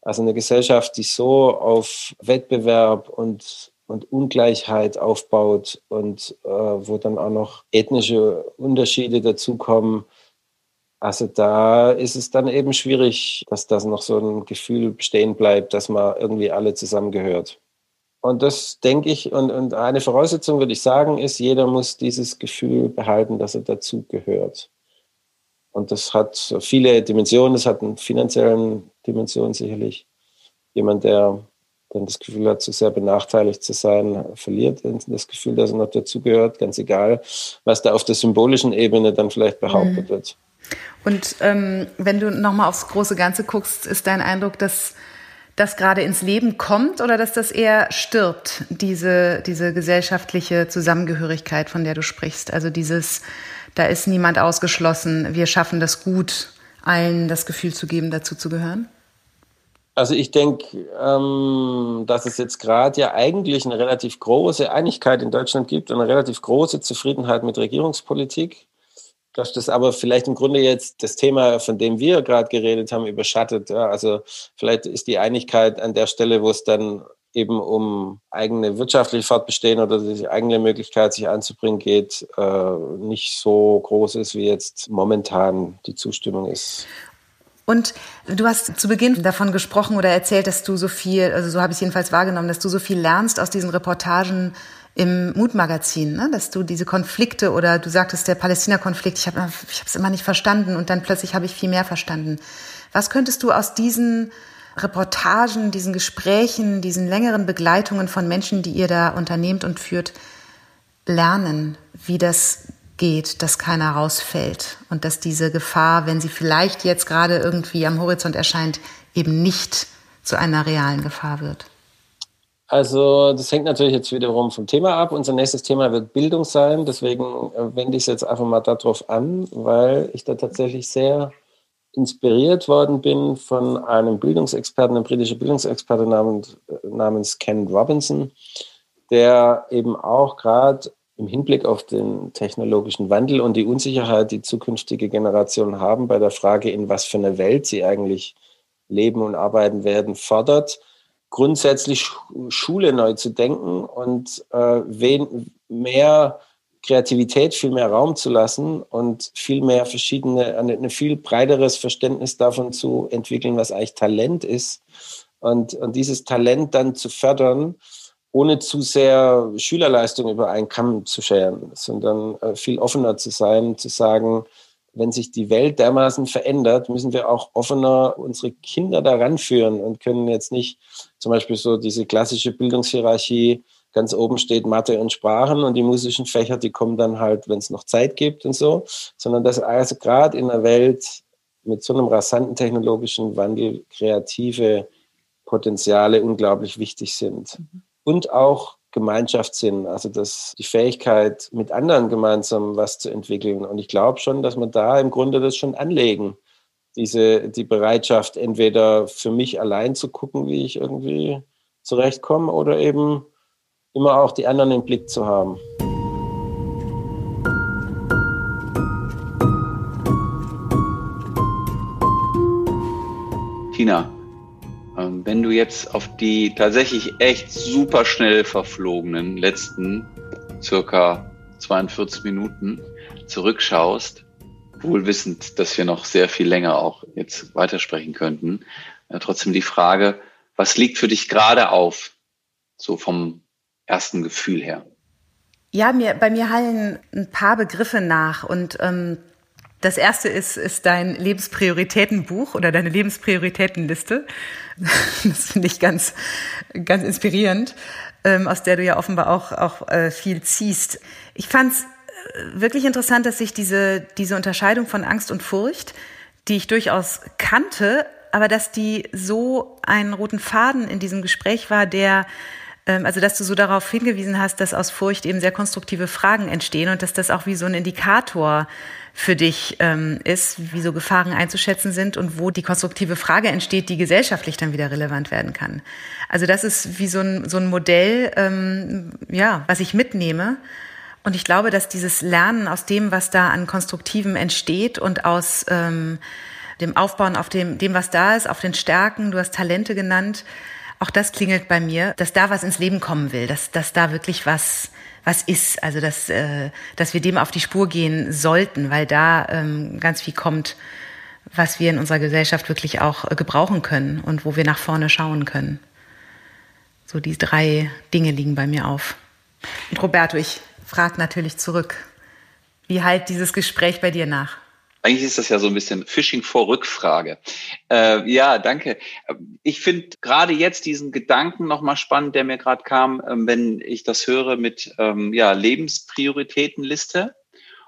Also 0.00 0.22
eine 0.22 0.34
Gesellschaft, 0.34 0.96
die 0.96 1.04
so 1.04 1.56
auf 1.56 2.16
Wettbewerb 2.20 3.08
und, 3.08 3.72
und 3.86 4.10
Ungleichheit 4.10 4.98
aufbaut 4.98 5.80
und 5.88 6.36
äh, 6.44 6.48
wo 6.48 6.98
dann 6.98 7.18
auch 7.18 7.30
noch 7.30 7.64
ethnische 7.70 8.42
Unterschiede 8.56 9.20
dazukommen, 9.20 10.04
also 11.02 11.26
da 11.26 11.90
ist 11.90 12.14
es 12.14 12.30
dann 12.30 12.46
eben 12.46 12.72
schwierig, 12.72 13.44
dass 13.50 13.66
das 13.66 13.84
noch 13.84 14.02
so 14.02 14.18
ein 14.18 14.44
Gefühl 14.44 14.92
bestehen 14.92 15.34
bleibt, 15.34 15.74
dass 15.74 15.88
man 15.88 16.16
irgendwie 16.16 16.52
alle 16.52 16.74
zusammengehört. 16.74 17.58
Und 18.20 18.40
das 18.40 18.78
denke 18.78 19.10
ich, 19.10 19.32
und, 19.32 19.50
und 19.50 19.74
eine 19.74 20.00
Voraussetzung 20.00 20.60
würde 20.60 20.74
ich 20.74 20.80
sagen, 20.80 21.18
ist, 21.18 21.40
jeder 21.40 21.66
muss 21.66 21.96
dieses 21.96 22.38
Gefühl 22.38 22.88
behalten, 22.88 23.40
dass 23.40 23.56
er 23.56 23.62
dazugehört. 23.62 24.70
Und 25.72 25.90
das 25.90 26.14
hat 26.14 26.54
viele 26.60 27.02
Dimensionen, 27.02 27.54
das 27.54 27.66
hat 27.66 27.82
eine 27.82 27.96
finanziellen 27.96 28.88
Dimension 29.04 29.54
sicherlich. 29.54 30.06
Jemand, 30.72 31.02
der 31.02 31.40
dann 31.90 32.06
das 32.06 32.20
Gefühl 32.20 32.48
hat, 32.48 32.62
zu 32.62 32.70
sehr 32.70 32.92
benachteiligt 32.92 33.64
zu 33.64 33.72
sein, 33.72 34.24
verliert 34.36 34.82
das 34.84 35.26
Gefühl, 35.26 35.56
dass 35.56 35.72
er 35.72 35.78
noch 35.78 35.90
dazugehört, 35.90 36.60
ganz 36.60 36.78
egal, 36.78 37.20
was 37.64 37.82
da 37.82 37.92
auf 37.92 38.04
der 38.04 38.14
symbolischen 38.14 38.72
Ebene 38.72 39.12
dann 39.12 39.32
vielleicht 39.32 39.58
behauptet 39.58 40.04
mhm. 40.04 40.08
wird. 40.08 40.36
Und 41.04 41.36
ähm, 41.40 41.86
wenn 41.98 42.20
du 42.20 42.30
nochmal 42.30 42.68
aufs 42.68 42.88
große 42.88 43.16
Ganze 43.16 43.44
guckst, 43.44 43.86
ist 43.86 44.06
dein 44.06 44.20
Eindruck, 44.20 44.58
dass 44.58 44.94
das 45.56 45.76
gerade 45.76 46.02
ins 46.02 46.22
Leben 46.22 46.56
kommt 46.56 47.00
oder 47.00 47.18
dass 47.18 47.32
das 47.32 47.50
eher 47.50 47.90
stirbt, 47.90 48.64
diese, 48.70 49.42
diese 49.42 49.74
gesellschaftliche 49.74 50.68
Zusammengehörigkeit, 50.68 51.68
von 51.68 51.84
der 51.84 51.94
du 51.94 52.02
sprichst? 52.02 52.52
Also 52.52 52.70
dieses, 52.70 53.22
da 53.74 53.84
ist 53.84 54.06
niemand 54.06 54.38
ausgeschlossen, 54.38 55.34
wir 55.34 55.46
schaffen 55.46 55.80
das 55.80 56.04
gut, 56.04 56.50
allen 56.82 57.28
das 57.28 57.46
Gefühl 57.46 57.74
zu 57.74 57.86
geben, 57.86 58.10
dazu 58.10 58.34
zu 58.34 58.48
gehören? 58.48 58.88
Also 59.94 60.14
ich 60.14 60.30
denke, 60.30 60.86
ähm, 60.98 62.04
dass 62.06 62.24
es 62.24 62.38
jetzt 62.38 62.58
gerade 62.58 62.98
ja 62.98 63.12
eigentlich 63.12 63.66
eine 63.66 63.78
relativ 63.78 64.18
große 64.20 64.72
Einigkeit 64.72 65.20
in 65.20 65.30
Deutschland 65.30 65.68
gibt 65.68 65.90
und 65.90 66.00
eine 66.00 66.08
relativ 66.08 66.40
große 66.40 66.80
Zufriedenheit 66.80 67.42
mit 67.42 67.58
Regierungspolitik 67.58 68.66
dass 69.34 69.52
das 69.52 69.68
aber 69.68 69.92
vielleicht 69.92 70.28
im 70.28 70.34
Grunde 70.34 70.60
jetzt 70.60 71.02
das 71.02 71.16
Thema, 71.16 71.58
von 71.58 71.78
dem 71.78 71.98
wir 71.98 72.22
gerade 72.22 72.48
geredet 72.48 72.92
haben, 72.92 73.06
überschattet. 73.06 73.70
Ja, 73.70 73.86
also 73.88 74.20
vielleicht 74.56 74.86
ist 74.86 75.06
die 75.06 75.18
Einigkeit 75.18 75.80
an 75.80 75.94
der 75.94 76.06
Stelle, 76.06 76.42
wo 76.42 76.50
es 76.50 76.64
dann 76.64 77.02
eben 77.34 77.60
um 77.60 78.20
eigene 78.30 78.76
wirtschaftliche 78.78 79.26
Fortbestehen 79.26 79.80
oder 79.80 79.98
die 79.98 80.28
eigene 80.28 80.58
Möglichkeit, 80.58 81.14
sich 81.14 81.28
anzubringen 81.28 81.78
geht, 81.78 82.26
äh, 82.36 82.72
nicht 82.98 83.38
so 83.38 83.80
groß 83.80 84.16
ist, 84.16 84.34
wie 84.34 84.46
jetzt 84.46 84.90
momentan 84.90 85.78
die 85.86 85.94
Zustimmung 85.94 86.50
ist. 86.50 86.86
Und 87.64 87.94
du 88.26 88.44
hast 88.46 88.78
zu 88.78 88.88
Beginn 88.88 89.22
davon 89.22 89.52
gesprochen 89.52 89.96
oder 89.96 90.08
erzählt, 90.08 90.46
dass 90.46 90.64
du 90.64 90.76
so 90.76 90.88
viel, 90.88 91.32
also 91.32 91.48
so 91.48 91.60
habe 91.60 91.72
ich 91.72 91.76
es 91.76 91.80
jedenfalls 91.80 92.12
wahrgenommen, 92.12 92.48
dass 92.48 92.58
du 92.58 92.68
so 92.68 92.80
viel 92.80 92.98
lernst 92.98 93.38
aus 93.38 93.50
diesen 93.50 93.70
Reportagen 93.70 94.54
im 94.94 95.32
Mutmagazin, 95.32 96.14
ne? 96.14 96.28
dass 96.30 96.50
du 96.50 96.62
diese 96.62 96.84
Konflikte 96.84 97.52
oder 97.52 97.78
du 97.78 97.88
sagtest 97.88 98.28
der 98.28 98.34
Palästina-Konflikt, 98.34 99.18
ich 99.18 99.26
habe 99.26 99.50
es 99.86 99.94
immer 99.94 100.10
nicht 100.10 100.22
verstanden 100.22 100.76
und 100.76 100.90
dann 100.90 101.02
plötzlich 101.02 101.34
habe 101.34 101.46
ich 101.46 101.54
viel 101.54 101.70
mehr 101.70 101.84
verstanden. 101.84 102.38
Was 102.92 103.08
könntest 103.08 103.42
du 103.42 103.52
aus 103.52 103.74
diesen 103.74 104.32
Reportagen, 104.76 105.70
diesen 105.70 105.92
Gesprächen, 105.92 106.82
diesen 106.82 107.08
längeren 107.08 107.46
Begleitungen 107.46 108.08
von 108.08 108.28
Menschen, 108.28 108.62
die 108.62 108.72
ihr 108.72 108.88
da 108.88 109.08
unternehmt 109.08 109.64
und 109.64 109.80
führt, 109.80 110.12
lernen, 111.06 111.76
wie 112.06 112.18
das 112.18 112.68
geht, 112.96 113.42
dass 113.42 113.58
keiner 113.58 113.92
rausfällt 113.92 114.76
und 114.90 115.04
dass 115.04 115.20
diese 115.20 115.50
Gefahr, 115.50 116.06
wenn 116.06 116.20
sie 116.20 116.28
vielleicht 116.28 116.84
jetzt 116.84 117.06
gerade 117.06 117.38
irgendwie 117.38 117.86
am 117.86 117.98
Horizont 117.98 118.36
erscheint, 118.36 118.78
eben 119.14 119.42
nicht 119.42 119.86
zu 120.22 120.38
einer 120.38 120.66
realen 120.66 121.02
Gefahr 121.02 121.40
wird? 121.40 121.66
Also 122.72 123.34
das 123.34 123.52
hängt 123.52 123.66
natürlich 123.66 123.92
jetzt 123.92 124.12
wiederum 124.12 124.50
vom 124.50 124.66
Thema 124.66 124.94
ab. 124.94 125.12
Unser 125.12 125.34
nächstes 125.34 125.62
Thema 125.62 125.92
wird 125.92 126.14
Bildung 126.14 126.42
sein. 126.42 126.86
Deswegen 126.86 127.22
äh, 127.54 127.76
wende 127.76 127.98
ich 127.98 128.04
es 128.04 128.06
jetzt 128.06 128.24
einfach 128.24 128.46
mal 128.46 128.60
darauf 128.60 129.10
an, 129.10 129.46
weil 129.50 130.08
ich 130.14 130.24
da 130.24 130.36
tatsächlich 130.36 130.88
sehr 130.88 131.32
inspiriert 131.92 132.68
worden 132.68 133.02
bin 133.02 133.36
von 133.36 133.76
einem 133.76 134.18
Bildungsexperten, 134.18 134.96
einem 134.96 135.04
britischen 135.04 135.38
Bildungsexperten 135.38 136.08
namens, 136.08 136.56
namens 136.82 137.38
Ken 137.38 137.66
Robinson, 137.66 138.32
der 139.10 139.66
eben 139.68 139.94
auch 139.94 140.38
gerade 140.38 140.92
im 141.18 141.26
Hinblick 141.26 141.66
auf 141.66 141.84
den 141.84 142.32
technologischen 142.32 143.10
Wandel 143.10 143.42
und 143.42 143.54
die 143.54 143.66
Unsicherheit, 143.66 144.30
die 144.30 144.40
zukünftige 144.40 145.10
Generationen 145.10 145.78
haben 145.78 146.08
bei 146.08 146.18
der 146.18 146.30
Frage, 146.30 146.70
in 146.70 146.88
was 146.88 147.04
für 147.04 147.18
eine 147.18 147.36
Welt 147.36 147.66
sie 147.66 147.84
eigentlich 147.84 148.34
leben 148.88 149.20
und 149.20 149.34
arbeiten 149.34 149.84
werden, 149.84 150.14
fordert, 150.14 150.80
grundsätzlich 151.32 152.08
Schule 152.50 152.92
neu 152.92 153.14
zu 153.14 153.30
denken 153.30 153.84
und 153.84 154.44
äh, 154.52 154.82
wen, 154.86 155.50
mehr 155.68 156.38
Kreativität, 156.84 157.54
viel 157.54 157.70
mehr 157.70 157.90
Raum 157.90 158.16
zu 158.16 158.28
lassen 158.28 158.82
und 158.82 159.30
viel 159.34 159.62
mehr 159.62 159.86
verschiedene, 159.86 160.58
ein 160.58 160.90
viel 160.90 161.16
breiteres 161.16 161.76
Verständnis 161.76 162.36
davon 162.36 162.72
zu 162.72 163.08
entwickeln, 163.10 163.56
was 163.56 163.72
eigentlich 163.72 163.94
Talent 163.94 164.44
ist. 164.44 164.82
Und, 165.40 165.74
und 165.74 165.96
dieses 165.96 166.24
Talent 166.24 166.74
dann 166.74 166.94
zu 166.94 167.08
fördern, 167.08 167.76
ohne 168.32 168.58
zu 168.58 168.82
sehr 168.82 169.52
Schülerleistung 169.56 170.30
über 170.30 170.50
einen 170.50 170.68
Kamm 170.68 171.06
zu 171.06 171.22
scheren, 171.22 171.70
sondern 171.74 172.36
äh, 172.40 172.54
viel 172.56 172.78
offener 172.78 173.16
zu 173.16 173.30
sein, 173.30 173.78
zu 173.78 173.88
sagen, 173.88 174.44
wenn 174.94 175.12
sich 175.12 175.30
die 175.30 175.48
Welt 175.50 175.78
dermaßen 175.78 176.26
verändert, 176.26 176.88
müssen 176.88 177.12
wir 177.12 177.28
auch 177.28 177.50
offener 177.54 178.18
unsere 178.18 178.52
Kinder 178.52 179.00
daran 179.00 179.38
führen 179.38 179.80
und 179.80 180.00
können 180.00 180.28
jetzt 180.28 180.52
nicht 180.52 180.78
zum 181.18 181.30
Beispiel 181.30 181.56
so 181.56 181.76
diese 181.76 182.06
klassische 182.06 182.52
Bildungshierarchie, 182.52 183.64
ganz 183.92 184.14
oben 184.14 184.38
steht 184.38 184.66
Mathe 184.66 184.98
und 184.98 185.12
Sprachen 185.12 185.64
und 185.64 185.74
die 185.74 185.82
musischen 185.82 186.26
Fächer, 186.26 186.56
die 186.56 186.70
kommen 186.70 186.96
dann 186.96 187.18
halt, 187.20 187.48
wenn 187.48 187.58
es 187.58 187.70
noch 187.70 187.84
Zeit 187.84 188.16
gibt 188.16 188.44
und 188.44 188.54
so, 188.54 188.84
sondern 189.16 189.44
dass 189.44 189.58
also 189.58 189.96
gerade 189.96 190.36
in 190.36 190.50
einer 190.50 190.62
Welt 190.62 191.04
mit 191.64 191.82
so 191.82 191.94
einem 191.94 192.06
rasanten 192.06 192.56
technologischen 192.56 193.36
Wandel 193.36 193.84
kreative 193.90 194.88
Potenziale 195.44 196.22
unglaublich 196.22 196.78
wichtig 196.78 197.14
sind. 197.14 197.58
Mhm. 197.58 197.82
Und 198.04 198.32
auch 198.32 198.78
Gemeinschaftssinn, 198.92 199.86
also 199.86 200.08
das, 200.08 200.54
die 200.58 200.64
Fähigkeit, 200.64 201.48
mit 201.52 201.72
anderen 201.72 202.08
gemeinsam 202.08 202.76
was 202.76 202.98
zu 202.98 203.10
entwickeln. 203.10 203.64
Und 203.64 203.78
ich 203.78 203.88
glaube 203.88 204.20
schon, 204.20 204.42
dass 204.42 204.56
man 204.56 204.70
da 204.70 205.00
im 205.00 205.10
Grunde 205.10 205.40
das 205.40 205.56
schon 205.56 205.74
anlegen. 205.74 206.36
Diese, 206.94 207.48
die 207.48 207.64
Bereitschaft, 207.64 208.36
entweder 208.36 209.08
für 209.08 209.30
mich 209.30 209.60
allein 209.60 209.94
zu 209.94 210.08
gucken, 210.08 210.46
wie 210.46 210.64
ich 210.64 210.76
irgendwie 210.76 211.42
zurechtkomme, 211.82 212.52
oder 212.52 212.78
eben 212.78 213.24
immer 213.94 214.20
auch 214.20 214.32
die 214.32 214.46
anderen 214.46 214.72
im 214.72 214.84
Blick 214.84 215.08
zu 215.08 215.26
haben. 215.26 215.58
Tina, 223.74 224.08
wenn 225.24 225.42
du 225.42 225.50
jetzt 225.50 225.94
auf 225.94 226.16
die 226.16 226.54
tatsächlich 226.54 227.14
echt 227.18 227.50
super 227.50 228.04
schnell 228.04 228.44
verflogenen 228.44 229.36
letzten 229.36 230.06
circa 230.62 231.30
42 231.58 232.24
Minuten 232.24 232.80
zurückschaust, 233.26 234.24
wohl 234.80 235.06
wissend, 235.06 235.58
dass 235.58 235.76
wir 235.78 235.84
noch 235.84 236.04
sehr 236.04 236.28
viel 236.28 236.48
länger 236.48 236.76
auch 236.76 237.04
jetzt 237.14 237.54
weitersprechen 237.54 238.12
könnten, 238.12 238.64
äh, 239.08 239.18
trotzdem 239.18 239.52
die 239.52 239.62
Frage, 239.62 240.20
was 240.56 240.76
liegt 240.76 240.98
für 240.98 241.08
dich 241.08 241.28
gerade 241.28 241.70
auf, 241.70 242.12
so 242.76 242.96
vom 242.96 243.42
ersten 243.86 244.22
Gefühl 244.22 244.62
her? 244.62 244.86
Ja, 245.70 245.92
mir, 245.92 246.14
bei 246.14 246.30
mir 246.30 246.50
hallen 246.50 246.98
ein 247.14 247.30
paar 247.30 247.56
Begriffe 247.56 248.00
nach 248.00 248.44
und 248.44 248.76
ähm, 248.80 249.18
das 249.82 249.98
erste 249.98 250.28
ist, 250.28 250.56
ist 250.56 250.86
dein 250.86 251.14
Lebensprioritätenbuch 251.14 252.54
oder 252.54 252.72
deine 252.72 252.88
Lebensprioritätenliste. 252.88 254.26
Das 255.24 255.52
finde 255.52 255.66
ich 255.66 255.78
ganz, 255.78 256.14
ganz 256.84 257.04
inspirierend, 257.04 257.76
ähm, 258.24 258.48
aus 258.48 258.62
der 258.62 258.76
du 258.76 258.82
ja 258.82 258.96
offenbar 258.96 259.28
auch, 259.28 259.52
auch 259.52 259.86
äh, 259.88 260.10
viel 260.10 260.42
ziehst. 260.42 260.98
Ich 261.34 261.46
fand 261.46 261.72
es 261.72 261.82
äh, 261.82 262.60
wirklich 262.60 262.86
interessant, 262.86 263.26
dass 263.26 263.38
sich 263.38 263.52
diese, 263.52 264.06
diese 264.16 264.34
Unterscheidung 264.34 264.86
von 264.86 265.04
Angst 265.04 265.30
und 265.30 265.42
Furcht, 265.42 265.94
die 266.48 266.56
ich 266.56 266.68
durchaus 266.68 267.20
kannte, 267.36 268.06
aber 268.32 268.48
dass 268.48 268.72
die 268.72 269.08
so 269.12 269.78
einen 269.86 270.14
roten 270.14 270.38
Faden 270.38 270.88
in 270.88 270.98
diesem 270.98 271.20
Gespräch 271.20 271.70
war, 271.70 271.84
der 271.84 272.26
also 272.86 273.20
dass 273.20 273.38
du 273.38 273.44
so 273.44 273.54
darauf 273.54 273.88
hingewiesen 273.90 274.38
hast, 274.38 274.60
dass 274.60 274.74
aus 274.74 274.90
Furcht 274.90 275.24
eben 275.24 275.40
sehr 275.40 275.52
konstruktive 275.52 276.08
Fragen 276.08 276.48
entstehen 276.48 276.88
und 276.88 277.02
dass 277.02 277.12
das 277.12 277.30
auch 277.30 277.46
wie 277.46 277.54
so 277.54 277.66
ein 277.66 277.74
Indikator 277.74 278.66
für 279.14 279.36
dich 279.36 279.76
ähm, 279.78 280.18
ist, 280.24 280.72
wie 280.72 280.80
so 280.80 280.92
Gefahren 280.92 281.32
einzuschätzen 281.32 281.92
sind 281.92 282.16
und 282.16 282.38
wo 282.38 282.50
die 282.50 282.62
konstruktive 282.62 283.14
Frage 283.14 283.48
entsteht, 283.48 283.88
die 283.88 283.96
gesellschaftlich 283.96 284.56
dann 284.56 284.72
wieder 284.72 284.90
relevant 284.90 285.30
werden 285.30 285.52
kann. 285.52 285.82
Also 286.28 286.46
das 286.46 286.64
ist 286.64 286.98
wie 286.98 287.06
so 287.06 287.20
ein, 287.20 287.48
so 287.48 287.58
ein 287.58 287.66
Modell, 287.66 288.32
ähm, 288.36 289.12
ja, 289.28 289.64
was 289.68 289.80
ich 289.80 289.94
mitnehme. 289.94 290.56
Und 291.24 291.36
ich 291.36 291.44
glaube, 291.44 291.70
dass 291.70 291.88
dieses 291.88 292.20
Lernen 292.20 292.66
aus 292.66 292.84
dem, 292.84 293.12
was 293.12 293.30
da 293.30 293.50
an 293.50 293.66
Konstruktivem 293.66 294.34
entsteht 294.34 294.98
und 294.98 295.24
aus 295.24 295.66
ähm, 295.68 296.18
dem 296.80 296.96
Aufbauen 296.96 297.36
auf 297.36 297.48
dem, 297.48 297.78
dem, 297.78 297.94
was 297.94 298.10
da 298.10 298.34
ist, 298.34 298.48
auf 298.48 298.60
den 298.60 298.74
Stärken, 298.74 299.30
du 299.30 299.38
hast 299.38 299.54
Talente 299.54 299.94
genannt, 299.94 300.44
auch 301.02 301.10
das 301.10 301.32
klingelt 301.32 301.66
bei 301.66 301.80
mir, 301.80 302.14
dass 302.16 302.32
da 302.32 302.48
was 302.48 302.62
ins 302.62 302.78
Leben 302.78 303.00
kommen 303.00 303.32
will, 303.32 303.48
dass, 303.48 303.72
dass 303.72 303.92
da 303.92 304.12
wirklich 304.12 304.46
was, 304.46 304.92
was 305.24 305.42
ist. 305.42 305.82
Also 305.82 306.00
dass, 306.00 306.28
äh, 306.28 306.70
dass 306.94 307.12
wir 307.12 307.20
dem 307.20 307.38
auf 307.38 307.50
die 307.50 307.58
Spur 307.58 307.88
gehen 307.88 308.32
sollten, 308.32 308.88
weil 308.88 309.04
da 309.04 309.44
ähm, 309.48 309.98
ganz 309.98 310.22
viel 310.22 310.32
kommt, 310.32 310.76
was 311.52 311.80
wir 311.80 311.90
in 311.90 311.98
unserer 311.98 312.20
Gesellschaft 312.20 312.68
wirklich 312.68 313.00
auch 313.00 313.28
äh, 313.28 313.34
gebrauchen 313.34 313.82
können 313.82 314.20
und 314.20 314.44
wo 314.44 314.54
wir 314.54 314.64
nach 314.64 314.78
vorne 314.78 315.08
schauen 315.08 315.44
können. 315.44 315.80
So 317.04 317.18
die 317.18 317.36
drei 317.36 317.90
Dinge 318.14 318.30
liegen 318.30 318.54
bei 318.54 318.68
mir 318.68 318.86
auf. 318.86 319.16
Und 319.90 320.00
Roberto, 320.00 320.36
ich 320.36 320.60
frage 320.86 321.18
natürlich 321.18 321.56
zurück. 321.58 321.96
Wie 322.86 323.02
halt 323.02 323.28
dieses 323.28 323.52
Gespräch 323.52 324.00
bei 324.00 324.12
dir 324.12 324.26
nach? 324.26 324.61
Eigentlich 325.04 325.24
ist 325.24 325.38
das 325.38 325.48
ja 325.48 325.58
so 325.58 325.66
ein 325.66 325.74
bisschen 325.74 326.06
Phishing 326.06 326.42
vor 326.42 326.68
Rückfrage. 326.68 327.38
Äh, 327.90 328.30
ja, 328.30 328.58
danke. 328.58 328.98
Ich 329.64 329.80
finde 329.80 330.16
gerade 330.20 330.52
jetzt 330.52 330.86
diesen 330.86 331.10
Gedanken 331.10 331.66
nochmal 331.66 331.96
spannend, 331.96 332.36
der 332.36 332.44
mir 332.44 332.56
gerade 332.56 332.84
kam, 332.84 333.20
äh, 333.20 333.34
wenn 333.46 333.80
ich 333.80 334.04
das 334.04 334.28
höre 334.28 334.56
mit 334.56 334.94
ähm, 334.98 335.34
ja, 335.34 335.52
Lebensprioritätenliste 335.52 337.34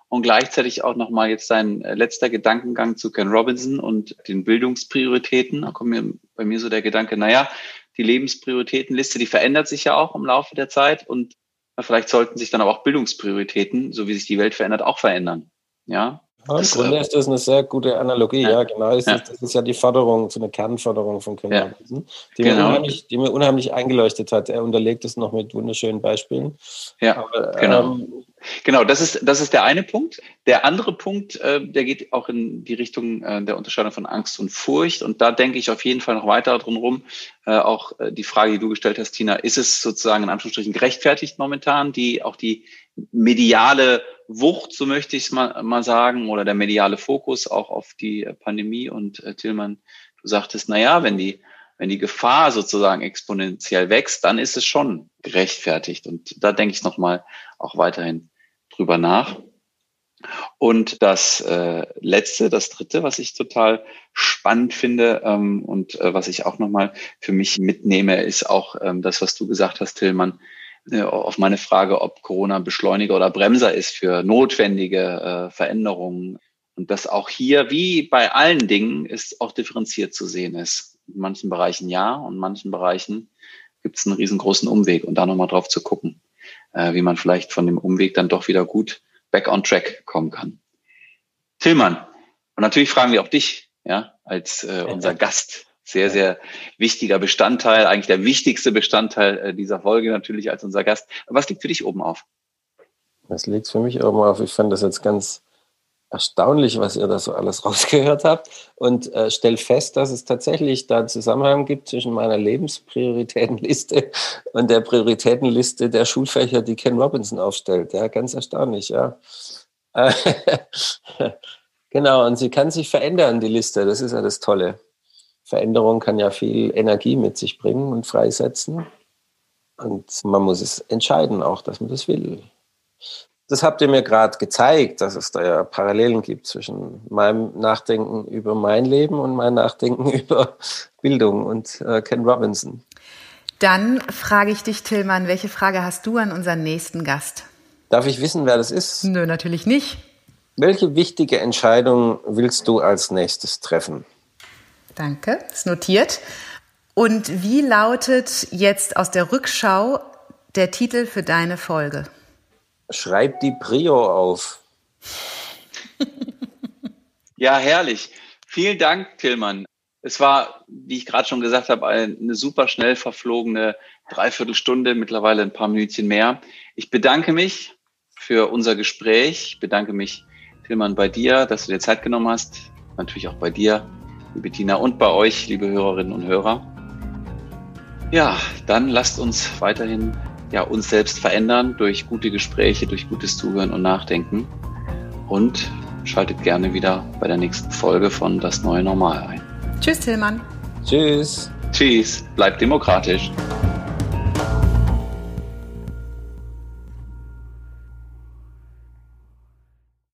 und 0.09 0.23
gleichzeitig 0.23 0.83
auch 0.83 0.97
nochmal 0.97 1.31
jetzt 1.31 1.47
sein 1.47 1.83
äh, 1.83 1.95
letzter 1.95 2.31
Gedankengang 2.31 2.97
zu 2.97 3.12
Ken 3.12 3.29
Robinson 3.29 3.79
und 3.79 4.17
den 4.27 4.43
Bildungsprioritäten. 4.43 5.62
Da 5.62 5.71
kommt 5.71 5.91
mir 5.91 6.15
bei 6.35 6.45
mir 6.45 6.59
so 6.59 6.69
der 6.69 6.83
Gedanke, 6.83 7.17
naja, 7.17 7.49
die 7.97 8.03
Lebensprioritätenliste, 8.03 9.21
die 9.21 9.27
verändert 9.27 9.69
sich 9.69 9.85
ja 9.85 9.95
auch 9.95 10.17
im 10.17 10.25
Laufe 10.25 10.57
der 10.57 10.69
Zeit 10.69 11.07
und 11.07 11.35
vielleicht 11.79 12.09
sollten 12.09 12.39
sich 12.39 12.51
dann 12.51 12.61
aber 12.61 12.73
auch 12.73 12.83
Bildungsprioritäten, 12.83 13.93
so 13.93 14.09
wie 14.09 14.15
sich 14.15 14.27
die 14.27 14.39
Welt 14.39 14.57
verändert, 14.57 14.83
auch 14.83 14.99
verändern. 14.99 15.53
Ja, 15.87 16.24
ja, 16.49 16.59
Im 16.59 16.65
Grunde 16.65 16.99
ist 16.99 17.15
das 17.15 17.27
eine 17.27 17.39
sehr 17.39 17.63
gute 17.63 17.99
Analogie, 17.99 18.43
ja, 18.43 18.51
ja 18.51 18.63
genau. 18.65 18.95
Das, 18.95 19.07
ja. 19.07 19.15
Ist, 19.17 19.31
das 19.31 19.43
ist 19.43 19.55
ja 19.55 19.63
die 19.63 19.75
Förderung, 19.75 20.31
so 20.31 20.41
eine 20.41 20.49
Kernförderung 20.49 21.21
von 21.21 21.37
Kindern, 21.37 21.75
ja. 21.89 21.99
die, 22.37 22.43
genau. 22.43 22.57
mir 22.57 22.67
unheimlich, 22.67 23.07
die 23.07 23.19
mir 23.19 23.31
unheimlich 23.31 23.73
eingeleuchtet 23.73 24.33
hat. 24.33 24.49
Er 24.49 24.63
unterlegt 24.63 25.05
es 25.05 25.17
noch 25.17 25.33
mit 25.33 25.55
wunderschönen 25.55 26.01
Beispielen. 26.01 26.57
Ja, 27.01 27.17
Aber, 27.17 27.53
genau. 27.53 27.95
Ähm, 27.95 28.25
genau, 28.65 28.85
das 28.85 29.01
ist, 29.01 29.21
das 29.23 29.41
ist 29.41 29.53
der 29.53 29.65
eine 29.65 29.83
Punkt. 29.83 30.21
Der 30.47 30.65
andere 30.65 30.97
Punkt, 30.97 31.37
äh, 31.37 31.67
der 31.67 31.85
geht 31.85 32.13
auch 32.13 32.29
in 32.29 32.65
die 32.65 32.75
Richtung 32.75 33.23
äh, 33.23 33.43
der 33.45 33.57
Unterscheidung 33.57 33.93
von 33.93 34.07
Angst 34.07 34.39
und 34.39 34.51
Furcht. 34.51 35.03
Und 35.03 35.21
da 35.21 35.33
denke 35.33 35.59
ich 35.59 35.71
auf 35.71 35.85
jeden 35.85 36.01
Fall 36.01 36.15
noch 36.15 36.27
weiter 36.27 36.59
drum 36.59 36.77
rum. 36.77 37.05
Äh, 37.47 37.57
auch 37.57 37.99
äh, 37.99 38.13
die 38.13 38.25
Frage, 38.25 38.53
die 38.53 38.59
du 38.59 38.69
gestellt 38.69 38.99
hast, 38.99 39.13
Tina, 39.13 39.35
ist 39.35 39.59
es 39.59 39.83
sozusagen 39.83 40.25
in 40.25 40.31
Anführungsstrichen 40.31 40.73
gerechtfertigt 40.73 41.39
momentan, 41.39 41.93
die 41.93 42.23
auch 42.23 42.37
die 42.37 42.65
mediale 43.13 44.03
Wucht, 44.29 44.73
so 44.73 44.87
möchte 44.87 45.17
ich 45.17 45.25
es 45.25 45.33
mal, 45.33 45.63
mal 45.63 45.83
sagen, 45.83 46.29
oder 46.29 46.45
der 46.45 46.55
mediale 46.55 46.97
Fokus 46.97 47.47
auch 47.47 47.71
auf 47.71 47.95
die 48.01 48.29
Pandemie. 48.41 48.89
Und 48.89 49.23
äh, 49.23 49.35
Tillmann, 49.35 49.79
du 50.23 50.29
sagtest, 50.29 50.69
na 50.69 50.79
ja, 50.79 51.03
wenn 51.03 51.19
die, 51.19 51.43
wenn 51.79 51.89
die 51.89 51.99
Gefahr 51.99 52.53
sozusagen 52.53 53.03
exponentiell 53.03 53.91
wächst, 53.91 54.25
dann 54.25 54.39
ist 54.39 54.57
es 54.57 54.65
schon 54.65 55.11
gerechtfertigt. 55.23 56.07
Und 56.07 56.43
da 56.43 56.53
denke 56.53 56.75
ich 56.75 56.83
nochmal 56.83 57.25
auch 57.59 57.77
weiterhin 57.77 58.31
drüber 58.77 58.99
nach. 58.99 59.37
Und 60.59 61.03
das 61.03 61.41
äh, 61.43 61.87
letzte, 62.01 62.49
das 62.49 62.70
dritte, 62.70 63.03
was 63.03 63.18
ich 63.18 63.35
total 63.35 63.85
spannend 64.12 64.72
finde 64.72 65.22
ähm, 65.25 65.62
und 65.62 66.01
äh, 66.01 66.14
was 66.14 66.29
ich 66.29 66.47
auch 66.47 66.59
nochmal 66.59 66.93
für 67.20 67.33
mich 67.33 67.59
mitnehme, 67.59 68.22
ist 68.22 68.49
auch 68.49 68.77
ähm, 68.81 69.03
das, 69.03 69.20
was 69.20 69.35
du 69.35 69.47
gesagt 69.47 69.81
hast, 69.81 69.95
Tillmann, 69.95 70.41
äh, 70.91 71.03
auf 71.03 71.39
meine 71.39 71.57
Frage, 71.57 72.01
ob 72.01 72.22
Corona 72.22 72.59
Beschleuniger 72.59 73.16
oder 73.16 73.31
Bremser 73.31 73.75
ist 73.75 73.91
für 73.91 74.22
notwendige 74.22 75.49
äh, 75.49 75.51
Veränderungen. 75.51 76.39
Und 76.77 76.91
dass 76.91 77.07
auch 77.07 77.29
hier, 77.29 77.70
wie 77.70 78.03
bei 78.03 78.33
allen 78.33 78.66
Dingen, 78.66 79.07
es 79.07 79.41
auch 79.41 79.53
differenziert 79.53 80.12
zu 80.14 80.27
sehen 80.27 80.55
ist. 80.55 80.99
In 81.07 81.20
manchen 81.20 81.51
Bereichen 81.51 81.89
ja 81.89 82.14
und 82.14 82.35
in 82.35 82.41
manchen 82.41 82.70
Bereichen 82.70 83.31
gibt 83.83 83.99
es 83.99 84.07
einen 84.07 84.16
riesengroßen 84.16 84.68
Umweg 84.68 85.05
und 85.05 85.14
da 85.14 85.27
nochmal 85.27 85.47
drauf 85.47 85.68
zu 85.68 85.83
gucken, 85.83 86.20
wie 86.75 87.03
man 87.03 87.16
vielleicht 87.16 87.53
von 87.53 87.66
dem 87.66 87.79
Umweg 87.79 88.14
dann 88.14 88.29
doch 88.29 88.49
wieder 88.49 88.64
gut 88.64 89.03
back 89.31 89.49
on 89.49 89.62
track 89.62 90.05
kommen 90.07 90.31
kann. 90.31 90.61
Tillmann, 91.59 91.97
und 92.57 92.62
natürlich 92.62 92.91
fragen 92.91 93.12
wir 93.12 93.22
auch 93.22 93.29
dich, 93.29 93.70
ja, 93.85 94.14
als 94.25 94.64
äh, 94.64 94.85
unser 94.89 95.14
Gast. 95.14 95.66
Sehr, 95.87 96.09
sehr 96.09 96.39
wichtiger 96.79 97.18
Bestandteil, 97.18 97.87
eigentlich 97.87 98.07
der 98.07 98.25
wichtigste 98.25 98.72
Bestandteil 98.72 99.39
äh, 99.39 99.55
dieser 99.55 99.81
Folge 99.81 100.11
natürlich 100.11 100.51
als 100.51 100.64
unser 100.64 100.83
Gast. 100.83 101.09
Was 101.27 101.49
liegt 101.51 101.61
für 101.61 101.68
dich 101.68 101.85
oben 101.85 102.01
auf? 102.01 102.25
Was 103.29 103.47
liegt 103.47 103.68
für 103.68 103.81
mich 103.81 104.03
oben 104.03 104.18
auf? 104.18 104.41
Ich 104.41 104.53
fand 104.53 104.72
das 104.72 104.81
jetzt 104.81 105.03
ganz 105.03 105.44
erstaunlich, 106.15 106.79
was 106.79 106.97
ihr 106.97 107.07
da 107.07 107.19
so 107.19 107.35
alles 107.35 107.65
rausgehört 107.67 108.25
habt 108.25 108.49
und 108.77 109.12
äh, 109.12 109.31
stell 109.31 109.57
fest, 109.57 109.97
dass 109.97 110.11
es 110.11 110.25
tatsächlich 110.25 110.87
da 110.87 111.01
einen 111.01 111.09
Zusammenhang 111.09 111.67
gibt 111.67 111.89
zwischen 111.89 112.12
meiner 112.12 112.39
Lebensprioritätenliste 112.39 114.11
und 114.53 114.71
der 114.71 114.81
Prioritätenliste 114.81 115.91
der 115.91 116.05
Schulfächer, 116.07 116.62
die 116.62 116.77
Ken 116.77 117.01
Robinson 117.01 117.39
aufstellt. 117.39 117.93
Ja, 117.93 118.09
ganz 118.09 118.35
erstaunlich, 118.35 118.89
ja. 118.89 119.19
genau, 121.91 122.27
und 122.27 122.37
sie 122.37 122.51
kann 122.51 122.71
sich 122.71 122.89
verändern, 122.89 123.41
die 123.41 123.49
Liste. 123.49 123.85
Das 123.85 124.01
ist 124.01 124.12
ja 124.12 124.23
das 124.23 124.41
Tolle. 124.41 124.81
Veränderung 125.45 126.01
kann 126.01 126.19
ja 126.19 126.31
viel 126.31 126.77
Energie 126.77 127.17
mit 127.17 127.37
sich 127.37 127.59
bringen 127.59 127.93
und 127.93 128.07
freisetzen. 128.07 128.87
Und 129.77 130.25
man 130.25 130.43
muss 130.43 130.61
es 130.61 130.81
entscheiden 130.81 131.43
auch, 131.43 131.62
dass 131.62 131.81
man 131.81 131.91
das 131.91 132.09
will. 132.09 132.43
Das 133.49 133.63
habt 133.63 133.83
ihr 133.83 133.89
mir 133.89 134.03
gerade 134.03 134.39
gezeigt, 134.39 135.03
dass 135.03 135.17
es 135.17 135.31
da 135.31 135.45
ja 135.45 135.65
Parallelen 135.65 136.23
gibt 136.23 136.47
zwischen 136.47 137.03
meinem 137.11 137.59
Nachdenken 137.59 138.25
über 138.27 138.55
mein 138.55 138.87
Leben 138.87 139.19
und 139.19 139.35
meinem 139.35 139.55
Nachdenken 139.55 140.11
über 140.11 140.57
Bildung 141.03 141.45
und 141.45 141.81
äh, 141.83 142.01
Ken 142.01 142.25
Robinson. 142.25 142.83
Dann 143.59 144.01
frage 144.01 144.51
ich 144.51 144.63
dich, 144.63 144.83
Tillmann, 144.83 145.29
welche 145.29 145.49
Frage 145.49 145.83
hast 145.85 146.07
du 146.07 146.19
an 146.19 146.33
unseren 146.33 146.63
nächsten 146.63 147.05
Gast? 147.05 147.45
Darf 147.91 148.07
ich 148.07 148.21
wissen, 148.21 148.47
wer 148.47 148.57
das 148.57 148.71
ist? 148.71 149.05
Nö, 149.05 149.27
natürlich 149.27 149.67
nicht. 149.67 149.99
Welche 150.57 150.95
wichtige 150.95 151.41
Entscheidung 151.41 152.21
willst 152.27 152.67
du 152.69 152.81
als 152.81 153.11
nächstes 153.11 153.61
treffen? 153.61 154.05
Danke, 154.95 155.39
ist 155.53 155.67
notiert. 155.67 156.21
Und 156.95 157.43
wie 157.43 157.61
lautet 157.61 158.49
jetzt 158.53 158.97
aus 158.97 159.11
der 159.11 159.33
Rückschau 159.33 159.99
der 160.55 160.71
Titel 160.71 161.07
für 161.07 161.23
deine 161.23 161.57
Folge? 161.57 162.05
Schreib 162.91 163.41
die 163.41 163.55
Prio 163.61 164.05
auf. 164.05 164.61
ja, 167.37 167.57
herrlich. 167.57 168.11
Vielen 168.47 168.78
Dank, 168.78 169.18
Tillmann. 169.18 169.64
Es 170.03 170.20
war, 170.20 170.64
wie 170.68 170.99
ich 170.99 171.07
gerade 171.07 171.26
schon 171.26 171.41
gesagt 171.41 171.70
habe, 171.70 171.87
eine 171.87 172.35
super 172.35 172.68
schnell 172.68 172.95
verflogene 172.95 173.74
Dreiviertelstunde, 174.11 174.95
mittlerweile 174.95 175.43
ein 175.43 175.53
paar 175.53 175.68
Minütchen 175.68 176.07
mehr. 176.07 176.43
Ich 176.76 176.91
bedanke 176.91 177.32
mich 177.32 177.74
für 178.14 178.51
unser 178.51 178.76
Gespräch. 178.76 179.53
Ich 179.55 179.61
bedanke 179.61 179.93
mich, 179.95 180.24
Tillmann, 180.66 180.95
bei 180.95 181.09
dir, 181.09 181.47
dass 181.47 181.66
du 181.66 181.72
dir 181.72 181.78
Zeit 181.78 182.03
genommen 182.03 182.28
hast. 182.28 182.70
Natürlich 182.99 183.28
auch 183.28 183.35
bei 183.35 183.51
dir, 183.51 183.89
liebe 184.35 184.51
Tina, 184.51 184.76
und 184.76 184.99
bei 184.99 185.09
euch, 185.09 185.49
liebe 185.49 185.66
Hörerinnen 185.66 186.12
und 186.12 186.26
Hörer. 186.26 186.66
Ja, 188.12 188.39
dann 188.66 188.89
lasst 188.89 189.18
uns 189.18 189.51
weiterhin 189.61 190.16
ja, 190.53 190.63
uns 190.63 190.91
selbst 190.91 191.19
verändern 191.19 191.75
durch 191.77 192.09
gute 192.09 192.31
Gespräche, 192.31 192.87
durch 192.87 193.09
gutes 193.09 193.37
Zuhören 193.37 193.71
und 193.73 193.83
Nachdenken. 193.83 194.47
Und 195.29 195.71
schaltet 196.05 196.43
gerne 196.43 196.73
wieder 196.75 197.05
bei 197.21 197.27
der 197.27 197.37
nächsten 197.37 197.71
Folge 197.71 198.11
von 198.11 198.41
Das 198.41 198.63
neue 198.63 198.83
Normal 198.83 199.27
ein. 199.29 199.41
Tschüss, 199.81 200.01
Tillmann. 200.01 200.41
Tschüss. 200.85 201.51
Tschüss. 201.73 202.25
Bleibt 202.37 202.61
demokratisch. 202.61 203.31